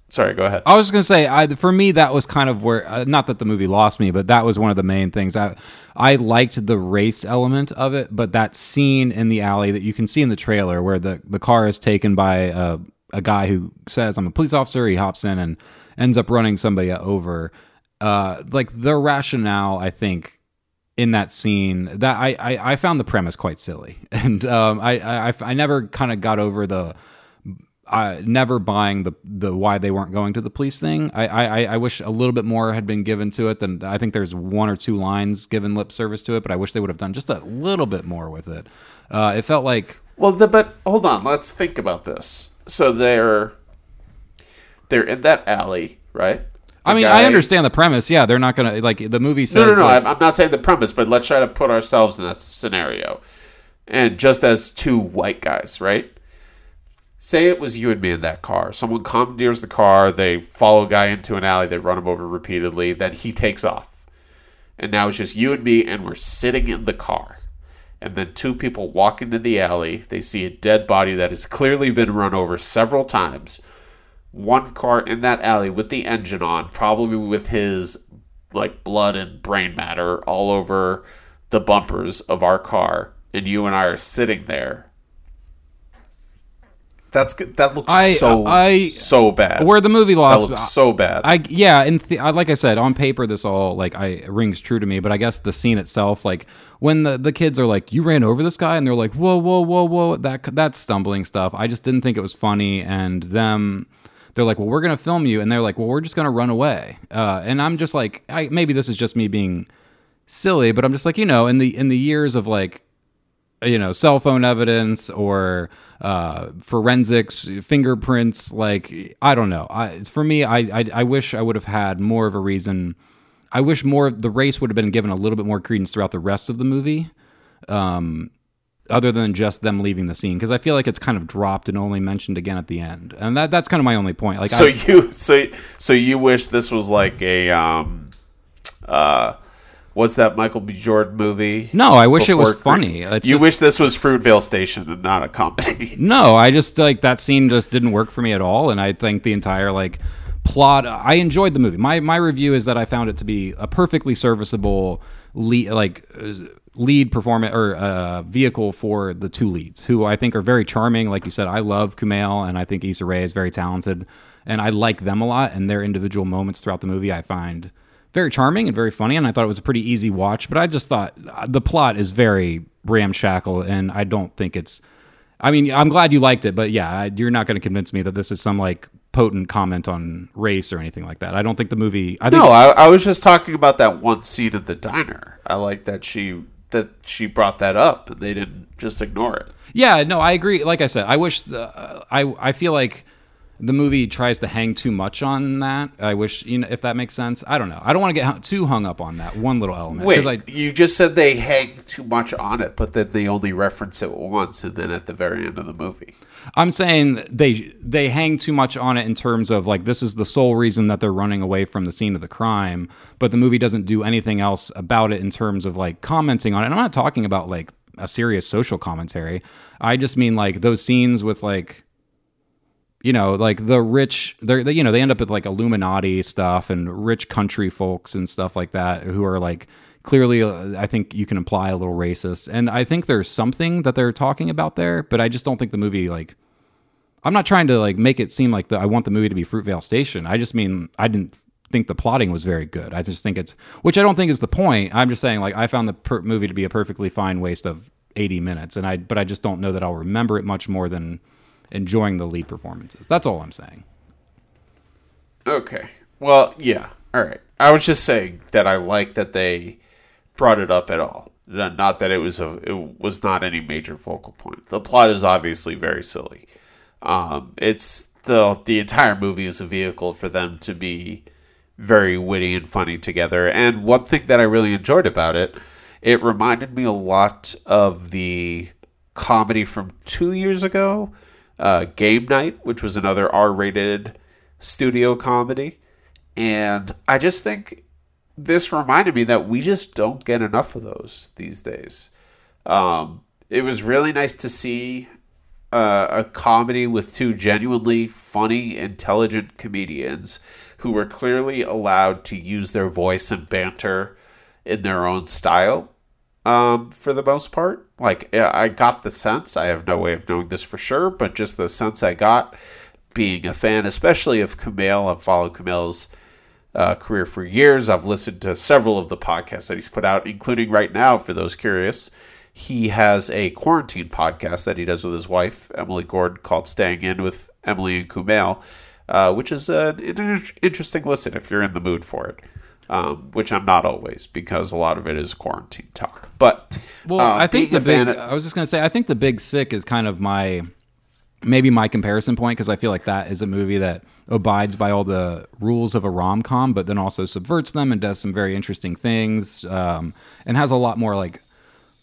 [0.09, 0.63] Sorry, go ahead.
[0.65, 3.27] I was going to say, I for me that was kind of where, uh, not
[3.27, 5.35] that the movie lost me, but that was one of the main things.
[5.35, 5.55] I
[5.95, 9.93] I liked the race element of it, but that scene in the alley that you
[9.93, 12.79] can see in the trailer where the the car is taken by a
[13.13, 14.87] a guy who says I'm a police officer.
[14.87, 15.57] He hops in and
[15.97, 17.51] ends up running somebody over.
[18.01, 20.39] Uh, like the rationale, I think
[20.97, 25.29] in that scene that I, I, I found the premise quite silly, and um, I,
[25.29, 26.95] I I never kind of got over the
[27.89, 31.09] uh, never buying the the why they weren't going to the police thing.
[31.13, 33.59] I, I I wish a little bit more had been given to it.
[33.59, 36.55] Than I think there's one or two lines given lip service to it, but I
[36.55, 38.67] wish they would have done just a little bit more with it.
[39.09, 42.49] Uh, it felt like Well, the, but hold on, let's think about this.
[42.67, 43.53] So they're
[44.89, 46.41] they're in that alley, right?
[46.85, 48.09] I mean guy- I understand the premise.
[48.09, 49.55] Yeah, they're not gonna like the movie says.
[49.55, 49.85] No, no, no.
[49.85, 53.21] like- I'm not saying the premise, but let's try to put ourselves in that scenario.
[53.87, 56.11] And just as two white guys, right?
[57.21, 58.71] Say it was you and me in that car.
[58.71, 60.09] Someone commandeers the car.
[60.09, 61.67] They follow a guy into an alley.
[61.67, 62.93] They run him over repeatedly.
[62.93, 64.09] Then he takes off.
[64.77, 67.39] And now it's just you and me, and we're sitting in the car.
[68.01, 69.97] And then two people walk into the alley.
[69.97, 73.61] They see a dead body that has clearly been run over several times.
[74.31, 77.97] One car in that alley with the engine on, probably with his
[78.53, 81.03] like blood and brain matter all over
[81.49, 84.88] the bumpers of our car, and you and I are sitting there.
[87.11, 87.57] That's good.
[87.57, 89.65] That looks I- so I- so bad.
[89.65, 91.21] where the movie that lost looks so bad.
[91.23, 94.59] I yeah, and th- I- like I said, on paper, this all like I rings
[94.61, 94.99] true to me.
[94.99, 96.45] But I guess the scene itself, like
[96.79, 99.37] when the the kids are like, "You ran over this guy," and they're like, "Whoa,
[99.37, 101.53] whoa, whoa, whoa," that that's stumbling stuff.
[101.55, 103.87] I just didn't think it was funny, and them.
[104.35, 106.51] They're like, well, we're gonna film you, and they're like, well, we're just gonna run
[106.51, 106.99] away.
[107.11, 109.65] Uh, and I'm just like, I, maybe this is just me being
[110.27, 112.83] silly, but I'm just like, you know, in the in the years of like
[113.63, 115.69] you know cell phone evidence or
[116.01, 119.67] uh, forensics fingerprints like i don't know.
[119.69, 122.95] I, for me I, I i wish i would have had more of a reason.
[123.51, 126.11] I wish more the race would have been given a little bit more credence throughout
[126.11, 127.11] the rest of the movie
[127.67, 128.29] um
[128.89, 131.67] other than just them leaving the scene because i feel like it's kind of dropped
[131.67, 133.13] and only mentioned again at the end.
[133.19, 134.39] And that that's kind of my only point.
[134.39, 135.45] Like so I, you so
[135.77, 138.09] so you wish this was like a um
[138.87, 139.33] uh
[139.93, 140.73] what's that Michael B.
[140.73, 141.69] Jordan movie?
[141.73, 143.01] No, I wish it was Cre- funny.
[143.01, 145.95] It's you just- wish this was Fruitvale Station and not a comedy.
[145.99, 148.93] No, I just like that scene just didn't work for me at all, and I
[148.93, 149.99] think the entire like
[150.43, 150.85] plot.
[150.87, 151.77] I enjoyed the movie.
[151.77, 155.01] My my review is that I found it to be a perfectly serviceable
[155.33, 156.33] lead, like uh,
[156.75, 161.09] lead performance or uh, vehicle for the two leads, who I think are very charming.
[161.09, 164.05] Like you said, I love Kumail, and I think Issa Rae is very talented,
[164.45, 165.51] and I like them a lot.
[165.53, 167.71] And their individual moments throughout the movie, I find
[168.13, 170.49] very charming and very funny, and I thought it was a pretty easy watch.
[170.49, 174.81] But I just thought uh, the plot is very ramshackle, and I don't think it's.
[175.41, 177.93] I mean, I'm glad you liked it, but yeah, I- you're not going to convince
[177.93, 181.33] me that this is some like potent comment on race or anything like that.
[181.33, 182.17] I don't think the movie.
[182.21, 185.39] I think no, I, I was just talking about that one scene at the diner.
[185.47, 189.47] I like that she that she brought that up and they didn't just ignore it.
[189.73, 190.63] Yeah, no, I agree.
[190.63, 193.05] Like I said, I wish the uh, I I feel like
[193.59, 195.91] the movie tries to hang too much on that.
[195.99, 197.43] I wish you know if that makes sense.
[197.45, 197.81] I don't know.
[197.81, 200.05] I don't want to get too hung up on that one little element.
[200.05, 203.51] Wait, I, you just said they hang too much on it, but then they only
[203.51, 206.15] reference it once, and then at the very end of the movie.
[206.55, 210.15] I'm saying they they hang too much on it in terms of like this is
[210.15, 212.87] the sole reason that they're running away from the scene of the crime,
[213.19, 216.63] but the movie doesn't do anything else about it in terms of like commenting on
[216.63, 216.67] it.
[216.67, 219.43] And I'm not talking about like a serious social commentary.
[219.81, 221.83] I just mean like those scenes with like
[223.01, 226.21] you know, like the rich, they're, they, you know, they end up with like Illuminati
[226.21, 229.67] stuff and rich country folks and stuff like that who are like
[230.03, 232.49] clearly, uh, I think you can imply a little racist.
[232.51, 235.71] And I think there's something that they're talking about there, but I just don't think
[235.71, 236.35] the movie, like,
[237.23, 239.35] I'm not trying to like make it seem like the, I want the movie to
[239.35, 240.25] be Fruitvale Station.
[240.25, 241.39] I just mean, I didn't
[241.71, 242.93] think the plotting was very good.
[242.93, 244.93] I just think it's, which I don't think is the point.
[244.95, 247.65] I'm just saying, like, I found the per- movie to be a perfectly fine waste
[247.65, 248.75] of 80 minutes.
[248.75, 251.19] And I, but I just don't know that I'll remember it much more than
[251.71, 253.07] enjoying the lead performances.
[253.07, 253.83] That's all I'm saying.
[255.45, 255.87] Okay.
[256.19, 256.89] Well, yeah.
[257.13, 257.41] All right.
[257.59, 259.79] I was just saying that I like that they
[260.35, 261.27] brought it up at all.
[261.47, 264.67] Not that it was a it was not any major focal point.
[264.67, 266.45] The plot is obviously very silly.
[267.01, 271.23] Um, it's the the entire movie is a vehicle for them to be
[271.79, 273.47] very witty and funny together.
[273.47, 275.55] And one thing that I really enjoyed about it,
[276.01, 278.69] it reminded me a lot of the
[279.13, 281.11] comedy from two years ago,
[281.59, 284.17] uh, Game Night, which was another R-rated
[284.57, 285.79] studio comedy.
[286.35, 287.83] And I just think
[288.37, 292.11] this reminded me that we just don't get enough of those these days.
[292.65, 295.09] Um, it was really nice to see
[295.71, 300.39] uh, a comedy with two genuinely funny, intelligent comedians
[300.79, 304.17] who were clearly allowed to use their voice and banter
[304.65, 305.91] in their own style
[306.45, 307.87] um, for the most part.
[307.99, 311.35] Like, I got the sense, I have no way of knowing this for sure, but
[311.35, 312.55] just the sense I got
[313.13, 315.11] being a fan, especially of Kumail.
[315.11, 316.07] I've followed Kumail's
[316.73, 317.89] uh, career for years.
[317.89, 321.33] I've listened to several of the podcasts that he's put out, including right now, for
[321.33, 322.11] those curious.
[322.53, 327.03] He has a quarantine podcast that he does with his wife, Emily Gordon, called Staying
[327.03, 328.61] In with Emily and Kumail,
[329.07, 332.39] uh, which is an inter- interesting listen if you're in the mood for it.
[332.91, 336.29] Um, which I'm not always because a lot of it is quarantine talk.
[336.39, 336.75] But
[337.05, 338.07] Well, uh, I think the big.
[338.07, 340.63] of- I was just gonna say, I think the Big Sick is kind of my
[341.43, 344.89] maybe my comparison point because I feel like that is a movie that abides by
[344.89, 348.33] all the rules of a rom com, but then also subverts them and does some
[348.33, 350.13] very interesting things, um,
[350.47, 351.41] and has a lot more like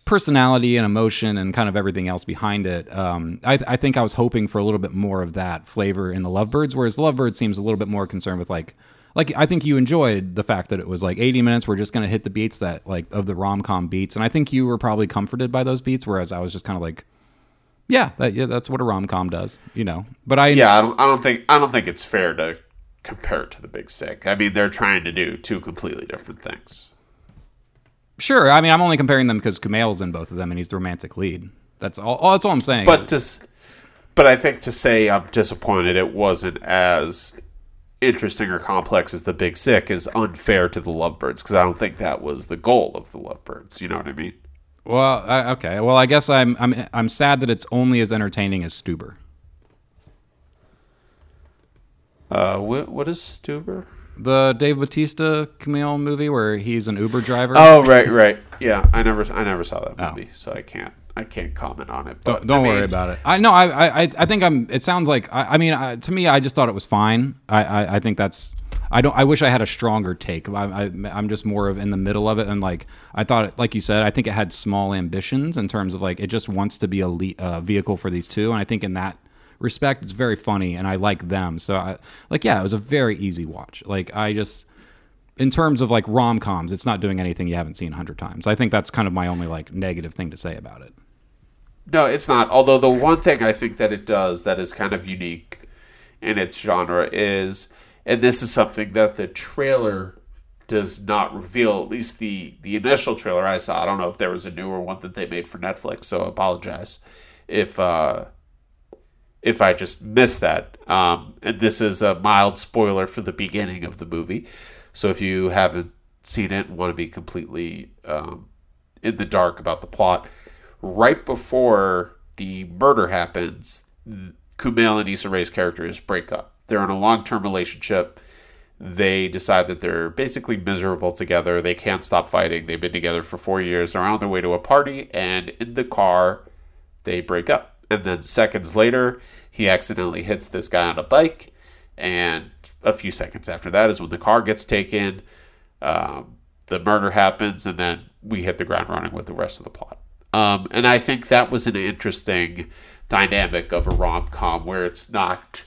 [0.05, 2.97] personality and emotion and kind of everything else behind it.
[2.97, 6.13] Um, I, I think I was hoping for a little bit more of that flavor
[6.13, 8.75] in the Lovebirds, whereas Lovebirds seems a little bit more concerned with like.
[9.17, 11.67] Like I think you enjoyed the fact that it was like 80 minutes.
[11.67, 14.29] We're just gonna hit the beats that like of the rom com beats, and I
[14.29, 17.07] think you were probably comforted by those beats, whereas I was just kind of like,
[17.89, 20.05] yeah, that, yeah, that's what a rom com does, you know.
[20.27, 22.59] But I yeah, I don't, I don't think I don't think it's fair to
[23.05, 24.27] compare it to the Big Sick.
[24.27, 26.93] I mean, they're trying to do two completely different things.
[28.19, 28.51] sure.
[28.51, 30.77] I mean, I'm only comparing them because Kumail's in both of them, and he's the
[30.77, 31.49] romantic lead.
[31.79, 32.17] That's all.
[32.17, 32.85] all that's all I'm saying.
[32.85, 33.49] But to,
[34.15, 37.33] but I think to say I'm disappointed it wasn't as
[38.01, 41.77] interesting or complex as the Big Sick is unfair to the Lovebirds because I don't
[41.79, 43.81] think that was the goal of the Lovebirds.
[43.81, 44.35] You know what I mean?
[44.85, 45.81] well, I, okay.
[45.81, 49.15] Well, I guess I'm I'm I'm sad that it's only as entertaining as Stuber.
[52.31, 53.87] Uh, what what is Stuber?
[54.19, 57.55] The Dave Batista Kumail movie where he's an Uber driver.
[57.57, 58.39] Oh, right, right.
[58.61, 60.15] Yeah, I never I never saw that Oh.
[60.17, 62.19] movie, so I can't I can't comment on it.
[62.23, 63.19] But Don't, don't I worry about it.
[63.25, 63.51] I know.
[63.51, 64.69] I, I I think I'm.
[64.71, 65.33] It sounds like.
[65.33, 67.37] I, I mean, I, to me, I just thought it was fine.
[67.49, 68.55] I, I I think that's.
[68.91, 69.17] I don't.
[69.17, 70.49] I wish I had a stronger take.
[70.49, 73.47] I, I I'm just more of in the middle of it, and like I thought,
[73.47, 76.27] it, like you said, I think it had small ambitions in terms of like it
[76.27, 78.93] just wants to be a le- uh, vehicle for these two, and I think in
[78.93, 79.17] that
[79.59, 81.59] respect, it's very funny, and I like them.
[81.59, 81.97] So I
[82.29, 83.83] like, yeah, it was a very easy watch.
[83.87, 84.67] Like I just.
[85.39, 88.17] In terms of like rom coms, it's not doing anything you haven't seen a hundred
[88.17, 88.47] times.
[88.47, 90.95] I think that's kind of my only like negative thing to say about it.
[91.93, 92.51] No, it's not.
[92.51, 95.61] Although the one thing I think that it does that is kind of unique
[96.21, 97.73] in its genre is,
[98.05, 100.21] and this is something that the trailer
[100.67, 101.83] does not reveal.
[101.83, 103.83] At least the the initial trailer I saw.
[103.83, 106.05] I don't know if there was a newer one that they made for Netflix.
[106.05, 106.99] So I apologize
[107.47, 108.27] if uh,
[109.43, 110.77] if I just missed that.
[110.89, 114.47] Um, and this is a mild spoiler for the beginning of the movie.
[114.93, 115.93] So if you haven't
[116.23, 118.49] seen it and want to be completely um,
[119.03, 120.27] in the dark about the plot,
[120.83, 123.93] right before the murder happens,
[124.59, 126.53] Kumail and Issa Rae's characters break up.
[126.67, 128.21] They're in a long term relationship.
[128.79, 131.63] They decide that they're basically miserable together.
[131.63, 132.67] They can't stop fighting.
[132.67, 133.93] They've been together for four years.
[133.93, 136.43] They're on their way to a party, and in the car,
[137.05, 137.73] they break up.
[137.89, 139.21] and then seconds later,
[139.51, 141.53] he accidentally hits this guy on a bike,
[141.97, 145.23] and a few seconds after that is when the car gets taken.
[145.81, 146.37] Um,
[146.67, 149.71] the murder happens, and then we hit the ground running with the rest of the
[149.71, 149.99] plot.
[150.33, 152.71] Um, and I think that was an interesting
[153.09, 155.65] dynamic of a rom com where it's not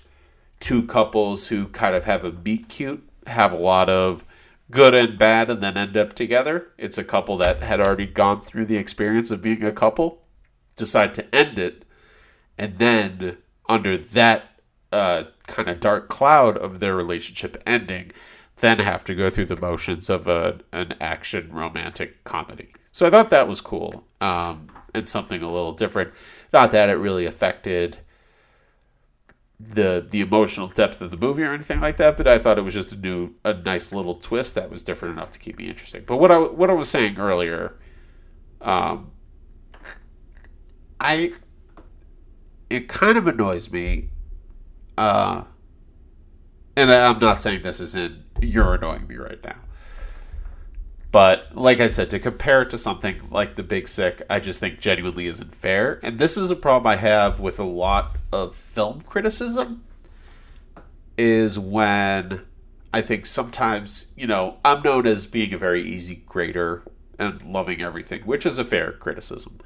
[0.60, 4.24] two couples who kind of have a meet cute, have a lot of
[4.72, 6.68] good and bad, and then end up together.
[6.78, 10.22] It's a couple that had already gone through the experience of being a couple,
[10.76, 11.86] decide to end it,
[12.58, 13.38] and then
[13.68, 14.44] under that
[14.92, 18.12] uh, kind of dark cloud of their relationship ending,
[18.58, 22.74] then have to go through the motions of a, an action romantic comedy.
[22.92, 26.12] So I thought that was cool um, and something a little different.
[26.52, 28.00] Not that it really affected
[29.60, 32.62] the the emotional depth of the movie or anything like that, but I thought it
[32.62, 35.68] was just a new, a nice little twist that was different enough to keep me
[35.68, 36.06] interested.
[36.06, 37.76] But what I what I was saying earlier,
[38.62, 39.12] um,
[41.00, 41.34] I
[42.70, 44.10] it kind of annoys me,
[44.98, 45.44] uh,
[46.78, 49.58] and I, I'm not saying this is in you're annoying me right now.
[51.12, 54.60] But like I said, to compare it to something like The Big Sick, I just
[54.60, 56.00] think genuinely isn't fair.
[56.04, 59.84] And this is a problem I have with a lot of film criticism
[61.18, 62.46] is when
[62.94, 66.84] I think sometimes, you know, I'm known as being a very easy grader
[67.18, 69.60] and loving everything, which is a fair criticism.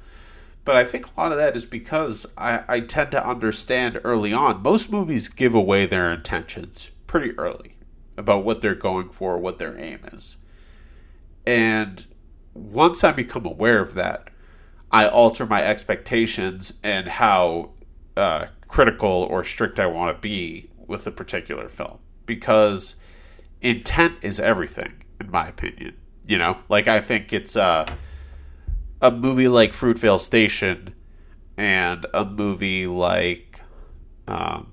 [0.64, 4.32] But I think a lot of that is because I, I tend to understand early
[4.32, 4.62] on.
[4.62, 7.76] Most movies give away their intentions pretty early
[8.16, 10.38] about what they're going for, what their aim is.
[11.46, 12.04] And
[12.54, 14.30] once I become aware of that,
[14.90, 17.70] I alter my expectations and how
[18.16, 22.96] uh, critical or strict I want to be with a particular film because
[23.60, 25.96] intent is everything, in my opinion.
[26.26, 27.86] You know, like I think it's uh,
[29.00, 30.94] a movie like Fruitvale Station
[31.56, 33.60] and a movie like
[34.26, 34.72] um,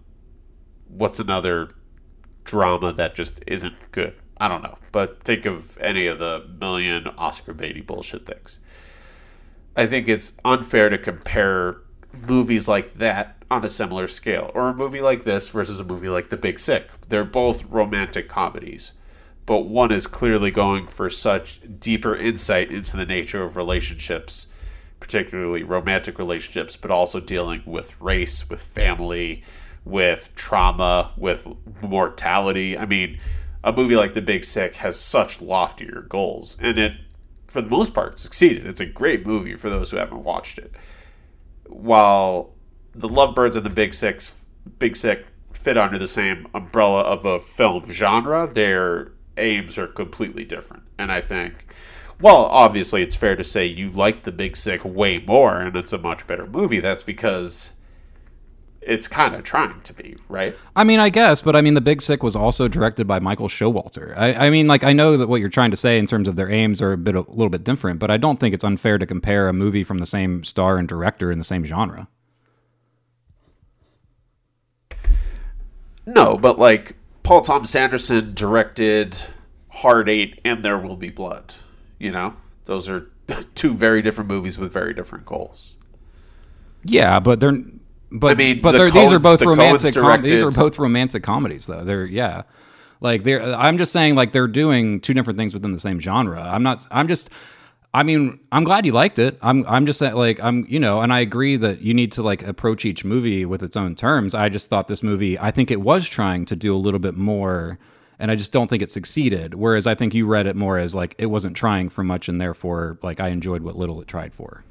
[0.87, 1.67] what's another
[2.43, 4.15] drama that just isn't good.
[4.41, 8.57] I don't know, but think of any of the million Oscar baity bullshit things.
[9.77, 11.77] I think it's unfair to compare
[12.27, 16.09] movies like that on a similar scale, or a movie like this versus a movie
[16.09, 16.89] like The Big Sick.
[17.07, 18.93] They're both romantic comedies,
[19.45, 24.47] but one is clearly going for such deeper insight into the nature of relationships,
[24.99, 29.43] particularly romantic relationships, but also dealing with race, with family,
[29.85, 31.47] with trauma, with
[31.83, 32.75] mortality.
[32.75, 33.19] I mean,
[33.63, 36.97] a movie like The Big Sick has such loftier goals, and it,
[37.47, 38.65] for the most part, succeeded.
[38.65, 40.73] It's a great movie for those who haven't watched it.
[41.67, 42.53] While
[42.93, 44.45] The Lovebirds and The Big Six,
[44.79, 50.43] Big Sick fit under the same umbrella of a film genre, their aims are completely
[50.43, 50.83] different.
[50.97, 51.73] And I think,
[52.19, 55.93] well, obviously, it's fair to say you like The Big Sick way more, and it's
[55.93, 56.79] a much better movie.
[56.79, 57.73] That's because
[58.81, 60.55] it's kind of trying to be, right?
[60.75, 63.47] I mean, I guess, but I mean, The Big Sick was also directed by Michael
[63.47, 64.17] Showalter.
[64.17, 66.35] I, I mean, like, I know that what you're trying to say in terms of
[66.35, 68.97] their aims are a bit, a little bit different, but I don't think it's unfair
[68.97, 72.07] to compare a movie from the same star and director in the same genre.
[76.05, 79.15] No, but like Paul Thomas Anderson directed
[79.69, 81.53] Hard Eight and There Will Be Blood.
[81.99, 82.35] You know,
[82.65, 83.11] those are
[83.55, 85.77] two very different movies with very different goals.
[86.83, 87.61] Yeah, but they're,
[88.11, 89.95] but I mean, but the they're, these are both the romantic.
[89.95, 91.83] Com- these are both romantic comedies, though.
[91.83, 92.43] They're yeah,
[92.99, 93.41] like they're.
[93.55, 96.41] I'm just saying, like they're doing two different things within the same genre.
[96.41, 96.85] I'm not.
[96.91, 97.29] I'm just.
[97.93, 99.37] I mean, I'm glad you liked it.
[99.41, 99.65] I'm.
[99.65, 100.65] I'm just saying, like I'm.
[100.67, 103.77] You know, and I agree that you need to like approach each movie with its
[103.77, 104.35] own terms.
[104.35, 105.39] I just thought this movie.
[105.39, 107.79] I think it was trying to do a little bit more.
[108.19, 109.55] And I just don't think it succeeded.
[109.55, 112.39] Whereas I think you read it more as like it wasn't trying for much, and
[112.39, 114.63] therefore like I enjoyed what little it tried for.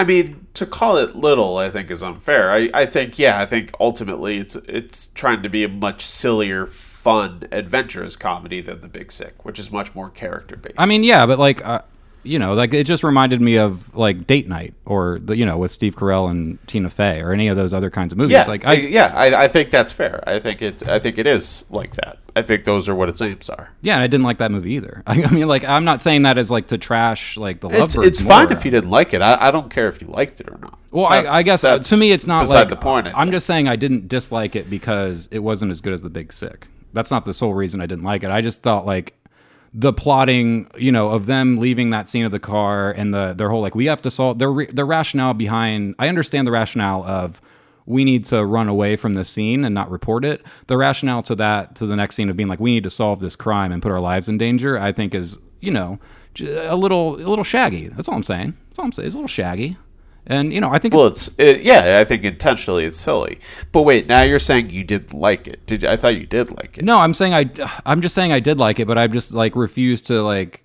[0.00, 2.50] I mean, to call it little, I think is unfair.
[2.50, 6.64] I, I think, yeah, I think ultimately it's it's trying to be a much sillier,
[6.66, 10.76] fun, adventurous comedy than The Big Sick, which is much more character based.
[10.78, 11.82] I mean, yeah, but like, uh,
[12.22, 15.56] you know, like it just reminded me of like Date Night or the, you know,
[15.56, 18.32] with Steve Carell and Tina Fey or any of those other kinds of movies.
[18.32, 20.22] yeah, like, I, I, yeah, I, I think that's fair.
[20.26, 22.18] I think it, I think it is like that.
[22.36, 23.70] I think those are what its aims are.
[23.82, 25.02] yeah, and I didn't like that movie either.
[25.06, 28.06] I, mean, like, I'm not saying that as like to trash like the It's, Lovebirds.
[28.06, 29.22] it's fine if you didn't like it.
[29.22, 30.78] I, I don't care if you liked it or not.
[30.90, 33.06] Well, I, I guess uh, to me, it's not beside like the point.
[33.06, 36.10] I I'm just saying I didn't dislike it because it wasn't as good as The
[36.10, 36.66] Big Sick.
[36.92, 38.30] That's not the sole reason I didn't like it.
[38.30, 39.14] I just thought like
[39.72, 43.50] the plotting, you know, of them leaving that scene of the car and the their
[43.50, 45.94] whole like we have to solve their their rationale behind.
[45.98, 47.40] I understand the rationale of
[47.86, 50.44] we need to run away from this scene and not report it.
[50.66, 53.20] The rationale to that to the next scene of being like we need to solve
[53.20, 54.78] this crime and put our lives in danger.
[54.78, 55.98] I think is you know
[56.40, 57.88] a little a little shaggy.
[57.88, 58.56] That's all I'm saying.
[58.68, 59.06] That's all I'm saying.
[59.06, 59.76] It's a little shaggy.
[60.30, 61.98] And you know, I think Well, it's it, yeah.
[62.00, 63.40] I think intentionally it's silly.
[63.72, 65.66] But wait, now you're saying you didn't like it?
[65.66, 66.84] Did you, I thought you did like it?
[66.84, 67.50] No, I'm saying I.
[67.84, 70.62] I'm just saying I did like it, but I just like refuse to like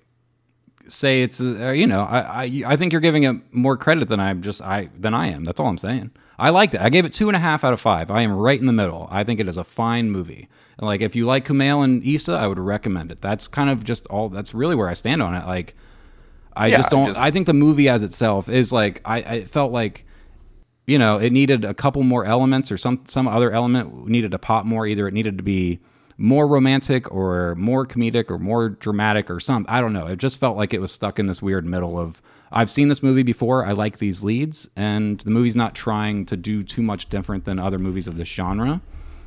[0.86, 1.40] say it's.
[1.40, 4.62] Uh, you know, I, I I think you're giving it more credit than I'm just
[4.62, 5.42] I than I am.
[5.42, 6.12] That's all I'm saying.
[6.38, 6.80] I liked it.
[6.80, 8.08] I gave it two and a half out of five.
[8.08, 9.08] I am right in the middle.
[9.10, 10.48] I think it is a fine movie.
[10.78, 13.20] Like, if you like Kumail and Issa, I would recommend it.
[13.20, 14.28] That's kind of just all.
[14.28, 15.46] That's really where I stand on it.
[15.46, 15.74] Like,
[16.56, 17.06] I Yeah, just don't.
[17.06, 19.00] just- I think the movie as itself is like.
[19.04, 20.04] I, I felt like
[20.86, 24.38] you know, it needed a couple more elements or some some other element needed to
[24.38, 24.86] pop more.
[24.86, 25.80] Either it needed to be
[26.18, 29.68] more romantic or more comedic or more dramatic or something.
[29.70, 30.06] I don't know.
[30.06, 32.22] It just felt like it was stuck in this weird middle of
[32.52, 33.66] I've seen this movie before.
[33.66, 37.58] I like these leads, and the movie's not trying to do too much different than
[37.58, 38.80] other movies of this genre,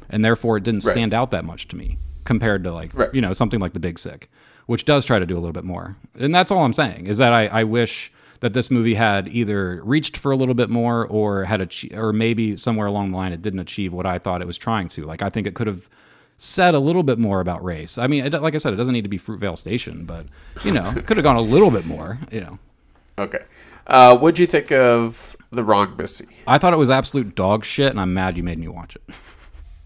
[0.10, 0.94] and therefore it didn't Right.
[0.94, 3.14] stand out that much to me compared to like Right.
[3.14, 4.32] you know something like The Big Sick,
[4.70, 5.96] which does try to do a little bit more.
[6.20, 9.82] And that's all I'm saying is that I, I wish that this movie had either
[9.84, 13.34] reached for a little bit more or had achieved, or maybe somewhere along the line
[13.34, 15.06] it didn't achieve what I thought it was trying to.
[15.06, 15.90] Like I think it could have
[16.38, 17.98] said a little bit more about race.
[17.98, 20.28] I mean, it, like I said, it doesn't need to be Fruitvale Station, but
[20.64, 22.20] you know, it could have gone a little bit more.
[22.32, 22.60] You know,
[23.18, 23.44] Okay.
[23.88, 26.28] Uh, what'd you think of the wrong Missy?
[26.46, 29.02] I thought it was absolute dog shit, and I'm mad you made me watch it.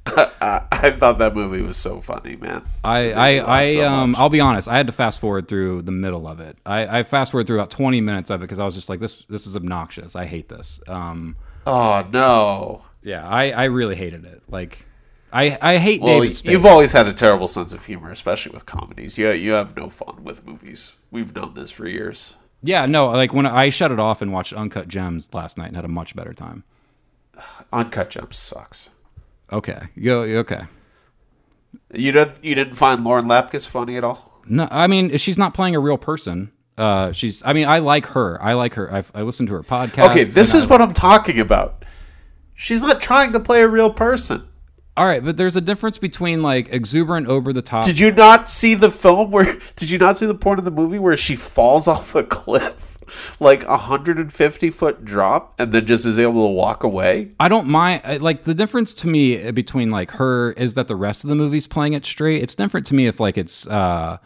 [0.41, 2.63] I, I thought that movie was so funny, man.
[2.83, 4.15] I, It made me I, I, so um.
[4.17, 4.67] I'll be honest.
[4.67, 6.57] I had to fast forward through the middle of it.
[6.65, 8.99] I, I fast forward through about 20 minutes of it because I was just like,
[8.99, 10.15] this, this is obnoxious.
[10.15, 10.81] I hate this.
[10.87, 12.81] Um, oh no.
[13.01, 14.43] yeah, I, I really hated it.
[14.49, 14.85] Like,
[15.31, 19.17] I, I hate Well, you've always had a terrible sense of humor, especially with comedies.
[19.17, 20.95] You you have no fun with movies.
[21.11, 22.35] We've known this for years.
[22.61, 25.75] yeah, no, like when I shut it off and watched Uncut Gems last night and
[25.75, 26.65] had a much better time.
[27.71, 28.91] Uncut Gems sucks.
[29.51, 30.61] Okay, yo, okay.
[31.93, 34.41] You didn't you didn't find Lauren Lapkus funny at all?
[34.47, 36.51] No, I mean she's not playing a real person.
[36.77, 37.43] Uh, she's.
[37.45, 38.41] I mean, I like her.
[38.41, 38.91] I like her.
[38.91, 40.09] I've, I listened to her podcast.
[40.09, 41.85] Okay, this is I- what I'm talking about.
[42.55, 44.47] She's not trying to play a real person.
[44.95, 47.83] All right, but there's a difference between like exuberant, over the top.
[47.85, 49.59] Did you not see the film where?
[49.75, 52.92] Did you not see the point of the movie where she falls off a cliff,
[53.39, 57.31] like a 150 foot drop, and then just is able to walk away?
[57.39, 58.21] I don't mind.
[58.21, 61.67] Like the difference to me between like her is that the rest of the movie's
[61.67, 62.43] playing it straight.
[62.43, 64.17] It's different to me if like it's uh,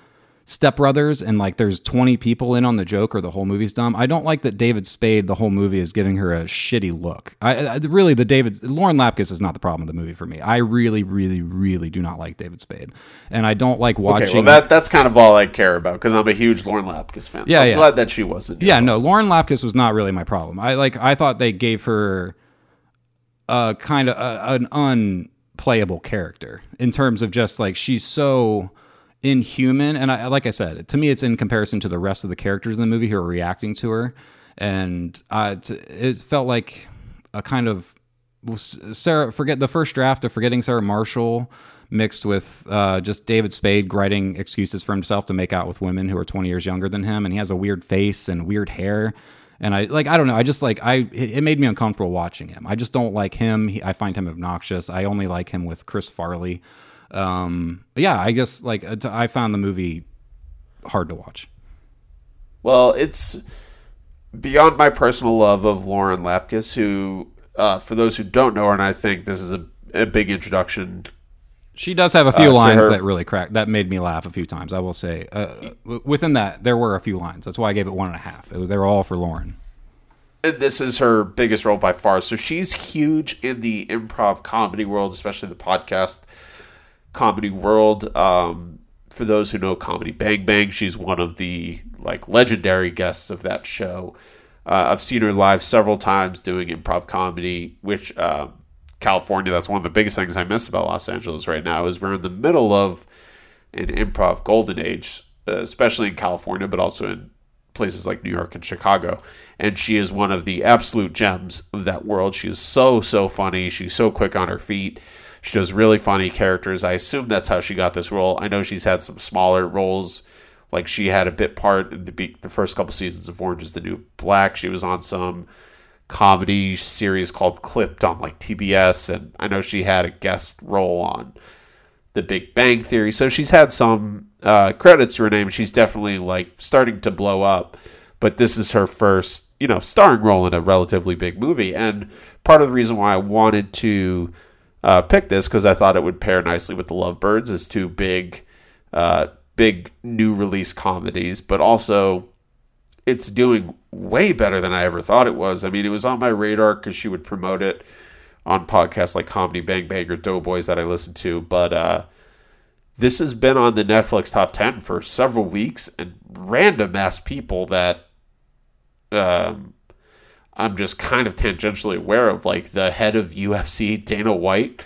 [0.50, 3.74] Step Brothers and like there's 20 people in on the joke or the whole movie's
[3.74, 3.98] dumb.
[3.98, 7.36] I don't like that David Spade the whole movie is giving her a shitty look.
[7.42, 10.26] I, I really the David Lauren Lapkus is not the problem of the movie for
[10.26, 10.40] me.
[10.40, 12.94] I really, really, really do not like David Spade,
[13.30, 14.30] and I don't like watching.
[14.30, 16.86] Okay, well that that's kind of all I care about because I'm a huge Lauren
[16.86, 17.44] Lapkus fan.
[17.46, 17.76] Yeah, so I'm yeah.
[17.76, 18.62] glad that she wasn't.
[18.62, 20.62] Yeah, no, Lauren Lapkus was not really my problem.
[20.62, 22.38] I like I thought they gave her
[23.50, 28.72] a kind of a, an unplayable character in terms of just like she's so
[29.24, 32.30] inhuman and I like I said, to me it's in comparison to the rest of
[32.30, 34.16] the characters in the movie who are reacting to her.
[34.58, 36.88] And it, felt like
[37.34, 37.94] a kind of
[38.56, 41.52] Sarah forget the first draft of forgetting Sarah Marshall
[41.90, 46.10] mixed with uh, just David Spade writing excuses for himself to make out with women
[46.10, 48.70] who are 20 years younger than him and he has a weird face and weird
[48.70, 49.14] hair.
[49.60, 52.12] And I like I don't know I just like I it it made me uncomfortable
[52.12, 52.66] watching him.
[52.68, 53.68] I just don't like him.
[53.68, 54.90] He, I find him obnoxious.
[54.90, 56.62] I only like him with Chris Farley
[57.12, 60.04] um yeah I guess like I found the movie
[60.86, 61.50] hard to watch
[62.64, 63.42] Well, it's
[64.40, 68.74] beyond my personal love of Lauren Lapkus, who, uh, for those who don't know her,
[68.74, 71.06] and I think this is a, a big introduction.
[71.76, 74.30] She does have a few Uh, lines that really cracked, that made me laugh a
[74.30, 74.74] few times.
[74.74, 75.70] I will say, uh,
[76.04, 77.46] within that, there were a few lines.
[77.46, 78.52] That's why I gave it one and a half.
[78.52, 79.56] Was, they were all for Lauren.
[80.44, 82.22] And this is her biggest role by far.
[82.22, 86.26] So she's huge in the improv comedy world, especially the podcast
[87.18, 88.16] comedy world.
[88.16, 88.78] Um,
[89.10, 93.42] for those who know Comedy Bang Bang, she's one of the like legendary guests of
[93.42, 94.16] that show.
[94.68, 98.50] Uh, I've seen her live several times doing improv comedy, which uh,
[99.00, 99.52] California.
[99.52, 102.14] That's one of the biggest things I miss about Los Angeles right now is we're
[102.14, 103.08] in the middle of
[103.74, 107.32] an improv golden age, uh, especially in California, but also in
[107.74, 109.18] places like New York and Chicago.
[109.58, 112.36] And she is one of the absolute gems of that world.
[112.36, 113.70] She is so, so funny.
[113.70, 115.02] She's so quick on her feet.
[115.48, 116.84] She does really funny characters.
[116.84, 118.38] I assume that's how she got this role.
[118.42, 120.24] I know she's had some smaller roles.
[120.74, 123.72] Like she had a bit part in the, the first couple seasons of Orange is
[123.72, 124.58] the New Black.
[124.58, 125.48] She was on some
[126.10, 129.10] comedy series called Clipped on like TBS.
[129.10, 131.34] And I know she had a guest role on
[132.12, 133.14] the Big Bang Theory.
[133.14, 135.48] So she's had some uh, credits to her name.
[135.48, 137.78] She's definitely like starting to blow up.
[138.20, 141.74] But this is her first, you know, starring role in a relatively big movie.
[141.74, 142.10] And
[142.44, 144.34] part of the reason why I wanted to
[144.88, 147.90] uh, pick this because I thought it would pair nicely with the Lovebirds as two
[147.90, 148.46] big,
[148.94, 149.28] uh,
[149.58, 151.42] big new release comedies.
[151.42, 152.30] But also,
[153.06, 155.66] it's doing way better than I ever thought it was.
[155.66, 157.84] I mean, it was on my radar because she would promote it
[158.46, 162.06] on podcasts like Comedy Bang Bang or Doughboys that I listen to, but uh,
[162.96, 167.66] this has been on the Netflix top 10 for several weeks and random ass people
[167.66, 168.06] that
[169.12, 169.74] um,
[170.58, 172.44] I'm just kind of tangentially aware of.
[172.46, 174.84] Like the head of UFC, Dana White,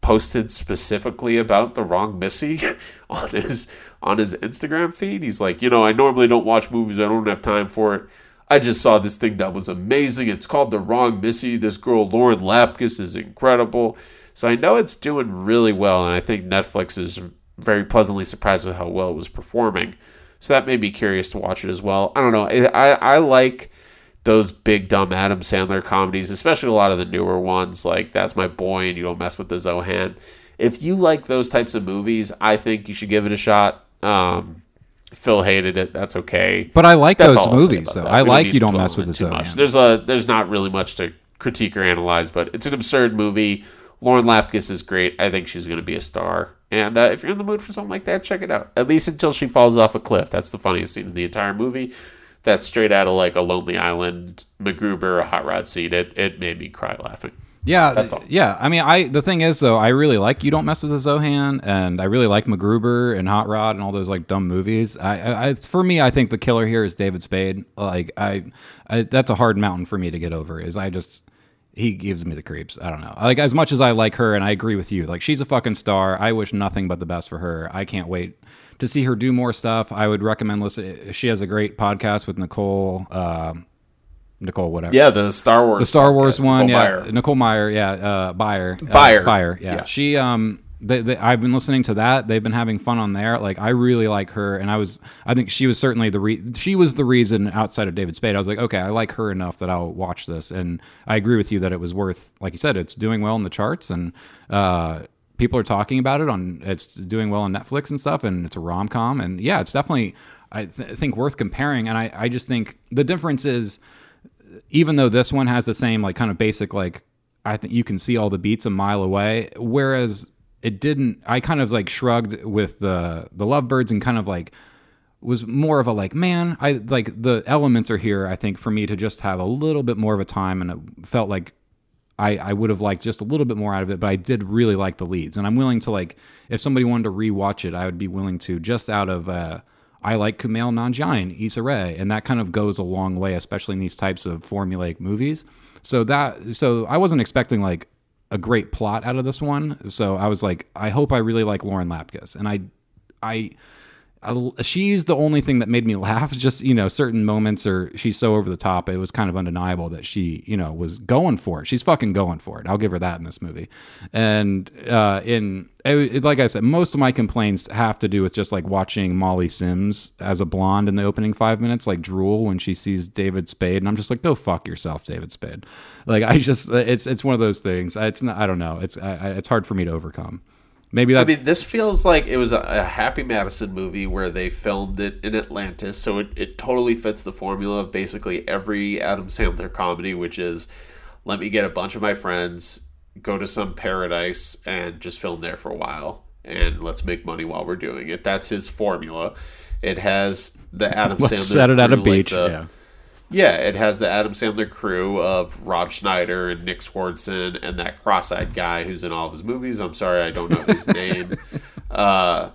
[0.00, 2.60] posted specifically about the wrong Missy
[3.10, 3.68] on his
[4.02, 5.22] on his Instagram feed.
[5.22, 6.98] He's like, you know, I normally don't watch movies.
[6.98, 8.02] I don't have time for it.
[8.48, 10.28] I just saw this thing that was amazing.
[10.28, 11.56] It's called The Wrong Missy.
[11.56, 13.96] This girl Lauren Lapkus is incredible.
[14.34, 17.20] So I know it's doing really well, and I think Netflix is
[17.58, 19.94] very pleasantly surprised with how well it was performing.
[20.40, 22.12] So that made me curious to watch it as well.
[22.16, 22.48] I don't know.
[22.48, 23.70] I I, like
[24.24, 28.36] those big dumb Adam Sandler comedies, especially a lot of the newer ones, like That's
[28.36, 30.14] My Boy and You Don't Mess with the Zohan.
[30.58, 33.84] If you like those types of movies, I think you should give it a shot.
[34.02, 34.62] Um,
[35.12, 35.92] Phil hated it.
[35.92, 36.70] That's okay.
[36.74, 38.02] But I like That's those all I'll say movies, though.
[38.02, 38.10] that.
[38.12, 39.30] I We like You Don't Mess with the Zohan.
[39.30, 39.54] much.
[39.54, 43.64] There's a there's not really much to critique or analyze, but it's an absurd movie.
[44.02, 45.16] Lauren Lapkus is great.
[45.18, 46.50] I think she's going to be a star.
[46.70, 48.70] And uh, if you're in the mood for something like that, check it out.
[48.76, 50.30] At least until she falls off a cliff.
[50.30, 51.92] That's the funniest scene in the entire movie.
[52.42, 55.92] That's straight out of like a Lonely Island, MacGruber, a hot rod scene.
[55.92, 57.32] It it made me cry laughing.
[57.62, 58.24] Yeah, That's all.
[58.26, 58.56] yeah.
[58.58, 60.96] I mean, I the thing is though, I really like You Don't Mess with the
[60.96, 64.96] Zohan, and I really like MacGruber and Hot Rod and all those like dumb movies.
[64.96, 66.00] I, I it's for me.
[66.00, 67.66] I think the killer here is David Spade.
[67.76, 68.44] Like I,
[68.86, 70.58] I, that's a hard mountain for me to get over.
[70.58, 71.28] Is I just
[71.74, 72.78] he gives me the creeps.
[72.80, 73.12] I don't know.
[73.20, 75.04] Like as much as I like her, and I agree with you.
[75.04, 76.18] Like she's a fucking star.
[76.18, 77.68] I wish nothing but the best for her.
[77.74, 78.38] I can't wait
[78.80, 79.92] to see her do more stuff.
[79.92, 81.12] I would recommend listen.
[81.12, 83.06] She has a great podcast with Nicole.
[83.10, 83.66] Um,
[84.40, 84.94] Nicole, whatever.
[84.94, 85.80] Yeah, the Star Wars.
[85.80, 86.90] The Star Wars podcast, one, Nicole yeah.
[86.90, 87.12] Byer.
[87.12, 89.24] Nicole Meyer, yeah, uh, Byer, uh, Byer.
[89.24, 89.74] Byer, yeah.
[89.76, 89.84] Yeah.
[89.84, 92.26] She, um, they, they, I've been listening to that.
[92.26, 93.38] They've been having fun on there.
[93.38, 96.42] Like, I really like her, and I was, I think she was certainly the re-
[96.54, 98.34] she was the reason outside of David Spade.
[98.34, 101.36] I was like, okay, I like her enough that I'll watch this, and I agree
[101.36, 103.90] with you that it was worth, like you said, it's doing well in the charts,
[103.90, 104.14] and
[104.48, 105.00] uh,
[105.40, 108.56] people are talking about it on, it's doing well on Netflix and stuff, and it's
[108.56, 110.14] a rom com, and yeah, it's definitely,
[110.52, 113.80] I th- think worth comparing, and I, I just think the difference is
[114.68, 117.02] even though this one has the same like kind of basic like
[117.44, 120.30] I think you can see all the beats a mile away, whereas
[120.62, 121.22] it didn't.
[121.26, 124.52] I kind of like shrugged with the the Lovebirds and kind of like
[125.22, 128.26] was more of a like man I like the elements are here.
[128.26, 130.70] I think for me to just have a little bit more of a time and
[130.70, 131.54] it felt like
[132.20, 134.16] I, I would have liked just a little bit more out of it, but I
[134.16, 136.16] did really like the leads, and I'm willing to like
[136.50, 139.60] if somebody wanted to rewatch it, I would be willing to just out of uh,
[140.02, 143.72] I like Kumail Nanjiani Issa Rae, and that kind of goes a long way, especially
[143.72, 145.46] in these types of formulaic movies.
[145.82, 147.88] So that so I wasn't expecting like
[148.30, 151.44] a great plot out of this one, so I was like, I hope I really
[151.44, 152.60] like Lauren Lapkus, and I
[153.22, 153.50] I
[154.22, 156.30] I, she's the only thing that made me laugh.
[156.32, 158.88] Just you know, certain moments, or she's so over the top.
[158.88, 161.66] It was kind of undeniable that she, you know, was going for it.
[161.66, 162.66] She's fucking going for it.
[162.66, 163.68] I'll give her that in this movie.
[164.12, 168.34] And uh, in it, like I said, most of my complaints have to do with
[168.34, 172.44] just like watching Molly Sims as a blonde in the opening five minutes, like drool
[172.44, 175.64] when she sees David Spade, and I'm just like, go fuck yourself, David Spade.
[176.04, 177.96] Like I just, it's it's one of those things.
[177.96, 178.36] It's not.
[178.36, 178.80] I don't know.
[178.82, 180.42] It's I- it's hard for me to overcome.
[180.92, 184.48] Maybe I mean, this feels like it was a, a Happy Madison movie where they
[184.50, 189.28] filmed it in Atlantis, so it, it totally fits the formula of basically every Adam
[189.28, 190.66] Sandler comedy, which is
[191.24, 192.80] let me get a bunch of my friends,
[193.22, 197.44] go to some paradise, and just film there for a while, and let's make money
[197.44, 198.24] while we're doing it.
[198.24, 199.34] That's his formula.
[199.82, 201.52] It has the Adam let's Sandler.
[201.52, 202.30] set it at a crew, like beach.
[202.32, 202.66] the- yeah.
[203.30, 208.02] Yeah, it has the Adam Sandler crew of Rob Schneider and Nick Swardson and that
[208.02, 209.78] cross-eyed guy who's in all of his movies.
[209.80, 211.36] I'm sorry, I don't know his name.
[211.90, 212.50] Uh,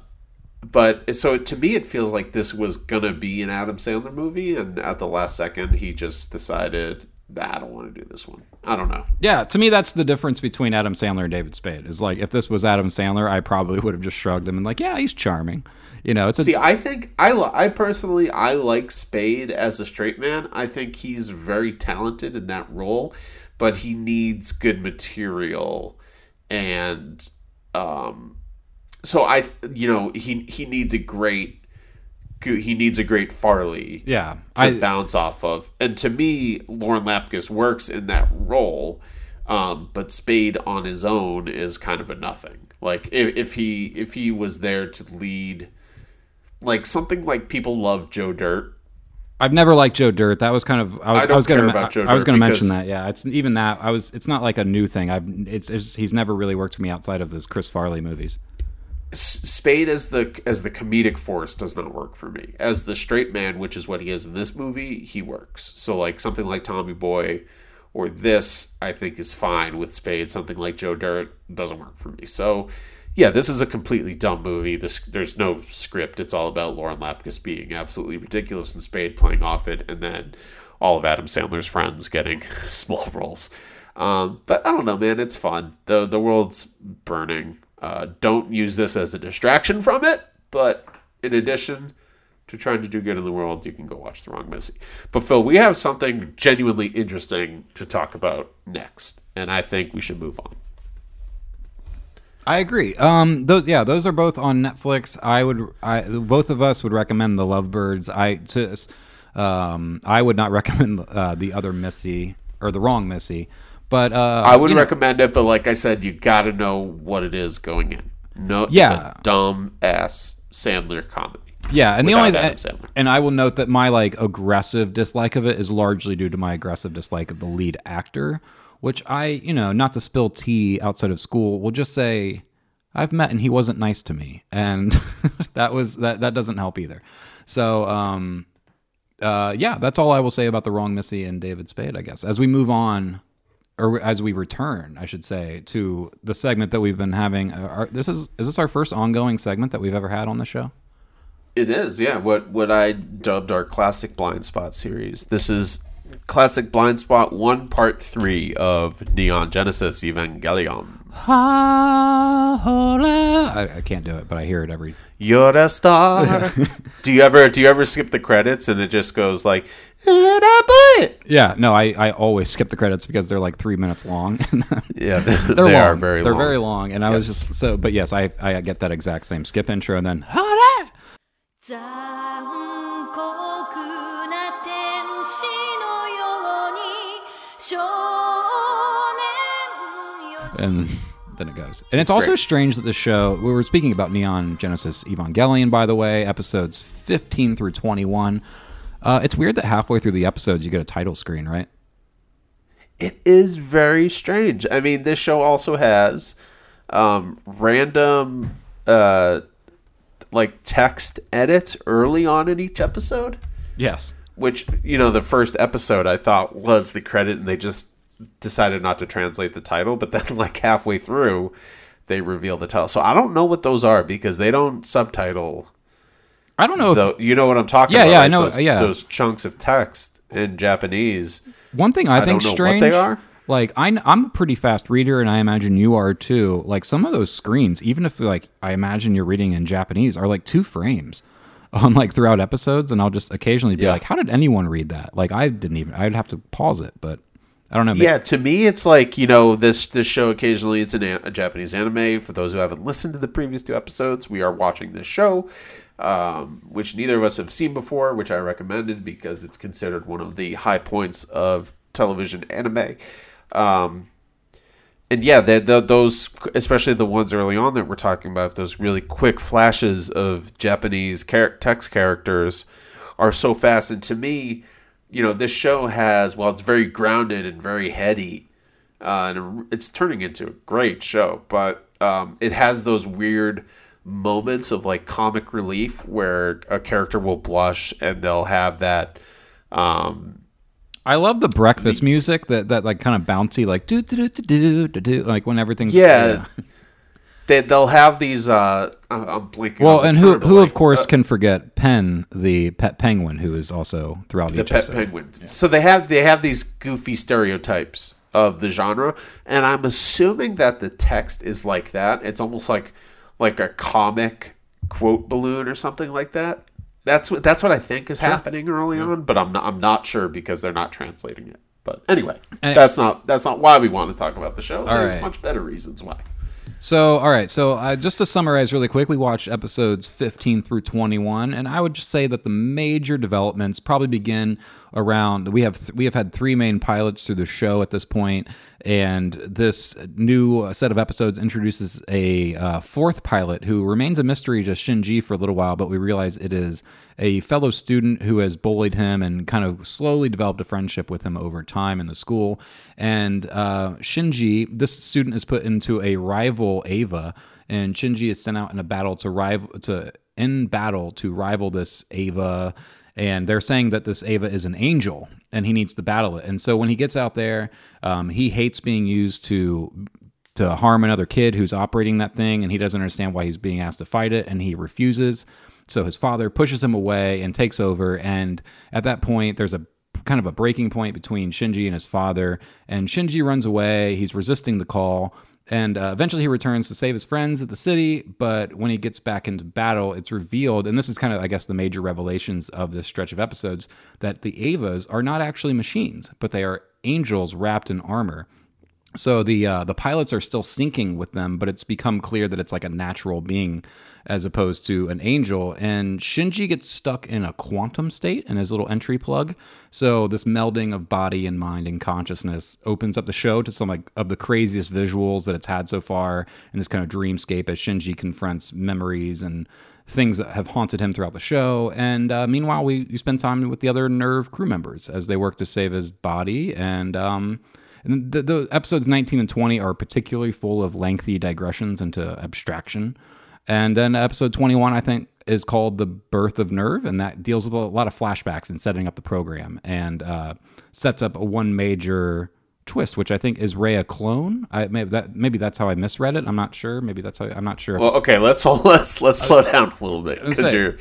[0.63, 4.55] but so to me, it feels like this was gonna be an Adam Sandler movie,
[4.55, 8.27] and at the last second, he just decided that I don't want to do this
[8.27, 8.43] one.
[8.63, 9.05] I don't know.
[9.19, 11.85] Yeah, to me, that's the difference between Adam Sandler and David Spade.
[11.85, 14.65] Is like if this was Adam Sandler, I probably would have just shrugged him and
[14.65, 15.65] like, yeah, he's charming.
[16.05, 19.79] You know, it's a, See, I think I li- I personally I like Spade as
[19.79, 20.47] a straight man.
[20.53, 23.15] I think he's very talented in that role,
[23.57, 25.99] but he needs good material
[26.47, 27.27] and
[27.73, 28.37] um
[29.03, 31.65] so I you know, he he needs a great
[32.43, 34.37] he needs a great Farley yeah.
[34.53, 35.71] to I, bounce off of.
[35.79, 39.01] And to me, Lauren Lapkus works in that role,
[39.47, 42.67] um, but Spade on his own is kind of a nothing.
[42.79, 45.69] Like if, if he if he was there to lead,
[46.65, 48.75] like something like people love Joe Dirt.
[49.39, 50.39] I've never liked Joe Dirt.
[50.39, 52.39] That was kind of I was, I don't was care about Joe I was going
[52.39, 52.87] to mention that.
[52.87, 53.79] Yeah, it's even that.
[53.81, 54.11] I was.
[54.11, 55.09] It's not like a new thing.
[55.09, 55.27] I've.
[55.47, 58.39] It's, it's he's never really worked for me outside of those Chris Farley movies.
[59.11, 62.53] Spade as the as the comedic force does not work for me.
[62.59, 65.73] As the straight man, which is what he is in this movie, he works.
[65.75, 67.41] So like something like Tommy Boy
[67.93, 70.29] or this, I think is fine with Spade.
[70.29, 72.25] Something like Joe Dirt doesn't work for me.
[72.25, 72.67] So
[73.15, 74.75] yeah, this is a completely dumb movie.
[74.75, 76.19] This there's no script.
[76.19, 80.35] It's all about Lauren Lapkus being absolutely ridiculous and Spade playing off it, and then
[80.81, 83.49] all of Adam Sandler's friends getting small roles.
[83.95, 85.19] Um, but I don't know, man.
[85.19, 85.77] It's fun.
[85.85, 87.59] the The world's burning.
[87.81, 90.21] Uh, don't use this as a distraction from it.
[90.51, 90.87] But
[91.23, 91.93] in addition
[92.47, 94.75] to trying to do good in the world, you can go watch The Wrong Missy.
[95.11, 100.01] But Phil, we have something genuinely interesting to talk about next, and I think we
[100.01, 100.55] should move on.
[102.47, 102.95] I agree.
[102.95, 105.17] Um, those yeah, those are both on Netflix.
[105.23, 108.09] I would, I both of us would recommend the Lovebirds.
[108.09, 108.75] I to,
[109.39, 113.49] um, I would not recommend uh, the other Missy or the wrong Missy,
[113.89, 116.53] but uh, I would you know, recommend it, but like I said, you got to
[116.53, 118.11] know what it is going in.
[118.35, 118.83] No, Yeah.
[119.09, 121.39] it's a dumb ass Sandler comedy.
[121.71, 122.87] Yeah, and the only Sandler.
[122.95, 126.37] and I will note that my like aggressive dislike of it is largely due to
[126.37, 128.39] my aggressive dislike of the lead actor,
[128.85, 132.43] which I, you know, not to spill tea outside of school, will just say
[132.93, 135.01] I've met and he wasn't nice to me, and
[135.55, 137.01] that was that that doesn't help either.
[137.47, 138.45] So, um,
[139.19, 141.97] uh, yeah, that's all I will say about the wrong Missy and David Spade.
[141.97, 143.21] I guess as we move on.
[143.77, 147.51] Or as we return, I should say, to the segment that we've been having.
[147.51, 150.37] Uh, our, this is is this our first ongoing segment that we've ever had on
[150.37, 150.71] the show?
[151.57, 152.17] It is, yeah.
[152.17, 155.25] What what I dubbed our classic blind spot series.
[155.25, 155.79] This is
[156.27, 160.99] classic blind spot one, part three of Neon Genesis Evangelion.
[163.55, 164.95] I, I can't do it, but I hear it every.
[165.17, 166.51] You're a star.
[167.03, 169.65] do you ever do you ever skip the credits and it just goes like,
[170.05, 170.13] "And
[170.43, 173.77] I play it." Yeah, no, I, I always skip the credits because they're like three
[173.77, 174.39] minutes long.
[174.71, 175.75] Uh, yeah, they, they're they long.
[175.75, 176.41] are very they're long.
[176.41, 177.77] very long, and I was just so.
[177.77, 180.25] But yes, I I get that exact same skip intro, and then
[190.59, 190.87] and
[191.37, 191.83] then it goes.
[191.91, 192.39] And it's, also great.
[192.39, 193.35] strange that the show.
[193.35, 198.41] We were speaking about Neon Genesis Evangelion, by the way, episodes fifteen through twenty one.
[199.01, 201.67] Uh, it's weird that halfway through the episodes you get a title screen, right?
[202.99, 204.65] It is very strange.
[204.71, 206.35] I mean, this show also has
[206.89, 208.55] um, random
[208.87, 209.41] uh,
[210.31, 213.37] like text edits early on in each episode,
[213.77, 214.13] Yes.
[214.35, 217.89] which you know the first episode I thought was the credit, and they just
[218.39, 219.95] decided not to translate the title.
[219.97, 221.51] But then, like halfway through,
[222.07, 222.87] they reveal the title.
[222.87, 225.69] So I don't know what those are because they don't subtitle.
[226.57, 228.11] I don't know if you know what I'm talking Yeah, about?
[228.11, 228.31] yeah, I right?
[228.31, 228.79] know, Those, yeah.
[228.79, 231.41] those chunks of text in Japanese.
[231.73, 233.19] One thing I, I think don't know what strange, they are.
[233.47, 236.63] like I, I'm a pretty fast reader, and I imagine you are too.
[236.65, 240.27] Like some of those screens, even if like I imagine you're reading in Japanese, are
[240.27, 241.23] like two frames
[241.73, 243.91] on like throughout episodes, and I'll just occasionally be Yeah.
[243.91, 245.93] like, "How did anyone read that?" Like I didn't even.
[245.93, 247.19] I'd have to pause it, but
[247.71, 247.93] I don't know.
[247.93, 250.29] maybe- Yeah, to me, it's like you know this this show.
[250.29, 252.19] Occasionally, it's an, a, Japanese anime.
[252.21, 255.49] For those who haven't listened to the previous two episodes, we are watching this show,
[255.99, 260.21] um, which neither of us have seen before, which I recommended because it's considered one
[260.21, 262.97] of the high points of television anime.
[263.51, 264.07] Um,
[265.09, 268.79] and yeah, the, the, those, especially the ones early on that we're talking about, those
[268.79, 272.65] really quick flashes of Japanese char- text characters
[273.19, 273.91] are so fast.
[273.91, 274.63] And to me,
[275.09, 278.49] you know, this show has, well, it's very grounded and very heady.
[279.01, 283.65] Uh, and it's turning into a great show, but um, it has those weird
[284.03, 289.19] moments of like comic relief where a character will blush and they'll have that.
[289.71, 290.43] Um,
[291.05, 294.41] I love the breakfast music that that like kind of bouncy, like do do do
[294.41, 296.45] do do do, like when everything's yeah,
[297.47, 298.49] they, they'll have these.
[298.49, 299.85] Uh, I'm I'm blinking.
[299.85, 302.97] Well, and who term, but, who like, of course uh, can forget Pen, the pet
[302.97, 304.95] penguin, who is also throughout the each pet episode.
[304.95, 305.33] penguin.
[305.33, 309.15] So they have they have these goofy stereotypes of the genre,
[309.45, 312.23] and I'm assuming that the text is like that.
[312.23, 312.93] It's almost like
[313.39, 314.55] like a comic
[314.89, 316.65] quote balloon or something like that.
[317.03, 320.05] That's what that's what I think is happening early on, but I'm not I'm not
[320.05, 321.59] sure because they're not translating it.
[321.83, 324.85] But anyway, And- that's not that's not why we want to talk about the show.
[324.85, 325.21] There's right.
[325.21, 326.19] much better reasons why.
[326.79, 327.49] So, all right.
[327.49, 331.81] So, uh, just to summarize really quick, we watched episodes 15 through 21, and I
[331.81, 334.57] would just say that the major developments probably begin
[334.93, 335.49] around.
[335.49, 338.47] We have we have had three main pilots through the show at this point,
[338.81, 344.23] and this new uh, set of episodes introduces a uh, fourth pilot who remains a
[344.23, 346.83] mystery to Shinji for a little while, but we realize it is
[347.17, 351.23] a fellow student who has bullied him and kind of slowly developed a friendship with
[351.23, 352.59] him over time in the school.
[352.97, 357.33] And uh, Shinji, this student is put into a rival Ava,
[357.67, 361.71] and Shinji is sent out in a battle to rival to in battle to rival
[361.71, 362.73] this Ava,
[363.15, 366.45] and they're saying that this Ava is an angel and he needs to battle it.
[366.45, 367.69] And so when he gets out there,
[368.03, 370.05] um, he hates being used to
[370.55, 373.81] to harm another kid who's operating that thing, and he doesn't understand why he's being
[373.81, 375.45] asked to fight it, and he refuses.
[375.87, 378.17] So his father pushes him away and takes over.
[378.17, 378.61] And
[378.91, 379.85] at that point, there's a
[380.23, 382.59] kind of a breaking point between Shinji and his father.
[382.87, 384.15] And Shinji runs away.
[384.15, 385.35] He's resisting the call.
[385.67, 388.21] And uh, eventually he returns to save his friends at the city.
[388.21, 391.47] But when he gets back into battle, it's revealed, and this is kind of, I
[391.47, 393.87] guess, the major revelations of this stretch of episodes,
[394.19, 398.47] that the Avas are not actually machines, but they are angels wrapped in armor.
[399.15, 402.59] So the uh, the pilots are still syncing with them, but it's become clear that
[402.59, 403.83] it's like a natural being
[404.25, 405.75] as opposed to an angel.
[405.79, 409.55] And Shinji gets stuck in a quantum state in his little entry plug.
[409.91, 413.89] So this melding of body and mind and consciousness opens up the show to some
[413.89, 417.69] like of the craziest visuals that it's had so far in this kind of dreamscape
[417.69, 419.67] as Shinji confronts memories and
[420.07, 421.91] things that have haunted him throughout the show.
[421.95, 425.35] And uh, meanwhile, we, we spend time with the other NERV crew members as they
[425.35, 427.15] work to save his body and.
[427.15, 427.59] Um,
[428.05, 433.17] and the, the episodes 19 and 20 are particularly full of lengthy digressions into abstraction.
[433.67, 437.63] And then episode 21, I think, is called The Birth of NERV, and that deals
[437.63, 440.53] with a lot of flashbacks and setting up the program and uh,
[440.91, 442.51] sets up a one major
[442.85, 444.67] twist, which I think is Rei a clone.
[444.71, 446.45] I maybe that maybe that's how I misread it.
[446.47, 447.01] I'm not sure.
[447.01, 447.97] Maybe that's how I'm not sure.
[447.99, 450.97] Well, okay, let's let's let's slow down a little bit because you're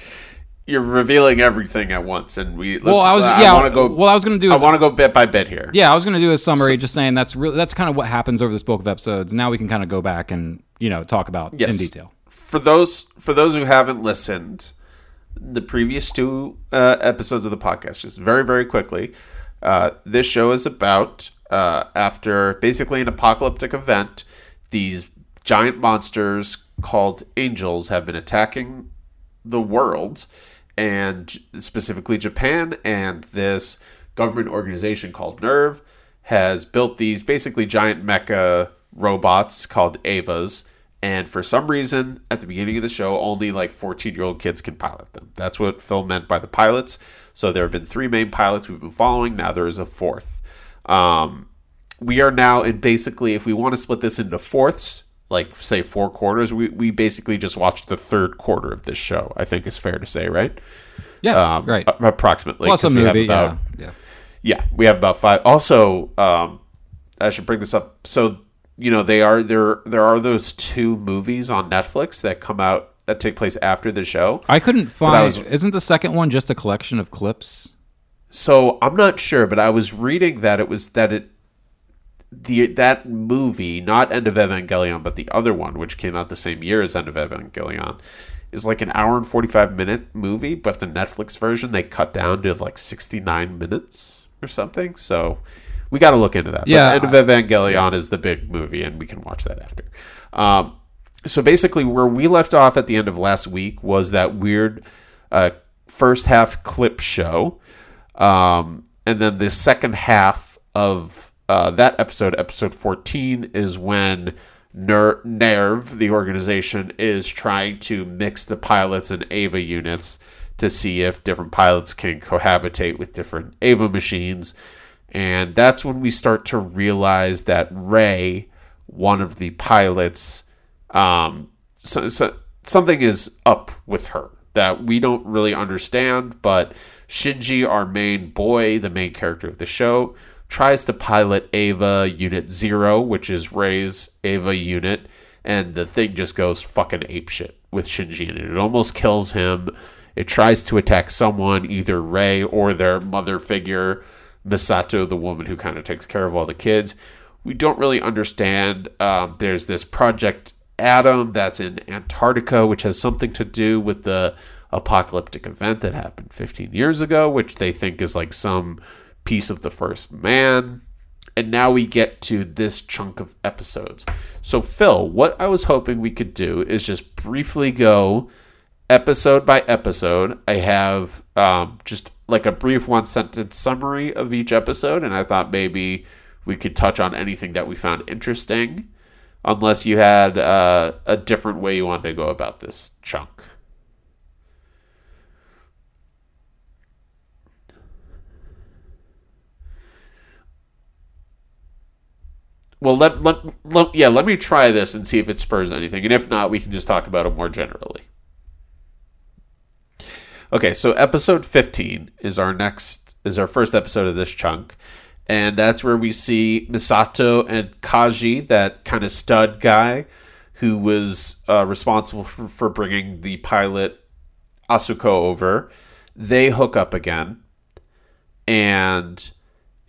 [0.67, 2.75] you're revealing everything at once, and we.
[2.75, 3.87] Let's, Well, I was- yeah, want to go.
[3.87, 5.71] what I was gonna do I want to go bit by bit here.
[5.75, 7.97] Yeah, I was going to do a summary, just saying that's really that's kind of
[7.97, 9.35] what happens over this bulk of episodes.
[9.35, 11.79] Now we can kind of go back and you know talk about Yes.
[11.79, 12.13] in detail.
[12.35, 14.73] For those for those who haven't listened,
[15.37, 19.13] the previous two uh, episodes of the podcast, just very very quickly,
[19.63, 24.25] uh, this show is about uh, after basically an apocalyptic event,
[24.71, 25.11] these
[25.45, 28.91] giant monsters called angels have been attacking
[29.45, 30.27] the world
[30.77, 33.79] and specifically Japan and this
[34.17, 35.81] government organization called NERV
[36.23, 40.67] has built these basically giant mecha robots called Avas
[41.05, 44.41] and for some reason at the beginning of the show only like 14 year old
[44.41, 46.99] kids can pilot them that's what Phil meant by the pilots
[47.35, 50.41] so there have been three main pilots we've been following now there is a fourth
[50.87, 51.49] um,
[52.01, 55.83] we are now in basically if we want to split this into fourths like say
[55.83, 59.67] four quarters we, we basically just watched the third quarter of this show i think
[59.67, 60.61] is fair to say right
[61.23, 61.87] Yeah, um, right.
[62.01, 63.25] approximately Plus a 'cause we have movie.
[63.27, 63.91] about- yeah, yeah.
[64.59, 66.61] yeah we have about five also um,
[67.21, 68.39] i should bring this up so
[68.77, 72.91] you know they are there there are those two movies on netflix that come out
[73.07, 75.25] that take place after the show I couldn't I find.
[75.25, 77.73] was- isn't the second one just a collection of clips?
[78.31, 81.31] So I'm not sure, but I was reading that it was that it
[82.33, 86.35] the that movie, not End of Evangelion, but the other one, which came out the
[86.37, 88.01] same year as End of Evangelion,
[88.51, 92.13] is like an hour and forty five minute movie, but the Netflix version they cut
[92.13, 94.97] down to like sixty nine minutes or something.
[94.97, 95.39] So
[95.91, 96.67] we got to look into that.
[96.67, 99.85] Yeah, but End of Evangelion is the big movie, and we can watch that after.
[100.33, 100.77] Um,
[101.27, 104.85] so basically, where we left off at the end of last week was that weird
[105.33, 105.51] uh,
[105.87, 107.61] first half clip show,
[108.15, 114.35] um, and then the second half of uh, that episode, episode fourteen, is when
[114.73, 120.19] Ner- NERV, the organization, is trying to mix the pilots and Ava units
[120.57, 124.55] to see if different pilots can cohabitate with different Ava machines.
[125.15, 128.49] And that's when we start to realize that Rei,
[128.87, 130.45] one of the pilots,
[130.91, 136.43] um, so, so something is up with her that we don't really understand.
[136.43, 136.75] But
[137.09, 140.17] Shinji, our main boy, the main character of the show,
[140.49, 145.07] tries to pilot Ava Unit Zero, which is Rei's Ava unit,
[145.45, 148.51] and the thing just goes fucking apeshit with Shinji in it.
[148.51, 149.69] It almost kills him.
[150.17, 154.05] It tries to attack someone, either Rei or their mother figure,
[154.47, 156.95] Misato, the woman who kind of takes care of all the kids.
[157.45, 158.89] We don't really understand.
[159.01, 164.35] Um, there's this Project Adam that's in Antarctica, which has something to do with the
[164.73, 168.81] apocalyptic event that happened 15 years ago, which they think is like some
[169.25, 170.83] piece of the first man.
[171.37, 174.07] And now we get to this chunk of episodes.
[174.43, 178.31] So, Phil, what I was hoping we could do is just briefly go
[178.89, 180.39] episode by episode.
[180.47, 185.25] I have um, just like a brief one sentence summary of each episode, and I
[185.25, 186.05] thought maybe
[186.45, 188.89] we could touch on anything that we found interesting,
[189.45, 193.43] unless you had uh, a different way you wanted to go about this chunk.
[202.85, 206.05] well, let, let, let yeah, let me try this and see if it spurs anything,
[206.05, 208.03] and if not, we can just talk about it more generally.
[210.55, 214.77] Okay, so episode 15 is our next is our first episode of this chunk.
[215.27, 220.07] And that's where we see Misato and Kaji, that kind of stud guy
[220.55, 224.01] who was uh, responsible for, for bringing the pilot
[224.71, 225.73] Asuka over.
[226.15, 227.43] They hook up again.
[228.47, 229.33] And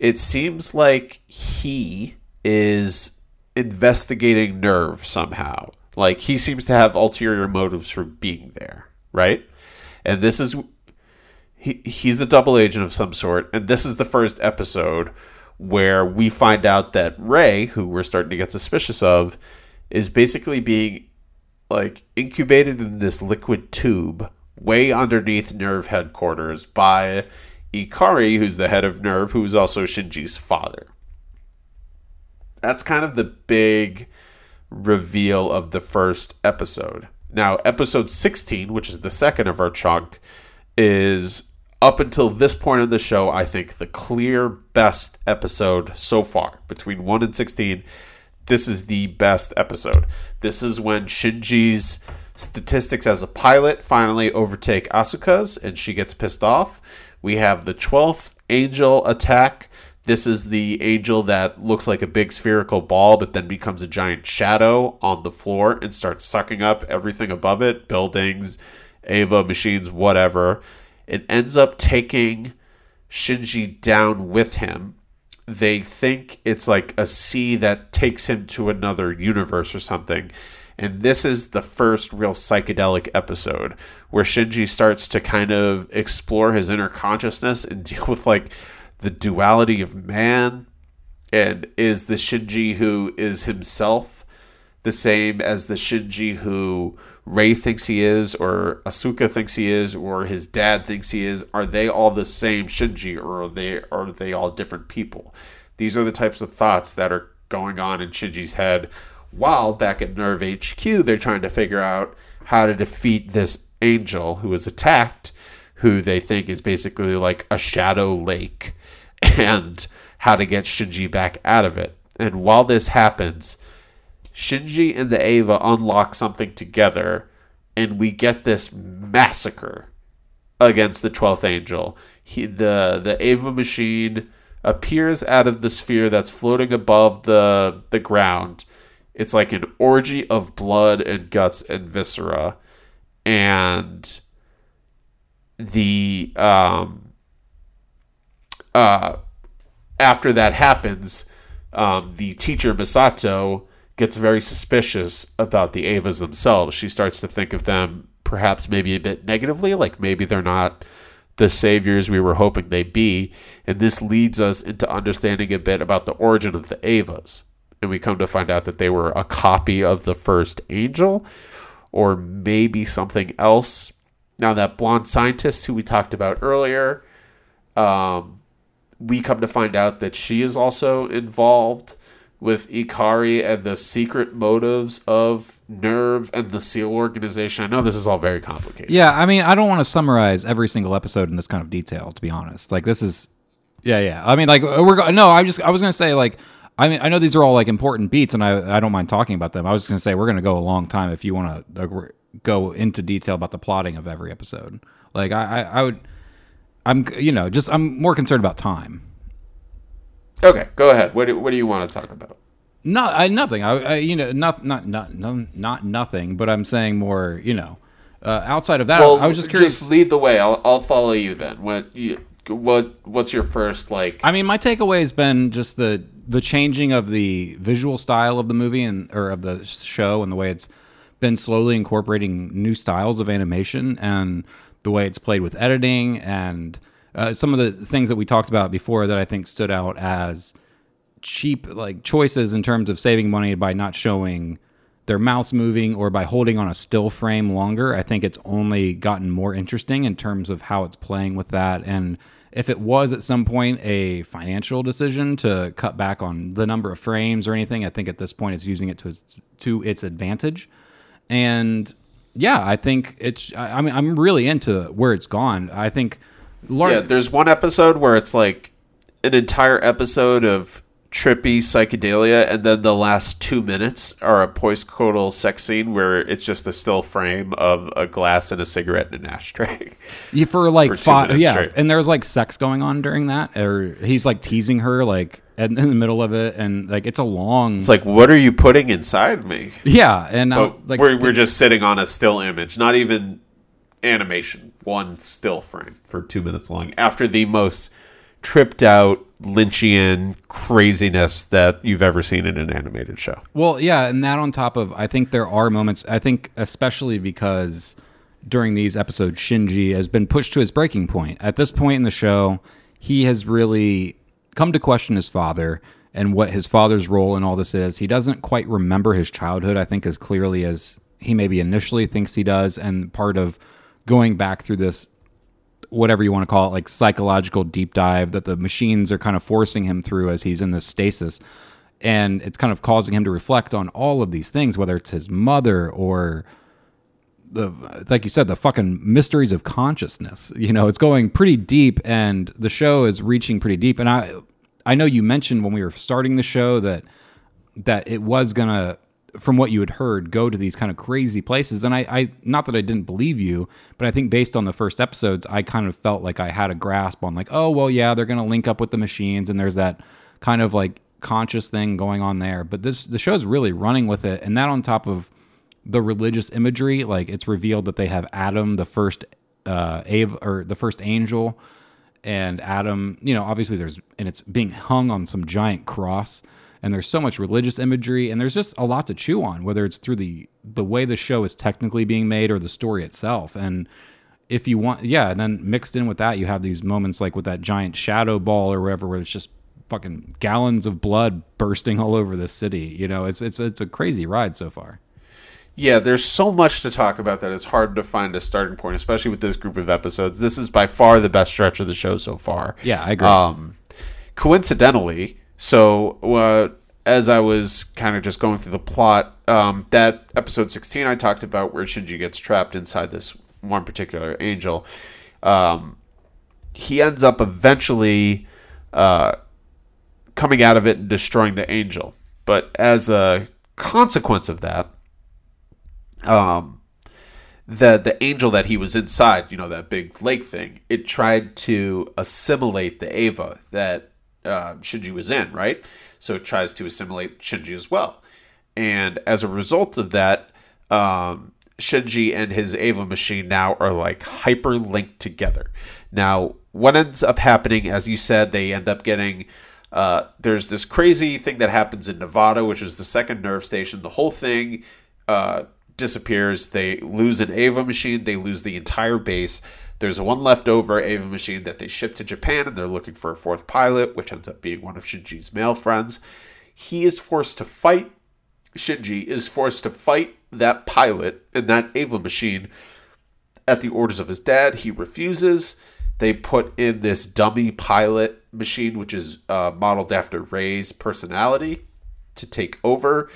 [0.00, 3.20] it seems like he is
[3.54, 5.70] investigating NERV somehow.
[5.94, 9.46] Like he seems to have ulterior motives for being there, right?
[10.06, 10.54] And this is
[11.56, 15.10] he, he's a double agent of some sort, and this is the first episode
[15.58, 19.36] where we find out that Rei, who we're starting to get suspicious of,
[19.90, 21.08] is basically being
[21.68, 27.26] like incubated in this liquid tube way underneath NERV headquarters by
[27.72, 30.86] Ikari, who's the head of NERV, who's also Shinji's father.
[32.62, 34.06] That's kind of the big
[34.70, 37.08] reveal of the first episode.
[37.36, 40.20] Now, episode 16, which is the second of our chunk,
[40.78, 41.42] is
[41.82, 46.60] up until this point of the show, I think the clear best episode so far.
[46.66, 47.84] Between 1 and 16,
[48.46, 50.06] this is the best episode.
[50.40, 52.00] This is when Shinji's
[52.36, 57.14] statistics as a pilot finally overtake Asuka's and she gets pissed off.
[57.20, 59.68] We have the 12th angel attack.
[60.06, 63.88] This is the angel that looks like a big spherical ball, but then becomes a
[63.88, 68.56] giant shadow on the floor and starts sucking up everything above it buildings,
[69.04, 70.62] Ava machines, whatever.
[71.08, 72.52] It ends up taking
[73.10, 74.94] Shinji down with him.
[75.44, 80.30] They think it's like a sea that takes him to another universe or something.
[80.78, 83.72] And this is the first real psychedelic episode
[84.10, 88.52] where Shinji starts to kind of explore his inner consciousness and deal with like
[88.98, 90.66] the duality of man
[91.32, 94.24] and is the Shinji who is himself
[94.82, 99.96] the same as the Shinji who Rei thinks he is, or Asuka thinks he is,
[99.96, 101.44] or his dad thinks he is?
[101.52, 105.34] Are they all the same Shinji, or are they are they all different people?
[105.76, 108.88] These are the types of thoughts that are going on in Shinji's head.
[109.32, 114.36] While back at NERV HQ, they're trying to figure out how to defeat this angel
[114.36, 115.32] who is attacked,
[115.76, 118.72] who they think is basically like a shadow lake,
[119.22, 119.86] and
[120.18, 121.96] how to get Shinji back out of it.
[122.18, 123.58] And while this happens,
[124.34, 127.28] Shinji and the Ava unlock something together,
[127.76, 129.90] and we get this massacre
[130.60, 131.96] against the Twelfth Angel.
[132.22, 134.28] He, the the Ava machine
[134.64, 138.64] appears out of the sphere that's floating above the the ground.
[139.14, 142.56] It's like an orgy of blood and guts and viscera,
[143.24, 144.20] and
[145.58, 147.05] the um
[148.76, 149.16] uh
[149.98, 151.24] after that happens,
[151.72, 153.66] um, the teacher Misato
[153.96, 156.74] gets very suspicious about the Avas themselves.
[156.74, 160.84] She starts to think of them perhaps maybe a bit negatively, like maybe they're not
[161.36, 163.32] the saviors we were hoping they'd be.
[163.66, 167.44] And this leads us into understanding a bit about the origin of the Avas.
[167.80, 171.24] And we come to find out that they were a copy of the first angel,
[171.92, 173.92] or maybe something else.
[174.38, 177.04] Now, that blonde scientist who we talked about earlier,
[177.76, 178.40] um,
[178.98, 181.96] we come to find out that she is also involved
[182.38, 187.64] with Ikari and the secret motives of NERV and the SEELE organization.
[187.64, 188.90] I know this is all very complicated.
[188.90, 191.70] Yeah, I mean, I don't want to summarize every single episode in this kind of
[191.70, 192.72] detail, to be honest.
[192.72, 193.28] Like, this is,
[193.82, 194.22] yeah, yeah.
[194.26, 196.38] I mean, like, we're go- no, I just, I was gonna say, like,
[196.78, 199.08] I mean, I know these are all like important beats, and I, I don't mind
[199.08, 199.66] talking about them.
[199.66, 201.82] I was just gonna say we're gonna go a long time if you want to
[201.82, 202.08] uh,
[202.42, 204.80] go into detail about the plotting of every episode.
[205.14, 206.00] Like, I, I, I would,
[206.86, 209.02] I'm, you know, just I'm more concerned about time.
[210.42, 211.14] Okay, go ahead.
[211.14, 212.38] What do, what do you want to talk about?
[212.84, 213.62] No, I nothing.
[213.64, 216.36] I, I you know, not not not not nothing.
[216.36, 217.40] But I'm saying more.
[217.42, 217.78] You know,
[218.22, 219.80] uh, outside of that, Well, I was just curious.
[219.80, 220.38] Just lead the way.
[220.38, 221.62] I'll, I'll follow you then.
[221.62, 224.20] What you, what what's your first like?
[224.22, 228.46] I mean, my takeaway has been just the the changing of the visual style of
[228.46, 230.68] the movie and or of the show and the way it's
[231.18, 234.44] been slowly incorporating new styles of animation and
[234.86, 236.78] the way it's played with editing and
[237.16, 239.98] uh, some of the things that we talked about before that I think stood out
[239.98, 240.54] as
[241.22, 244.60] cheap like choices in terms of saving money by not showing
[245.06, 247.96] their mouths moving or by holding on a still frame longer.
[247.96, 251.82] I think it's only gotten more interesting in terms of how it's playing with that.
[251.84, 252.16] And
[252.52, 256.92] if it was at some point a financial decision to cut back on the number
[256.92, 259.82] of frames or anything, I think at this point it's using it to its, to
[259.82, 260.68] its advantage.
[261.28, 261.92] And
[262.36, 263.52] yeah, I think it's.
[263.54, 265.70] I I mean, I'm really into where it's gone.
[265.70, 266.18] I think.
[266.68, 268.72] Lar- yeah, there's one episode where it's like
[269.22, 270.82] an entire episode of
[271.16, 276.44] trippy psychedelia, and then the last two minutes are a postcoital sex scene where it's
[276.44, 279.92] just a still frame of a glass and a cigarette and an ashtray.
[280.30, 281.72] Yeah, for like For five, minutes yeah, straight.
[281.74, 285.78] and there's like sex going on during that, or he's like teasing her like in,
[285.78, 287.78] in the middle of it, and like it's a long.
[287.78, 289.72] It's like, what are you putting inside me?
[289.84, 293.40] yeah, and uh, like we're, we're just sitting on a still image, not even
[294.02, 296.92] animation, one still frame for two minutes long.
[296.98, 297.90] After the most
[298.46, 303.42] tripped out Lynchian craziness that you've ever seen in an animated show.
[303.54, 306.04] Well, yeah, and that on top of, I think there are moments.
[306.08, 307.96] I think especially because
[308.46, 311.38] during these episodes, Shinji has been pushed to his breaking point.
[311.40, 312.60] At this point in the show,
[313.00, 314.14] he has really
[314.54, 315.82] come to question his father
[316.14, 317.98] and what his father's role in all this is.
[317.98, 322.34] He doesn't quite remember his childhood, I think, as clearly as he maybe initially thinks
[322.34, 322.78] he does.
[322.78, 323.58] And part of
[324.06, 325.08] going back through this
[325.90, 329.36] whatever you want to call it, like psychological deep dive that the machines are kind
[329.36, 331.40] of forcing him through as he's in this stasis.
[332.00, 335.10] And it's kind of causing him to reflect on all of these things, whether it's
[335.10, 336.44] his mother or
[337.50, 337.70] the,
[338.08, 340.52] like you said, the fucking mysteries of consciousness.
[340.56, 343.98] You know, it's going pretty deep and the show is reaching pretty deep.
[343.98, 344.34] And I,
[344.84, 347.04] I know you mentioned when we were starting the show that,
[347.76, 348.98] that it was gonna
[349.38, 351.84] from what you had heard go to these kind of crazy places.
[351.84, 353.68] And I, I not that i didn't believe you
[353.98, 356.70] but i think based on the first episodes i kind of felt like i had
[356.70, 359.58] a grasp on like oh well yeah they're gonna link up with the machines and
[359.58, 360.00] there's that
[360.40, 362.62] kind of like conscious thing going on there.
[362.62, 365.30] But this the show's really running with it and that on top of
[365.84, 369.24] the religious imagery like it's revealed that they have adam the first
[369.64, 370.02] uh
[370.42, 371.56] or the first angel
[372.26, 376.42] and Adam, you know, obviously there's and it's being hung on some giant cross
[376.86, 379.84] and there's so much religious imagery and there's just a lot to chew on whether
[379.84, 383.56] it's through the the way the show is technically being made or the story itself
[383.56, 383.88] and
[384.48, 387.34] if you want yeah and then mixed in with that you have these moments like
[387.34, 389.50] with that giant shadow ball or whatever where it's just
[389.88, 393.86] fucking gallons of blood bursting all over the city you know it's it's it's a
[393.86, 395.00] crazy ride so far
[395.78, 398.96] Yeah, there's so much to talk about that it's hard to find a starting point,
[398.96, 400.40] especially with this group of episodes.
[400.40, 402.76] This is by far the best stretch of the show so far.
[402.82, 403.28] Yeah, I agree.
[403.28, 403.76] Um,
[404.36, 406.68] coincidentally, so uh,
[407.04, 411.14] as I was kind of just going through the plot, um, that episode 16 I
[411.14, 414.84] talked about where Shinji gets trapped inside this one particular angel,
[415.42, 415.96] um,
[416.74, 418.46] he ends up eventually
[418.92, 419.36] uh,
[420.34, 422.14] coming out of it and destroying the angel.
[422.44, 424.90] But as a consequence of that,
[426.24, 426.80] um,
[427.66, 431.56] the the angel that he was inside, you know, that big lake thing, it tried
[431.56, 434.12] to assimilate the Ava that
[434.46, 435.88] uh, Shinji was in, right?
[436.18, 438.22] So it tries to assimilate Shinji as well.
[438.76, 440.50] And as a result of that,
[440.90, 445.70] um, Shinji and his Ava machine now are like hyper linked together.
[446.10, 449.46] Now, what ends up happening, as you said, they end up getting.
[449.92, 454.02] Uh, there's this crazy thing that happens in Nevada, which is the second NERV station.
[454.02, 454.84] The whole thing
[455.28, 455.64] uh,
[455.96, 456.68] disappears.
[456.68, 458.24] They lose an Ava machine.
[458.24, 459.62] They lose the entire base.
[459.98, 463.30] There's one left over Ava machine that they ship to Japan, and they're looking for
[463.30, 466.20] a fourth pilot, which ends up being one of Shinji's male friends.
[466.74, 468.12] He is forced to fight.
[468.76, 472.68] Shinji is forced to fight that pilot and that Ava machine
[473.66, 474.76] at the orders of his dad.
[474.76, 475.80] He refuses.
[476.18, 481.86] They put in this dummy pilot machine, which is uh, modeled after Rei's personality,
[482.34, 483.30] to take over.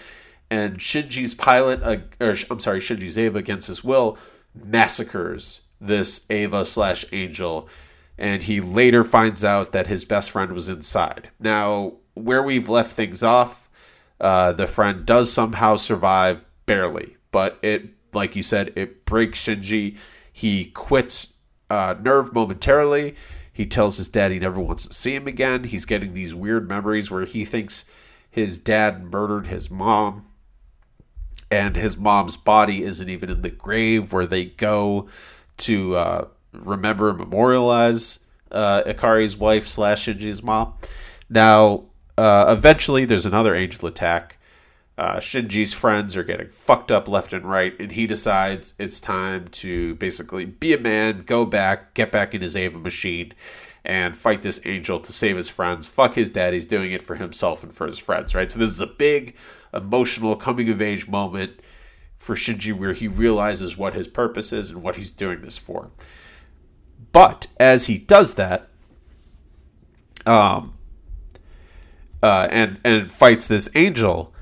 [0.51, 4.19] And Shinji's pilot, uh, or I'm sorry, Shinji's Ava against his will,
[4.55, 7.69] massacres this Ava slash angel.
[8.19, 11.31] And he later finds out that his best friend was inside.
[11.39, 13.71] Now, where we've left things off,
[14.21, 17.17] uh, the friend does somehow survive, barely.
[17.33, 19.99] But it, like you said, it breaks Shinji.
[20.33, 21.35] He quits
[21.71, 23.15] uh, NERV momentarily.
[23.53, 25.65] He tells his dad he never wants to see him again.
[25.65, 27.89] He's getting these weird memories where he thinks
[28.31, 30.27] his dad murdered his mom.
[31.51, 35.09] And his mom's body isn't even in the grave where they go
[35.61, 38.21] to uh, remember and memorialize
[38.51, 40.75] uh, Ikari's wife slash Shinji's mom.
[41.29, 41.85] Now,
[42.19, 44.39] uh, eventually, there's another angel attack.
[44.99, 49.49] Uh, Shinji's friends are getting fucked up left and right, and he decides it's time
[49.49, 53.33] to basically be a man, go back, get back in his Ava machine,
[53.83, 55.89] and fight this angel to save his friends.
[55.89, 58.51] Fuck his dad, he's doing it for himself and for his friends, right?
[58.51, 59.37] So, this is a big
[59.73, 61.61] emotional coming of age moment
[62.21, 65.91] for Shinji where he realizes what his purpose is and what he's doing this for.
[67.13, 68.69] But as he does that,
[70.27, 70.75] um,
[72.23, 74.35] uh, and and fights this angel,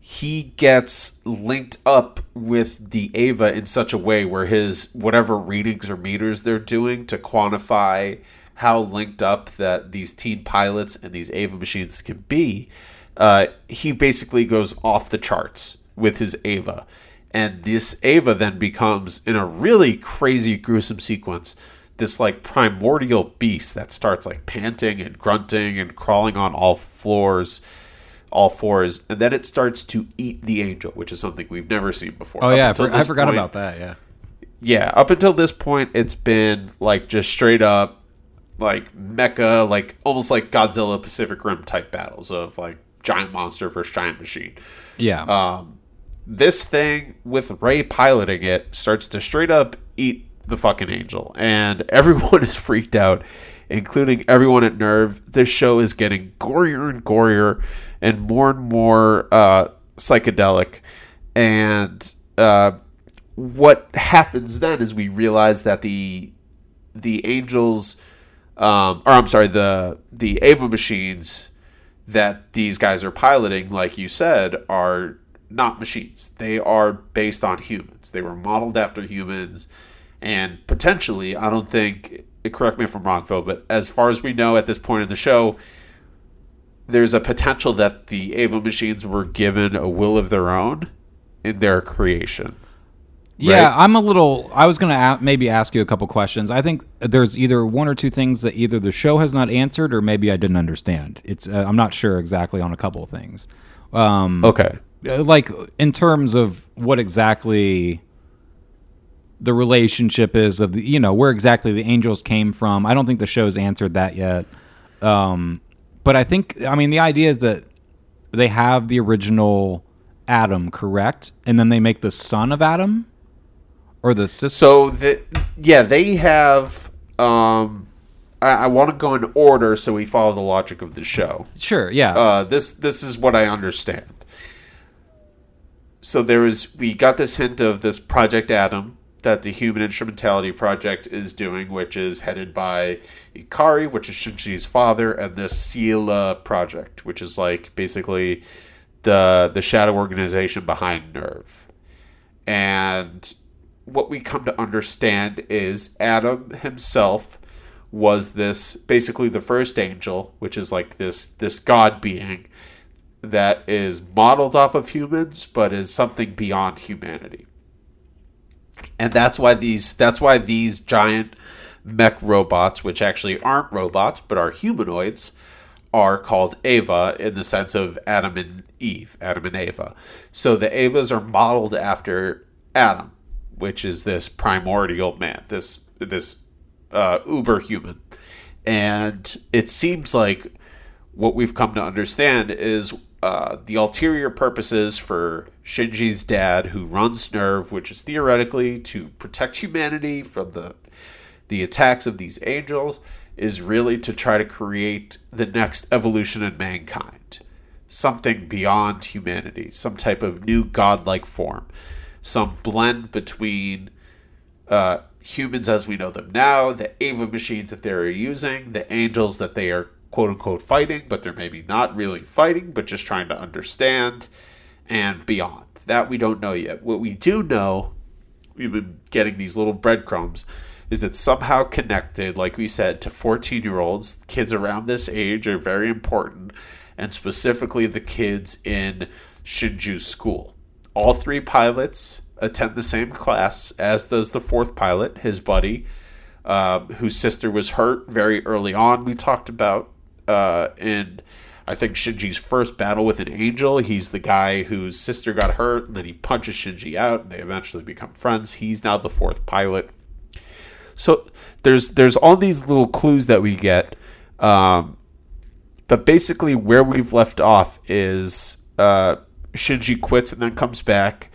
[0.00, 5.90] he gets linked up with the Ava in such a way where his whatever readings
[5.90, 8.20] or meters they're doing to quantify
[8.54, 12.70] how linked up that these teen pilots and these Ava machines can be,
[13.18, 16.86] uh, he basically goes off the charts with his Ava.
[17.32, 21.56] And this Ava then becomes, in a really crazy, gruesome sequence,
[21.98, 27.60] this like primordial beast that starts like panting and grunting and crawling on all floors,
[28.30, 29.04] all fours.
[29.10, 32.42] And then it starts to eat the angel, which is something we've never seen before.
[32.44, 33.78] Oh Up yeah, I, for- I forgot point- about that.
[33.78, 33.94] Yeah.
[34.60, 38.00] yeah, up until this point, it's been like just straight up
[38.58, 43.92] like mecha, like almost like Godzilla Pacific Rim type battles of like giant monster versus
[43.94, 44.54] giant machine.
[44.96, 45.22] Yeah.
[45.24, 45.78] Um,
[46.28, 51.82] this thing with Rei piloting it starts to straight up eat the fucking angel, and
[51.88, 53.24] everyone is freaked out,
[53.70, 55.22] including everyone at NERV.
[55.26, 57.62] This show is getting gorier and gorier,
[58.02, 60.80] and more and more uh, psychedelic,
[61.34, 62.72] and uh,
[63.34, 66.30] what happens then is we realize that the
[66.94, 67.96] the angels,
[68.58, 71.50] um, or I'm sorry, the the Ava machines
[72.06, 75.18] that these guys are piloting, like you said, are
[75.50, 76.30] not machines.
[76.38, 78.10] They are based on humans.
[78.10, 79.68] They were modeled after humans,
[80.20, 82.24] and potentially, I don't think.
[82.52, 85.02] Correct me if I'm wrong, Phil, but as far as we know at this point
[85.02, 85.56] in the show,
[86.86, 90.88] there's a potential that the Ava machines were given a will of their own
[91.44, 92.56] in their creation.
[93.36, 93.72] Yeah.
[93.76, 94.50] I'm a little.
[94.52, 96.50] I was going to maybe ask you a couple questions.
[96.50, 99.94] I think there's either one or two things that either the show has not answered,
[99.94, 101.22] or maybe I didn't understand.
[101.24, 103.46] It's uh, I'm not sure exactly on a couple of things.
[103.92, 104.78] Um, Okay.
[105.06, 108.02] Uh, like in terms of what exactly
[109.40, 112.86] the relationship is of the you know where exactly the angels came from.
[112.86, 114.46] I don't think the show's answered that yet.
[115.00, 115.60] Um,
[116.04, 117.64] but I think I mean the idea is that
[118.32, 119.84] they have the original
[120.26, 123.06] Adam, correct, and then they make the son of Adam
[124.02, 124.48] or the sister.
[124.48, 125.22] So that
[125.56, 126.90] yeah, they have.
[127.18, 127.86] Um,
[128.40, 131.46] I, I want to go in order so we follow the logic of the show.
[131.56, 132.16] Sure, yeah.
[132.16, 134.04] Uh, this this is what I understand.
[136.00, 140.52] So there is we got this hint of this Project Adam that the Human Instrumentality
[140.52, 143.00] Project is doing, which is headed by
[143.34, 148.42] Ikari, which is Shinji's father, and this SEELE Project, which is like basically
[149.02, 151.66] the the shadow organization behind NERV.
[152.46, 153.34] And
[153.84, 157.38] what we come to understand is Adam himself
[157.90, 162.46] was this basically the first angel, which is like this this god being
[163.20, 167.46] that is modeled off of humans but is something beyond humanity.
[168.98, 171.34] And that's why these that's why these giant
[171.84, 175.32] mech robots, which actually aren't robots but are humanoids,
[175.92, 179.94] are called Ava in the sense of Adam and Eve, Adam and Ava.
[180.30, 183.12] So the Avas are modeled after Adam,
[183.56, 186.36] which is this primordial man, this this
[186.92, 188.00] uh, uber human.
[188.66, 190.52] And it seems like
[191.12, 197.28] what we've come to understand is uh, the ulterior purposes for Shinji's dad, who runs
[197.30, 200.74] NERV, which is theoretically to protect humanity from the
[201.48, 203.00] the attacks of these angels,
[203.38, 207.38] is really to try to create the next evolution in mankind,
[207.88, 211.66] something beyond humanity, some type of new godlike form,
[212.20, 213.88] some blend between
[214.68, 219.38] uh, humans as we know them now, the Ava machines that they're using, the angels
[219.38, 223.28] that they are quote unquote fighting, but they're maybe not really fighting, but just trying
[223.28, 224.28] to understand,
[224.88, 225.66] and beyond.
[225.86, 226.82] That we don't know yet.
[226.82, 227.94] What we do know,
[228.54, 230.44] we've been getting these little breadcrumbs,
[230.90, 234.24] is that somehow connected, like we said, to 14 year olds.
[234.26, 236.52] Kids around this age are very important,
[236.96, 239.08] and specifically the kids in
[239.44, 240.54] Shinji's school.
[240.94, 245.86] All three pilots attend the same class, as does the fourth pilot, his buddy,
[246.44, 249.04] uh, whose sister was hurt very early on.
[249.04, 249.90] We talked about
[250.28, 251.20] uh, in,
[251.66, 253.78] I think, Shinji's first battle with an angel.
[253.78, 257.38] He's the guy whose sister got hurt, and then he punches Shinji out, and they
[257.38, 258.54] eventually become friends.
[258.54, 259.90] He's now the fourth pilot.
[260.94, 261.26] So
[261.62, 263.94] there's there's all these little clues that we get,
[264.40, 264.96] um,
[265.86, 269.16] but basically where we've left off is uh,
[269.54, 271.30] Shinji quits and then comes back.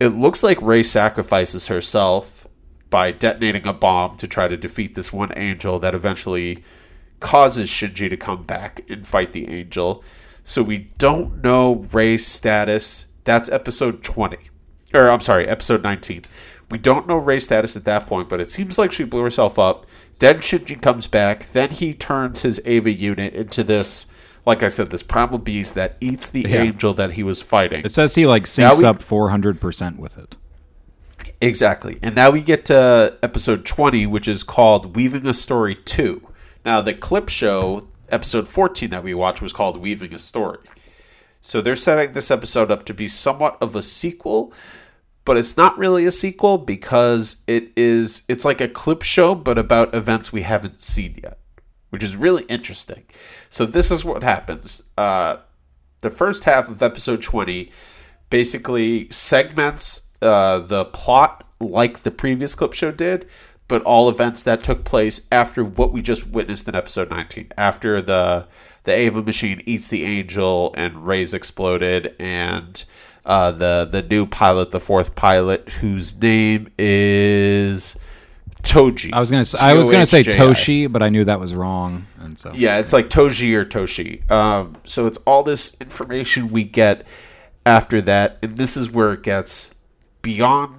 [0.00, 2.46] It looks like Rei sacrifices herself
[2.88, 6.62] by detonating a bomb to try to defeat this one angel that eventually
[7.20, 10.04] causes Shinji to come back and fight the angel.
[10.44, 13.06] So we don't know Rei's status.
[13.24, 14.36] That's episode 20.
[14.94, 16.22] Or I'm sorry, episode 19.
[16.70, 19.58] We don't know Rei's status at that point, but it seems like she blew herself
[19.58, 19.86] up.
[20.18, 21.44] Then Shinji comes back.
[21.46, 24.06] Then he turns his Ava unit into this,
[24.46, 26.62] like I said, this primal beast that eats the Yeah.
[26.62, 27.84] angel that he was fighting.
[27.84, 30.36] It says he like syncs we- up 400% with it.
[31.40, 31.98] Exactly.
[32.02, 36.22] And now we get to episode 20, which is called Weaving a Story 2.
[36.66, 40.58] Now, the clip show, episode 14 that we watched, was called Weaving a Story.
[41.40, 44.52] So they're setting this episode up to be somewhat of a sequel,
[45.24, 49.58] but it's not really a sequel because it is it's like a clip show but
[49.58, 51.38] about events we haven't seen yet,
[51.90, 53.04] which is really interesting.
[53.48, 54.82] So this is what happens.
[54.98, 55.36] Uh,
[56.00, 57.70] the first half of episode 20
[58.28, 63.26] basically segments uh, the plot like the previous clip show did,
[63.68, 68.00] but all events that took place after what we just witnessed in episode 19, after
[68.00, 68.46] the
[68.84, 72.84] the Ava machine eats the angel and Rei's exploded, and
[73.24, 77.96] uh, the the new pilot, the fourth pilot, whose name is
[78.62, 79.12] Toji.
[79.12, 82.06] I was gonna s- I was gonna say Toshi, but I knew that was wrong,
[82.20, 84.28] and so Yeah, it's like Toji or Toshi.
[84.30, 87.04] Um, so it's all this information we get
[87.64, 89.74] after that, and this is where it gets
[90.22, 90.74] beyond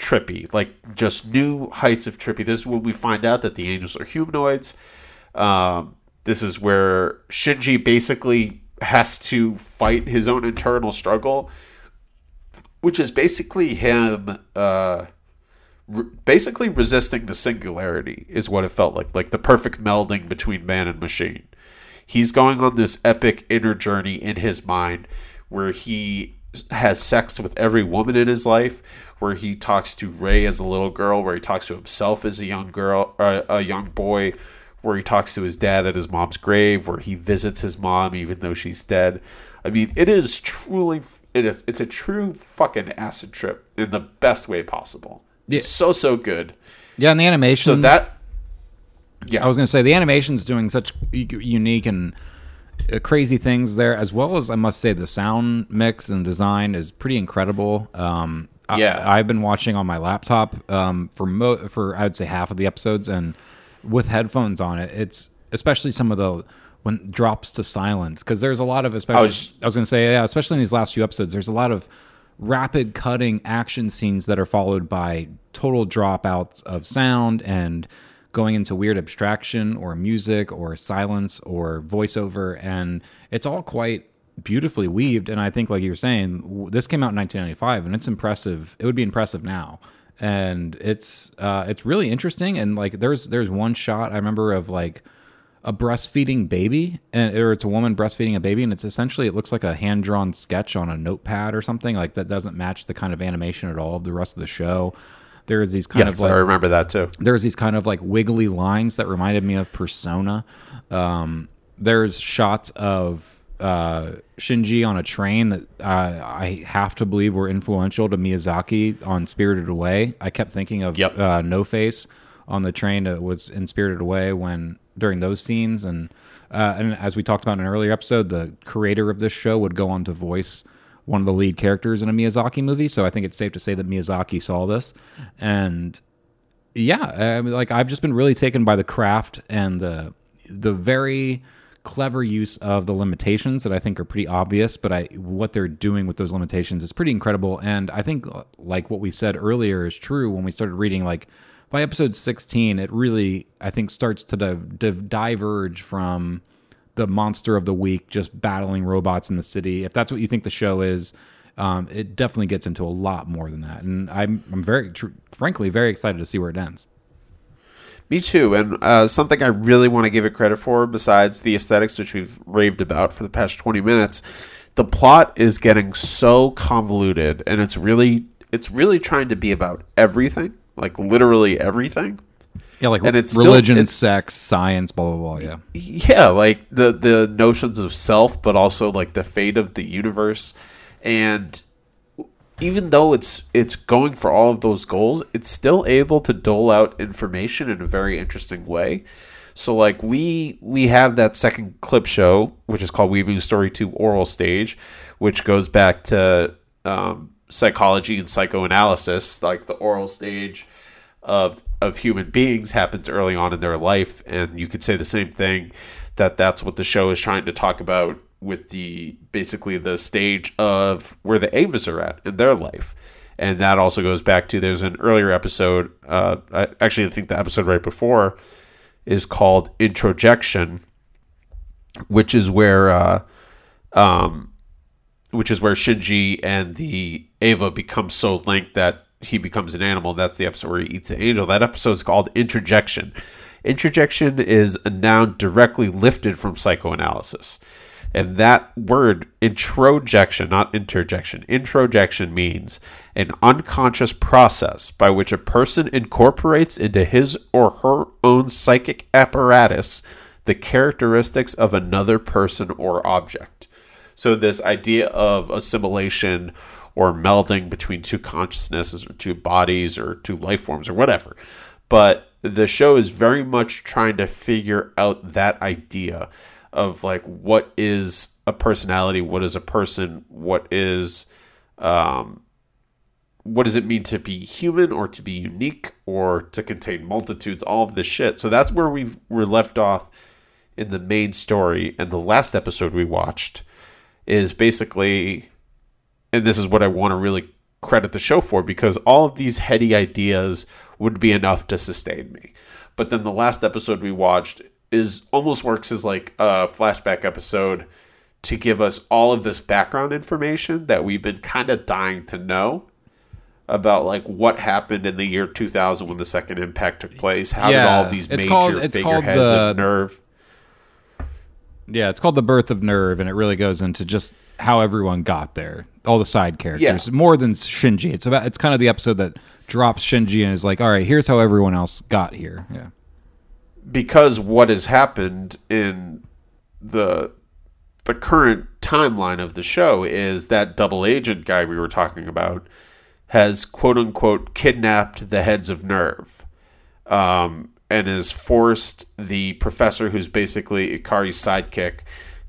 [0.00, 2.44] trippy, like just new heights of trippy.
[2.44, 4.76] This is when we find out that the angels are humanoids.
[5.34, 11.50] Um, this is where Shinji basically has to fight his own internal struggle,
[12.80, 14.38] which is basically him.
[14.56, 15.06] Uh,
[16.24, 20.86] basically resisting the singularity is what it felt like like the perfect melding between man
[20.86, 21.42] and machine
[22.06, 25.06] he's going on this epic inner journey in his mind
[25.48, 26.39] where he
[26.70, 28.82] has sex with every woman in his life
[29.20, 32.40] where he talks to Rei as a little girl where he talks to himself as
[32.40, 34.32] a young girl uh, a young boy
[34.82, 38.14] where he talks to his dad at his mom's grave where he visits his mom
[38.14, 39.20] even though she's dead
[39.64, 41.02] i mean it is truly
[41.34, 45.60] it is it's a true fucking acid trip in the best way possible Yeah.
[45.60, 46.54] so so good
[46.96, 47.76] yeah, and the animation.
[47.76, 48.16] so that
[49.26, 52.14] yeah I was going to say the animation's doing such unique and
[53.02, 56.90] crazy things there, as well as I must say the sound mix and design is
[56.90, 57.88] pretty incredible.
[57.94, 59.02] Um, I- Yeah.
[59.04, 62.56] I've been watching on my laptop um, for mo- for I would say half of
[62.56, 63.34] the episodes, and
[63.82, 66.44] with headphones on it, it's especially some of the
[66.82, 69.82] when it drops to silence because there's a lot of especially I was- was, going
[69.84, 71.86] to say yeah, especially in these last few episodes, there's a lot of
[72.38, 77.86] rapid cutting action scenes that are followed by total dropouts of sound and
[78.32, 84.06] going into weird abstraction or music or silence or voiceover and it's all quite
[84.42, 85.28] beautifully weaved.
[85.28, 88.76] And i think like you were saying this came out in 1995 and it's impressive.
[88.78, 89.80] It would be impressive now.
[90.20, 94.68] And it's uh it's really interesting and like there's there's one shot i remember of
[94.68, 95.02] like
[95.62, 99.34] a breastfeeding baby and or it's a woman breastfeeding a baby and it's essentially it
[99.34, 102.86] looks like a hand drawn sketch on a notepad or something like that doesn't match
[102.86, 104.94] the kind of animation at all of the rest of the show
[105.50, 107.10] there's these kind yes of like i remember that too.
[107.18, 110.44] there's these kind of like wiggly lines that reminded me of persona.
[110.90, 117.34] Um, there's shots of uh, shinji on a train that uh, i have to believe
[117.34, 120.14] were influential to miyazaki on spirited away.
[120.20, 121.18] I kept thinking of Yep.
[121.18, 122.06] uh, no face
[122.48, 125.84] on the train that was in spirited away when during those scenes.
[125.84, 126.10] And
[126.50, 129.56] uh, and as we talked about in an earlier episode the creator of this show
[129.58, 130.64] would go on to voice
[131.10, 133.58] one of the lead characters in a miyazaki movie so i think it's safe to
[133.58, 134.94] say that miyazaki saw this
[135.38, 136.00] and
[136.74, 140.14] yeah, I mean, like I've just been really taken by the craft and the
[140.48, 141.42] the very
[141.82, 145.68] clever use of the limitations that I think are pretty obvious, but I what they're
[145.68, 147.58] doing with those limitations is pretty incredible.
[147.58, 148.26] And I think
[148.58, 151.26] like what we said earlier is true when we started reading like
[151.70, 156.42] by episode 16 it really I think starts to div- div- diverge from
[157.00, 159.84] the monster of the week just battling robots in the city.
[159.84, 161.14] If that's what you think the show is,
[161.56, 163.82] um, it definitely gets into a lot more than that.
[163.82, 166.86] And I'm, I'm very, tr- frankly, very excited to see where it ends.
[168.10, 168.54] Me too.
[168.54, 172.12] And uh, something I really want to give it credit for, besides the aesthetics, which
[172.12, 174.20] we've raved about for the past 20 minutes,
[174.74, 179.82] the plot is getting so convoluted and it's really it's really trying to be about
[179.96, 182.18] everything like literally everything
[182.80, 185.44] Yeah, like And it's still- religion, it's- sex, science, blah blah blah.
[185.44, 189.82] Yeah, yeah like the the notions of self but also like the fate of the
[189.84, 190.54] universe
[191.02, 191.62] and
[192.60, 196.70] even though it's it's going for all of those goals it's still able to dole
[196.70, 199.02] out information in a very interesting way
[199.54, 203.90] so like we we have that second clip show which is called weaving story to
[203.92, 204.76] oral stage
[205.18, 206.54] which goes back to
[206.84, 210.66] um, psychology and psychoanalysis like the oral stage
[211.22, 214.22] of of human beings happens early on in their life.
[214.26, 215.72] And you could say the same thing
[216.16, 220.54] that that's what the show is trying to talk about with the basically the stage
[220.58, 222.94] of where the evas are at in their life.
[223.38, 227.28] And that also goes back to there's an earlier episode uh I, actually i think
[227.28, 228.36] the episode right before
[229.06, 230.80] is called introjection
[232.08, 233.22] which is where uh
[233.94, 234.52] um
[235.30, 240.14] which is where Shinji and the Eva become so linked that he becomes an animal.
[240.14, 241.46] That's the episode where he eats the angel.
[241.46, 243.12] That episode is called Interjection.
[243.64, 247.60] Interjection is a noun directly lifted from psychoanalysis.
[248.12, 252.80] And that word, introjection, not interjection, introjection means
[253.14, 260.02] an unconscious process by which a person incorporates into his or her own psychic apparatus
[260.44, 263.68] the characteristics of another person or object.
[264.16, 266.52] So, this idea of assimilation
[266.94, 271.36] or melding between two consciousnesses or two bodies or two life forms or whatever.
[271.88, 276.28] But the show is very much trying to figure out that idea
[276.72, 281.26] of like what is a personality, what is a person, what is
[281.78, 282.42] um,
[283.42, 287.62] what does it mean to be human or to be unique or to contain multitudes,
[287.62, 288.38] all of this shit.
[288.38, 290.10] So that's where we we're left off
[290.76, 291.94] in the main story.
[291.98, 293.62] And the last episode we watched
[294.26, 295.49] is basically,
[296.32, 297.48] and this is what I want to really
[297.80, 300.66] credit the show for because all of these heady ideas
[300.98, 302.52] would be enough to sustain me.
[302.96, 307.86] But then the last episode we watched is almost works as like a flashback episode
[308.42, 312.38] to give us all of this background information that we've been kind of dying to
[312.38, 312.84] know
[313.68, 317.70] about like what happened in the year 2000 when the second impact took place how
[317.70, 320.20] did all these major called figureheads the- of NERV
[321.86, 325.22] Yeah, it's called The Birth of NERV, and it really goes into just how everyone
[325.22, 325.86] got there.
[326.06, 327.12] All the side characters, Yeah.
[327.12, 328.12] more than Shinji.
[328.14, 328.46] It's about.
[328.46, 329.36] It's kind of the episode that
[329.66, 332.86] drops Shinji and is like, "All right, here's how everyone else got here." Yeah,
[333.90, 336.22] because what has happened in
[336.80, 337.32] the
[338.06, 342.66] the current timeline of the show is that double agent guy we were talking about
[343.28, 346.26] has quote unquote kidnapped the heads of NERV
[347.06, 352.00] um, and has forced the professor who's basically Ikari's sidekick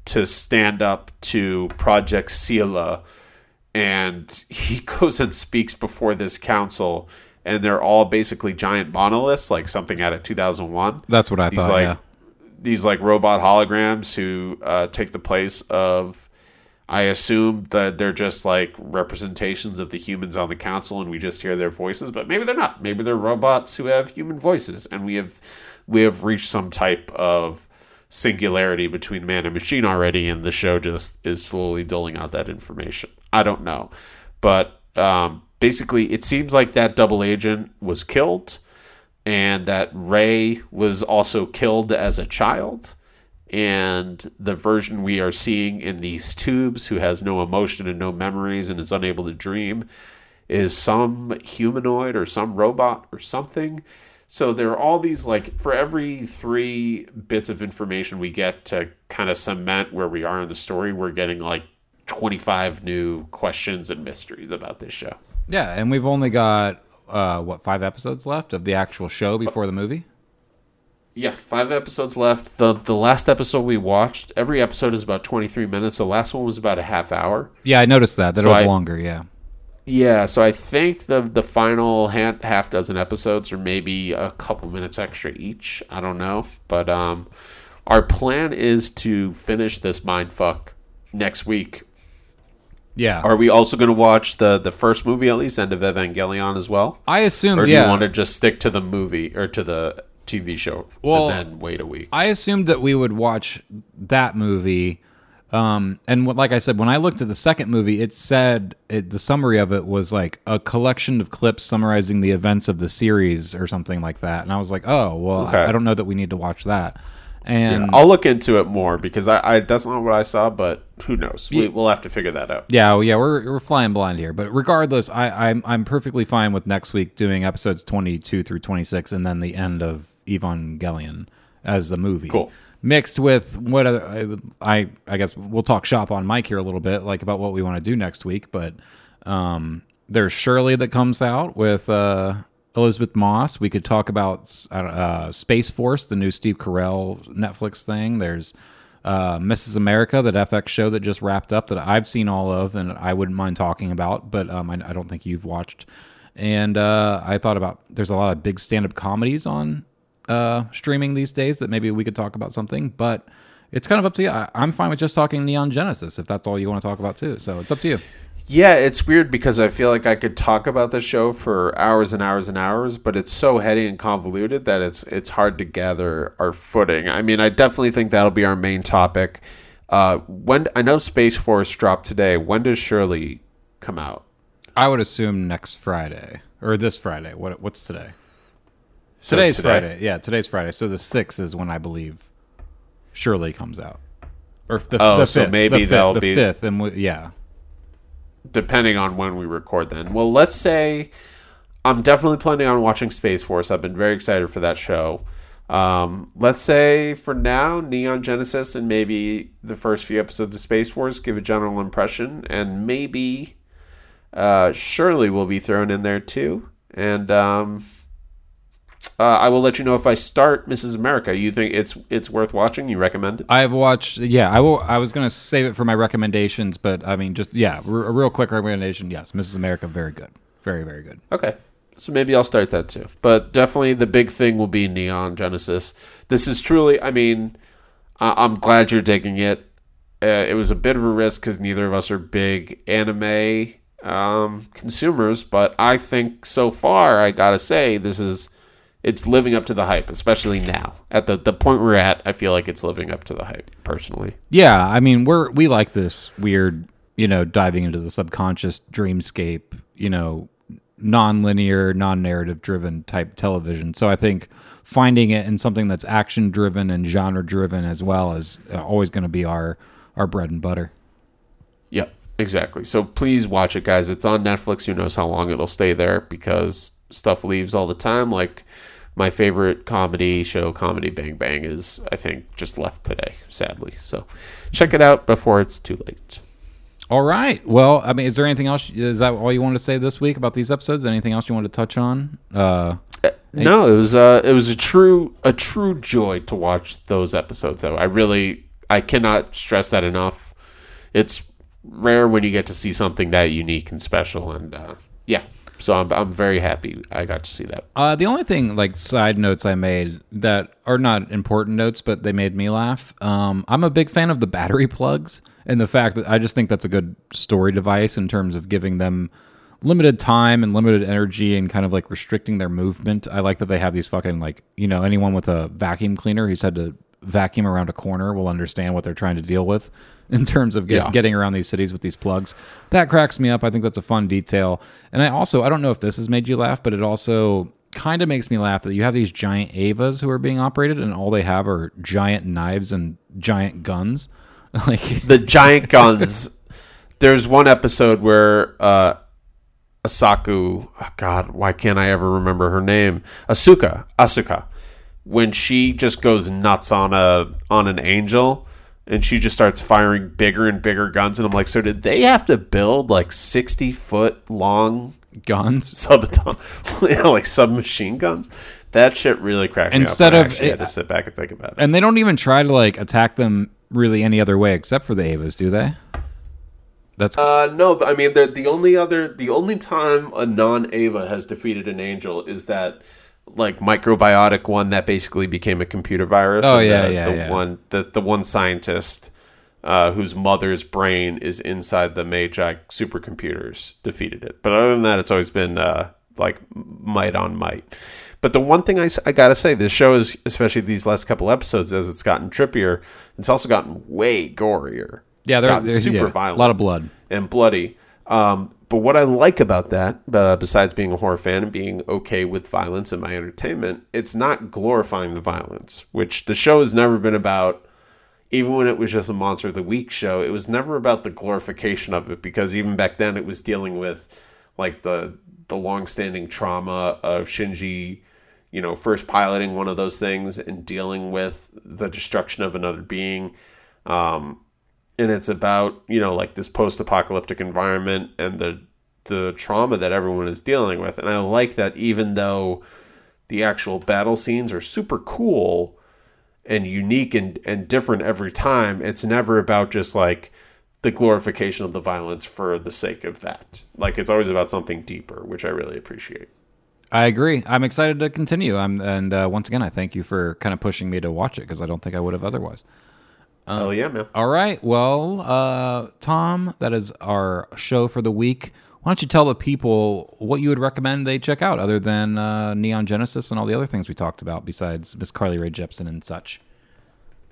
[0.06, 3.04] to stand up to Project SEELE
[3.74, 7.08] and he goes and speaks before this council
[7.44, 11.60] and they're all basically giant monoliths like something out of 2001 that's what I these
[11.60, 11.72] thought.
[11.72, 11.96] like yeah,
[12.62, 16.30] these like robot holograms who uh, take the place of
[16.90, 21.18] i assume that they're just like representations of the humans on the council and we
[21.18, 24.86] just hear their voices but maybe they're not maybe they're robots who have human voices
[24.88, 25.40] and we have
[25.88, 27.68] we have reached some type of
[28.12, 32.48] singularity between man and machine already and the show just is slowly doling out that
[32.50, 33.90] information i don't know
[34.42, 38.60] but um, basically it seems like that double agent was killed
[39.26, 42.96] and that Rei was also killed as a child.
[43.52, 48.12] And the version we are seeing in these tubes, who has no emotion and no
[48.12, 49.88] memories and is unable to dream,
[50.48, 53.84] is some humanoid or some robot or something.
[54.34, 58.88] So there are all these, like, for every three bits of information we get to
[59.10, 61.64] kind of cement where we are in the story, we're getting like
[62.06, 65.18] 25 new questions and mysteries about this show.
[65.50, 69.66] yeah, and we've only got uh, what five episodes left of the actual show before
[69.66, 70.06] the movie.
[71.14, 72.58] Yeah, five episodes left.
[72.58, 75.98] the The last episode we watched, every episode is about twenty three minutes.
[75.98, 77.52] The last one was about a half hour.
[77.64, 78.98] Yeah, I noticed that that So it was I- longer.
[78.98, 79.24] Yeah,
[79.86, 84.70] Yeah, so I think the the final ha- half dozen episodes are maybe a couple
[84.70, 85.82] minutes extra each.
[85.90, 87.28] I don't know, but um,
[87.88, 90.76] our plan is to finish this mind fuck
[91.14, 91.82] next week.
[92.96, 93.22] yeah.
[93.22, 96.56] Are we also going to watch the the first movie at least, End of Evangelion
[96.58, 97.60] as well, I assume.
[97.60, 100.58] or do yeah, you want to just stick to the movie or to the TV
[100.58, 102.08] show Well, and then wait a week?
[102.14, 103.64] I assumed that we would watch
[103.98, 105.02] that movie.
[105.52, 108.76] Um, and what, like I said, when I looked at the second movie, it said
[108.90, 112.80] it, the summary of it was like a collection of clips summarizing the events of
[112.80, 114.44] the series or something like that.
[114.44, 115.58] And I was like, oh, well, Okay.
[115.58, 116.98] I, I don't know that we need to watch that.
[117.44, 120.84] And I'll look into it more because I, I that's not what I saw, but
[121.06, 121.50] who knows?
[121.52, 122.66] We, we'll have to figure that out.
[122.68, 124.32] Yeah, well, yeah, we're we're flying blind here.
[124.32, 129.12] But regardless, I, I'm I'm perfectly fine with next week doing episodes 22 through 26,
[129.12, 131.28] and then the end of Evangelion
[131.64, 132.30] as the movie.
[132.30, 132.52] Cool.
[132.84, 136.80] Mixed with what other, I I guess we'll talk shop on mic here a little
[136.80, 138.52] bit, like about what we want to do next week.
[138.52, 138.74] But
[139.26, 142.42] um, there's Shirley that comes out with uh,
[142.76, 143.60] Elisabeth Moss.
[143.60, 148.18] We could talk about uh, uh, Space Force, the new Steve Carell Netflix thing.
[148.18, 148.54] There's
[149.04, 149.78] uh, Mrs.
[149.78, 153.14] America, that FX show that just wrapped up that I've seen all of and I
[153.14, 155.86] wouldn't mind talking about, but um, I, I don't think you've watched.
[156.36, 159.86] And uh, I thought about there's a lot of big stand up comedies on
[160.32, 163.28] uh, streaming these days that maybe we could talk about something, but
[163.74, 164.30] it's kind of up to you.
[164.30, 167.00] I, I'm fine with just talking Neon Genesis if that's all you want to talk
[167.00, 167.38] about too.
[167.38, 167.98] So it's up to you.
[168.48, 172.12] Yeah, it's weird because I feel like I could talk about the show for hours
[172.14, 175.66] and hours and hours, but it's so heady and convoluted that it's it's hard to
[175.66, 177.10] gather our footing.
[177.10, 179.42] I mean, I definitely think that'll be our main topic.
[179.90, 183.42] Uh, when I know Space Force dropped today, when does Shirley
[183.82, 184.24] come out?
[184.76, 187.34] I would assume next Friday or this Friday.
[187.34, 188.12] What what's today?
[189.24, 189.98] So Today's today- Friday.
[190.02, 190.72] Yeah, today's Friday.
[190.72, 192.18] So the sixth is when I believe
[193.14, 194.00] Shirley comes out.
[194.68, 196.92] Or the, Oh, the so fifth, maybe the fifth, they'll the be- fifth, and we,
[196.92, 197.32] yeah,
[198.50, 200.14] depending on when we record then.
[200.14, 201.12] Well, let's say
[201.86, 203.70] I'm definitely planning on watching Space Force.
[203.70, 205.24] I've been very excited for that show.
[205.70, 210.90] Um, let's say for now, Neon Genesis and maybe the first few episodes of Space
[210.90, 213.56] Force give a general impression, and maybe
[214.34, 216.70] uh, Shirley will be thrown in there too.
[216.94, 217.84] And um,
[219.20, 220.96] uh, I will let you know if I start Mrs.
[220.96, 221.36] America.
[221.36, 222.88] You think it's it's worth watching?
[222.88, 223.48] You recommend it?
[223.50, 224.18] I've watched.
[224.20, 224.80] Yeah, I will.
[224.82, 228.12] I was gonna save it for my recommendations, but I mean, just yeah, r- a
[228.12, 229.10] real quick recommendation.
[229.12, 229.56] Yes, Mrs.
[229.56, 230.30] America, very good,
[230.64, 231.20] very very good.
[231.32, 231.56] Okay.
[231.98, 233.06] So maybe I'll start that too.
[233.22, 235.94] But definitely the big thing will be Neon Genesis.
[236.30, 237.56] This is truly, I mean,
[238.20, 239.70] I- I'm glad you're digging it.
[240.24, 243.74] Uh, it was a bit of a risk because neither of us are big anime
[244.04, 248.50] um, consumers, but I think so far, I gotta say, this is.
[249.04, 250.94] It's living up to the hype, especially now.
[251.10, 253.72] At the, the point we're at, I feel like it's living up to the hype,
[253.84, 254.36] personally.
[254.50, 259.80] Yeah, I mean, we're we like this weird, you know, diving into the subconscious dreamscape,
[259.96, 260.50] you know,
[261.00, 263.96] non-linear, non-narrative driven type television.
[263.96, 264.50] So I think
[264.84, 269.10] finding it in something that's action driven and genre driven as well is uh, always
[269.10, 269.78] going to be our
[270.16, 270.92] our bread and butter.
[271.90, 272.84] Yep, exactly.
[272.84, 274.10] So please watch it, guys.
[274.10, 274.86] It's on Netflix.
[274.86, 278.30] Who knows how long it'll stay there because stuff leaves all the time.
[278.30, 278.64] Like
[279.16, 283.94] my favorite comedy show, Comedy Bang Bang, is I think just left today, sadly.
[283.98, 284.26] So
[284.72, 286.40] check it out before it's too late.
[287.10, 287.66] All right.
[287.68, 288.90] Well, I mean, is there anything else?
[288.90, 291.06] Is that all you wanted to say this week about these episodes?
[291.06, 292.38] Anything else you want to touch on?
[292.54, 292.96] Uh,
[293.54, 297.82] No, it was uh, it was a true a true joy to watch those episodes.
[297.82, 300.54] Though I really I cannot stress that enough.
[301.14, 301.44] It's
[301.84, 305.44] rare when you get to see something that unique and special, and uh, yeah.
[305.82, 307.86] So I'm I'm very happy I got to see that.
[307.96, 312.24] Uh, the only thing, like side notes I made that are not important notes, but
[312.24, 313.14] they made me laugh.
[313.22, 316.56] Um, I'm a big fan of the battery plugs and the fact that I just
[316.56, 319.30] think that's a good story device in terms of giving them
[319.84, 323.28] limited time and limited energy and kind of like restricting their movement.
[323.32, 326.48] I like that they have these fucking like you know anyone with a vacuum cleaner
[326.48, 329.92] who's had to vacuum around a corner will understand what they're trying to deal with
[330.32, 331.12] in terms of get, Yeah.
[331.12, 332.56] getting around these cities with these plugs.
[332.92, 333.64] That cracks me up.
[333.64, 334.82] I think that's a fun detail.
[335.12, 337.72] And I also I don't know if this has made you laugh, but it also
[337.94, 340.98] kind of makes me laugh that you have these giant Evas who are being operated
[341.00, 344.30] and all they have are giant knives and giant guns.
[344.88, 346.50] like the giant guns.
[347.20, 349.16] There's one episode where uh,
[350.06, 353.22] Asaku, oh God, why can't I ever remember her name?
[353.48, 354.66] Asuka, Asuka,
[355.24, 358.66] when she just goes nuts on a on an angel,
[359.08, 362.22] and she just starts firing bigger and bigger guns, and I'm like, so did they
[362.22, 365.14] have to build like 60 foot long
[365.46, 368.50] guns subatomic, you like submachine guns?
[368.92, 370.46] That shit really cracked Instead me up.
[370.46, 371.76] of- I actually had to sit back and think about it.
[371.78, 375.16] and they don't even try to like attack them really any other way except for
[375.16, 375.94] the Evas, do they?
[377.18, 380.94] That's Uh, no, but I mean the the only other the only time a non
[380.94, 383.02] Eva has defeated an angel is that
[383.56, 386.66] like microbiotic one that basically became a computer virus.
[386.66, 387.50] Oh, yeah, the, yeah, the yeah.
[387.50, 389.32] one the the one scientist
[389.84, 394.62] uh, whose mother's brain is inside the Magi supercomputers defeated it.
[394.64, 397.84] But other than that, it's always been uh, like might on might.
[398.42, 401.52] But the one thing I, I gotta say, this show is especially these last couple
[401.52, 403.02] episodes as it's gotten trippier.
[403.38, 405.22] It's also gotten way gorier.
[405.44, 407.10] yeah, It's they're, gotten they're super yeah, violent a lot of blood.
[407.30, 407.98] and bloody.
[408.32, 412.02] Um, but what I like about that, uh, besides being a horror fan and being
[412.08, 416.96] okay with violence in my entertainment, it's not glorifying the violence, which the show has
[416.96, 417.86] never been about.
[418.50, 421.24] Even when it was just a Monster of the Week show, it was never about
[421.24, 424.44] the glorification of it because even back then it was dealing with
[424.78, 425.38] like the
[425.70, 428.22] the long-standing trauma of Shinji,
[428.72, 433.02] you know, first piloting one of those things and dealing with the destruction of another
[433.02, 433.56] being.
[434.06, 434.60] Um,
[435.18, 438.82] and it's about you know like this post-apocalyptic environment and the
[439.26, 442.82] the trauma that everyone is dealing with and i like that even though
[443.48, 445.98] the actual battle scenes are super cool
[446.66, 450.52] and unique and, and different every time it's never about just like
[451.02, 455.02] the glorification of the violence for the sake of that like it's always about something
[455.04, 456.50] deeper which i really appreciate
[457.14, 457.62] I agree.
[457.66, 458.78] I'm excited to continue.
[458.78, 461.58] I'm and uh, once again, I thank you for kind of pushing me to watch
[461.58, 462.86] it because I don't think I would have otherwise.
[463.72, 464.84] Oh yeah man All right.
[464.84, 468.74] Well, uh, Tom, that is our show for the week.
[469.02, 472.38] Why don't you tell the people what you would recommend they check out other than
[472.38, 475.72] uh, Neon Genesis and all the other things we talked about besides Miss Carly Rae
[475.72, 476.62] Jepsen and such?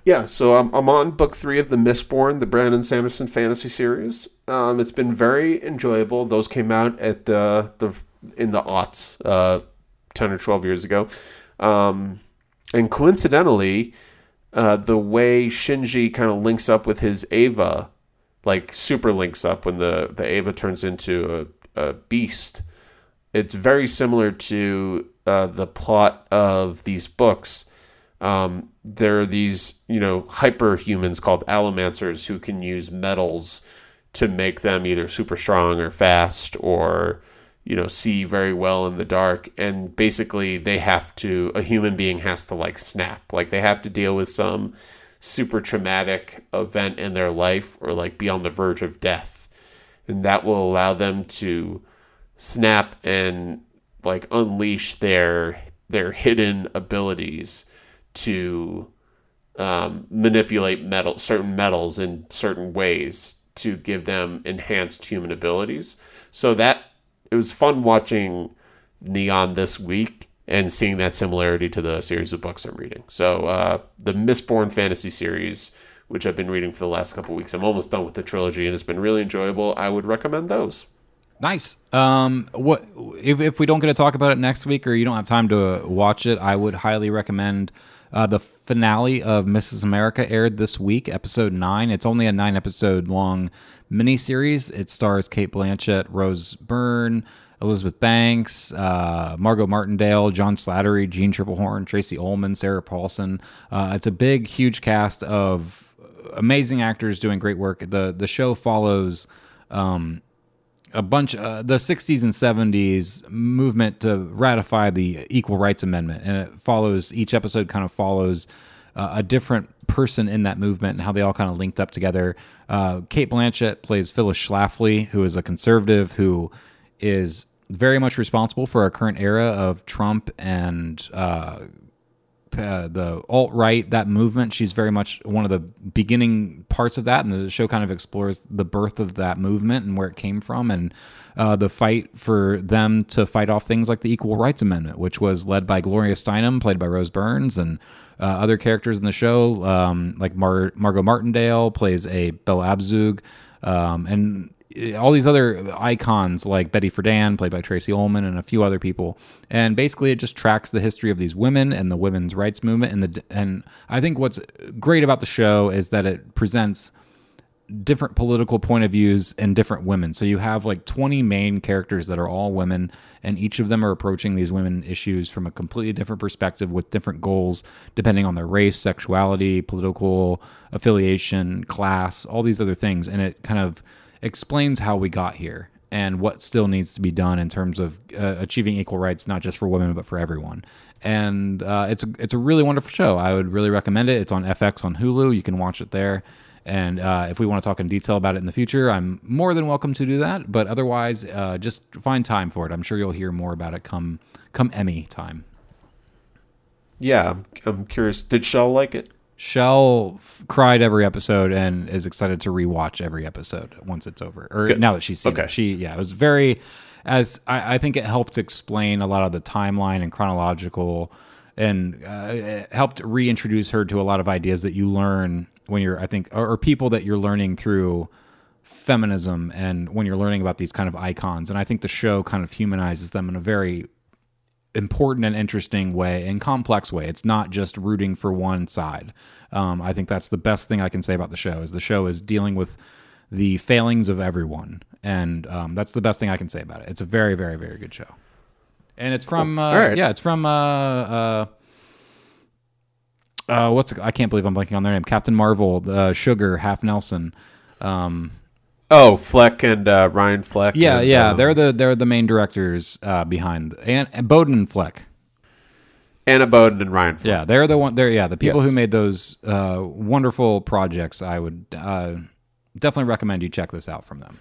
[0.04, 4.28] Yeah, so I'm, I'm on book three of the Mistborn, the Brandon Sanderson fantasy series.
[4.48, 6.24] Um, it's been very enjoyable.
[6.24, 7.94] Those came out at the the
[8.36, 9.60] in the aughts, uh,
[10.14, 11.08] ten or twelve years ago.
[11.58, 12.20] Um,
[12.72, 13.92] and coincidentally,
[14.52, 17.90] uh, the way Shinji kind of links up with his Eva,
[18.44, 22.62] like super links up when the, the Eva turns into a, a beast,
[23.32, 27.66] it's very similar to uh, the plot of these books.
[28.20, 33.62] Um, there are these, you know, hyper humans called allomancers who can use metals
[34.14, 37.22] to make them either super strong or fast or,
[37.64, 39.48] you know, see very well in the dark.
[39.58, 43.32] And basically, they have to, a human being has to like snap.
[43.32, 44.74] Like they have to deal with some
[45.20, 49.48] super traumatic event in their life or like be on the verge of death.
[50.08, 51.82] And that will allow them to
[52.36, 53.60] snap and
[54.02, 57.66] like unleash their their hidden abilities
[58.14, 58.90] to
[59.58, 65.96] um, manipulate metal certain metals in certain ways to give them enhanced human abilities.
[66.30, 66.84] So that
[67.30, 68.54] it was fun watching
[69.00, 73.04] Neon this week and seeing that similarity to the series of books I'm reading.
[73.08, 75.70] So uh, the Mistborn fantasy series,
[76.08, 78.66] which I've been reading for the last couple weeks, I'm almost done with the trilogy
[78.66, 79.74] and it's been really enjoyable.
[79.76, 80.86] I would recommend those.
[81.40, 81.76] Nice.
[81.92, 82.84] Um, what
[83.18, 85.26] if, if we don't get to talk about it next week, or you don't have
[85.26, 86.38] time to watch it?
[86.38, 87.72] I would highly recommend
[88.12, 89.82] uh, the finale of Mrs.
[89.82, 91.90] America aired this week, episode nine.
[91.90, 93.50] It's only a nine episode long
[93.90, 94.70] miniseries.
[94.72, 97.24] It stars Cate Blanchett, Rose Byrne,
[97.62, 103.40] Elizabeth Banks, uh, Margot Martindale, John Slattery, Jeanne Tripplehorn, Tracey Ullman, Sarah Paulson.
[103.70, 105.94] Uh, it's a big, huge cast of
[106.34, 107.80] amazing actors doing great work.
[107.80, 109.26] the The show follows.
[109.70, 110.22] Um,
[110.92, 116.36] a bunch uh, the 60s and 70s movement to ratify the equal rights amendment and
[116.36, 118.48] it follows each episode kind of follows
[118.96, 121.90] uh, a different person in that movement and how they all kind of linked up
[121.92, 122.34] together
[122.70, 126.50] uh, cate blanchett plays phyllis schlafly who is a conservative who
[126.98, 131.60] is very much responsible for our current era of trump and uh,
[132.58, 134.52] uh, the alt right that movement.
[134.52, 137.90] She's very much one of the beginning parts of that, and the show kind of
[137.90, 140.92] explores the birth of that movement and where it came from, and
[141.36, 145.20] uh, the fight for them to fight off things like the Equal Rights Amendment, which
[145.20, 147.78] was led by Gloria Steinem, played by Rose Burns, and
[148.20, 153.20] uh, other characters in the show, um, like Mar- Margot Martindale plays a Bella Abzug,
[153.62, 154.54] um, and
[154.96, 158.78] all these other icons like Betty Friedan, played by Tracey Ullman, and a few other
[158.78, 159.18] people.
[159.48, 162.92] And basically, it just tracks the history of these women and the women's rights movement.
[162.92, 164.38] And the and I think what's
[164.78, 166.92] great about the show is that it presents
[167.70, 170.12] different political point of views and different women.
[170.14, 172.90] So you have like 20 main characters that are all women,
[173.22, 176.90] and each of them are approaching these women issues from a completely different perspective with
[176.90, 177.62] different goals,
[177.94, 180.42] depending on their race, sexuality, political
[180.72, 183.08] affiliation, class, all these other things.
[183.08, 183.82] And it kind of
[184.22, 187.98] explains how we got here and what still needs to be done in terms of
[188.16, 190.64] uh, achieving equal rights, not just for women but for everyone.
[191.02, 193.16] And uh, it's a, it's a really wonderful show.
[193.16, 194.20] I would really recommend it.
[194.20, 195.34] It's on FX on Hulu.
[195.34, 196.22] You can watch it there.
[196.70, 199.18] And uh, if we want to talk in detail about it in the future, I'm
[199.24, 200.52] more than welcome to do that.
[200.52, 202.70] But otherwise, uh, just find time for it.
[202.70, 204.20] I'm sure you'll hear more about it come
[204.52, 205.44] come Emmy time.
[207.00, 208.22] Yeah, I'm, I'm curious.
[208.22, 209.08] Did Shell like it?
[209.36, 214.46] Shell cried every episode and is excited to rewatch every episode once it's over.
[214.52, 214.78] Or Good.
[214.78, 215.44] now that she's seen Okay.
[215.44, 215.50] it.
[215.50, 216.60] She yeah, it was very
[217.04, 221.10] as I, I think it helped explain a lot of the timeline and chronological
[221.56, 225.98] and uh, helped reintroduce her to a lot of ideas that you learn when you're
[225.98, 228.08] I think or, or people that you're learning through
[228.62, 231.50] feminism and when you're learning about these kind of icons.
[231.50, 233.86] And I think the show kind of humanizes them in a very
[234.74, 237.06] important and interesting way and complex way.
[237.06, 239.12] It's not just rooting for one side.
[239.52, 241.80] Um, I think that's the best thing I can say about the show is the
[241.80, 242.76] show is dealing with
[243.32, 246.88] the failings of everyone, and um, that's the best thing I can say about it.
[246.88, 248.14] It's a very, very, very good show,
[248.96, 249.96] and it's from uh, right.
[249.96, 251.46] yeah, it's from uh, uh,
[253.50, 255.04] uh, what's I can't believe I'm blanking on their name.
[255.04, 257.34] Captain Marvel, uh, Sugar, Half Nelson.
[257.80, 258.32] Um,
[258.92, 260.74] Oh, Fleck and uh, Ryan Fleck.
[260.74, 264.54] yeah, and, yeah, um, they're the they're the main directors uh, behind and, and Boden
[264.54, 265.04] and Fleck.
[266.26, 267.30] Anna Boden and Ryan Fleck.
[267.32, 267.94] Yeah, they're the one.
[267.94, 268.68] They're yeah, the people Yes.
[268.70, 271.22] who made those uh, wonderful projects.
[271.22, 272.16] I would uh,
[272.78, 274.38] definitely recommend you check this out from them.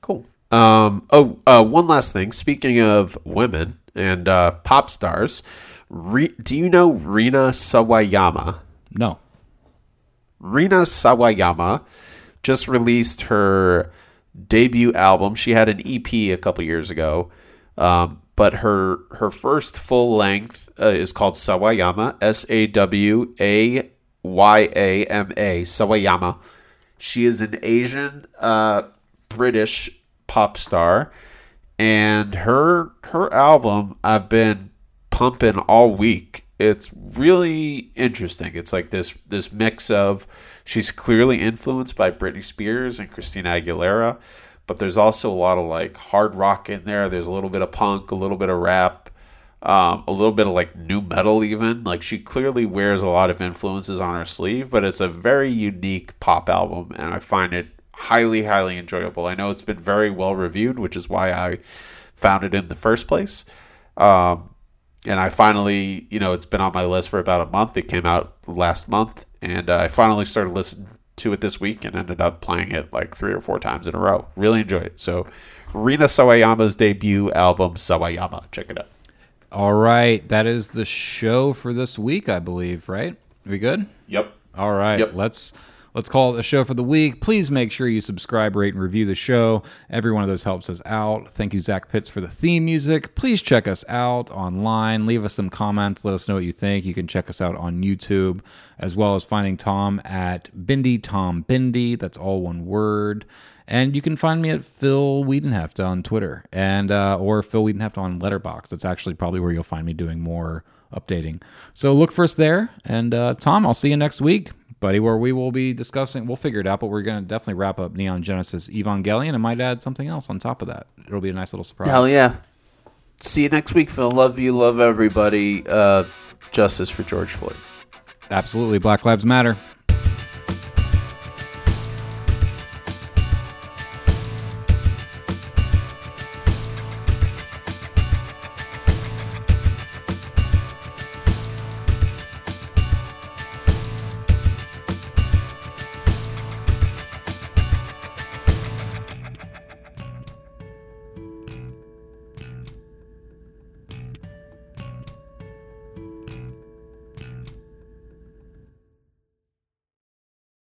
[0.00, 0.24] Cool.
[0.50, 2.32] Um, oh, uh, one last thing.
[2.32, 5.42] Speaking of women and uh, pop stars,
[5.92, 8.60] Re- do you know Rina Sawayama?
[8.92, 9.18] No,
[10.40, 11.84] Rina Sawayama
[12.42, 13.92] just released her
[14.48, 15.34] debut album.
[15.34, 17.30] She had an EP a couple years ago,
[17.76, 22.16] um, but her her first full length uh, is called Sawayama.
[22.22, 23.90] S A W A
[24.22, 25.60] Y A M A.
[25.60, 26.38] Sawayama.
[26.96, 28.84] She is an Asian uh,
[29.28, 29.90] British
[30.26, 31.12] pop star,
[31.78, 34.71] and her her album I've been
[35.12, 36.46] pumping all week.
[36.58, 38.52] It's really interesting.
[38.54, 40.26] It's like this this mix of
[40.64, 44.18] she's clearly influenced by Britney Spears and Christina Aguilera,
[44.66, 47.08] but there's also a lot of like hard rock in there.
[47.08, 49.10] There's a little bit of punk, a little bit of rap,
[49.62, 51.84] um, a little bit of like nu metal even.
[51.84, 55.50] Like she clearly wears a lot of influences on her sleeve, but it's a very
[55.50, 59.26] unique pop album, and I find it highly, highly enjoyable.
[59.26, 61.56] I know it's been very well reviewed, which is why I
[62.14, 63.44] found it in the first place.
[63.96, 64.46] Um,
[65.06, 67.76] and I finally, you know, it's been on my list for about a month.
[67.76, 71.84] It came out last month, and uh, I finally started listening to it this week
[71.84, 74.26] and ended up playing it like three or four times in a row.
[74.36, 75.00] Really enjoy it.
[75.00, 75.24] So,
[75.74, 78.50] Rina Sawayama's debut album, Sawayama.
[78.50, 78.88] Check it out.
[79.50, 82.88] All right, that is the show for this week, I believe.
[82.88, 83.16] Right?
[83.44, 83.86] we good?
[84.06, 84.32] Yep.
[84.56, 85.10] All right, Yep.
[85.14, 85.52] let's
[85.94, 87.20] let's call it the show for the week.
[87.20, 89.62] Please make sure you subscribe, rate, and review the show.
[89.90, 91.28] Every one of those helps us out.
[91.28, 93.14] Thank you, Zach Pitts, for the theme music.
[93.14, 95.06] Please check us out online.
[95.06, 96.04] Leave us some comments.
[96.04, 96.84] Let us know what you think.
[96.84, 98.40] You can check us out on YouTube,
[98.78, 101.98] as well as finding Tom at Bindi Tom Bindi.
[101.98, 103.24] That's all one word.
[103.66, 107.96] And you can find me at Phil Wiedenheft on Twitter and uh, or Phil Wiedenheft
[107.96, 108.68] on Letterboxd.
[108.68, 111.40] That's actually probably where you'll find me doing more updating.
[111.74, 112.70] So look for us there.
[112.84, 114.50] And uh, Tom, I'll see you next week,
[114.82, 116.26] buddy, where we will be discussing.
[116.26, 119.42] We'll figure it out, but we're going to definitely wrap up Neon Genesis Evangelion and
[119.42, 120.86] might add something else on top of that.
[121.06, 121.88] It'll be a nice little surprise.
[121.88, 122.36] Hell yeah.
[123.20, 124.10] See you next week, Phil.
[124.10, 124.52] Love you.
[124.52, 125.64] Love everybody.
[125.66, 126.04] Uh,
[126.50, 127.56] justice for George Floyd.
[128.30, 128.78] Absolutely.
[128.78, 129.56] Black Lives Matter.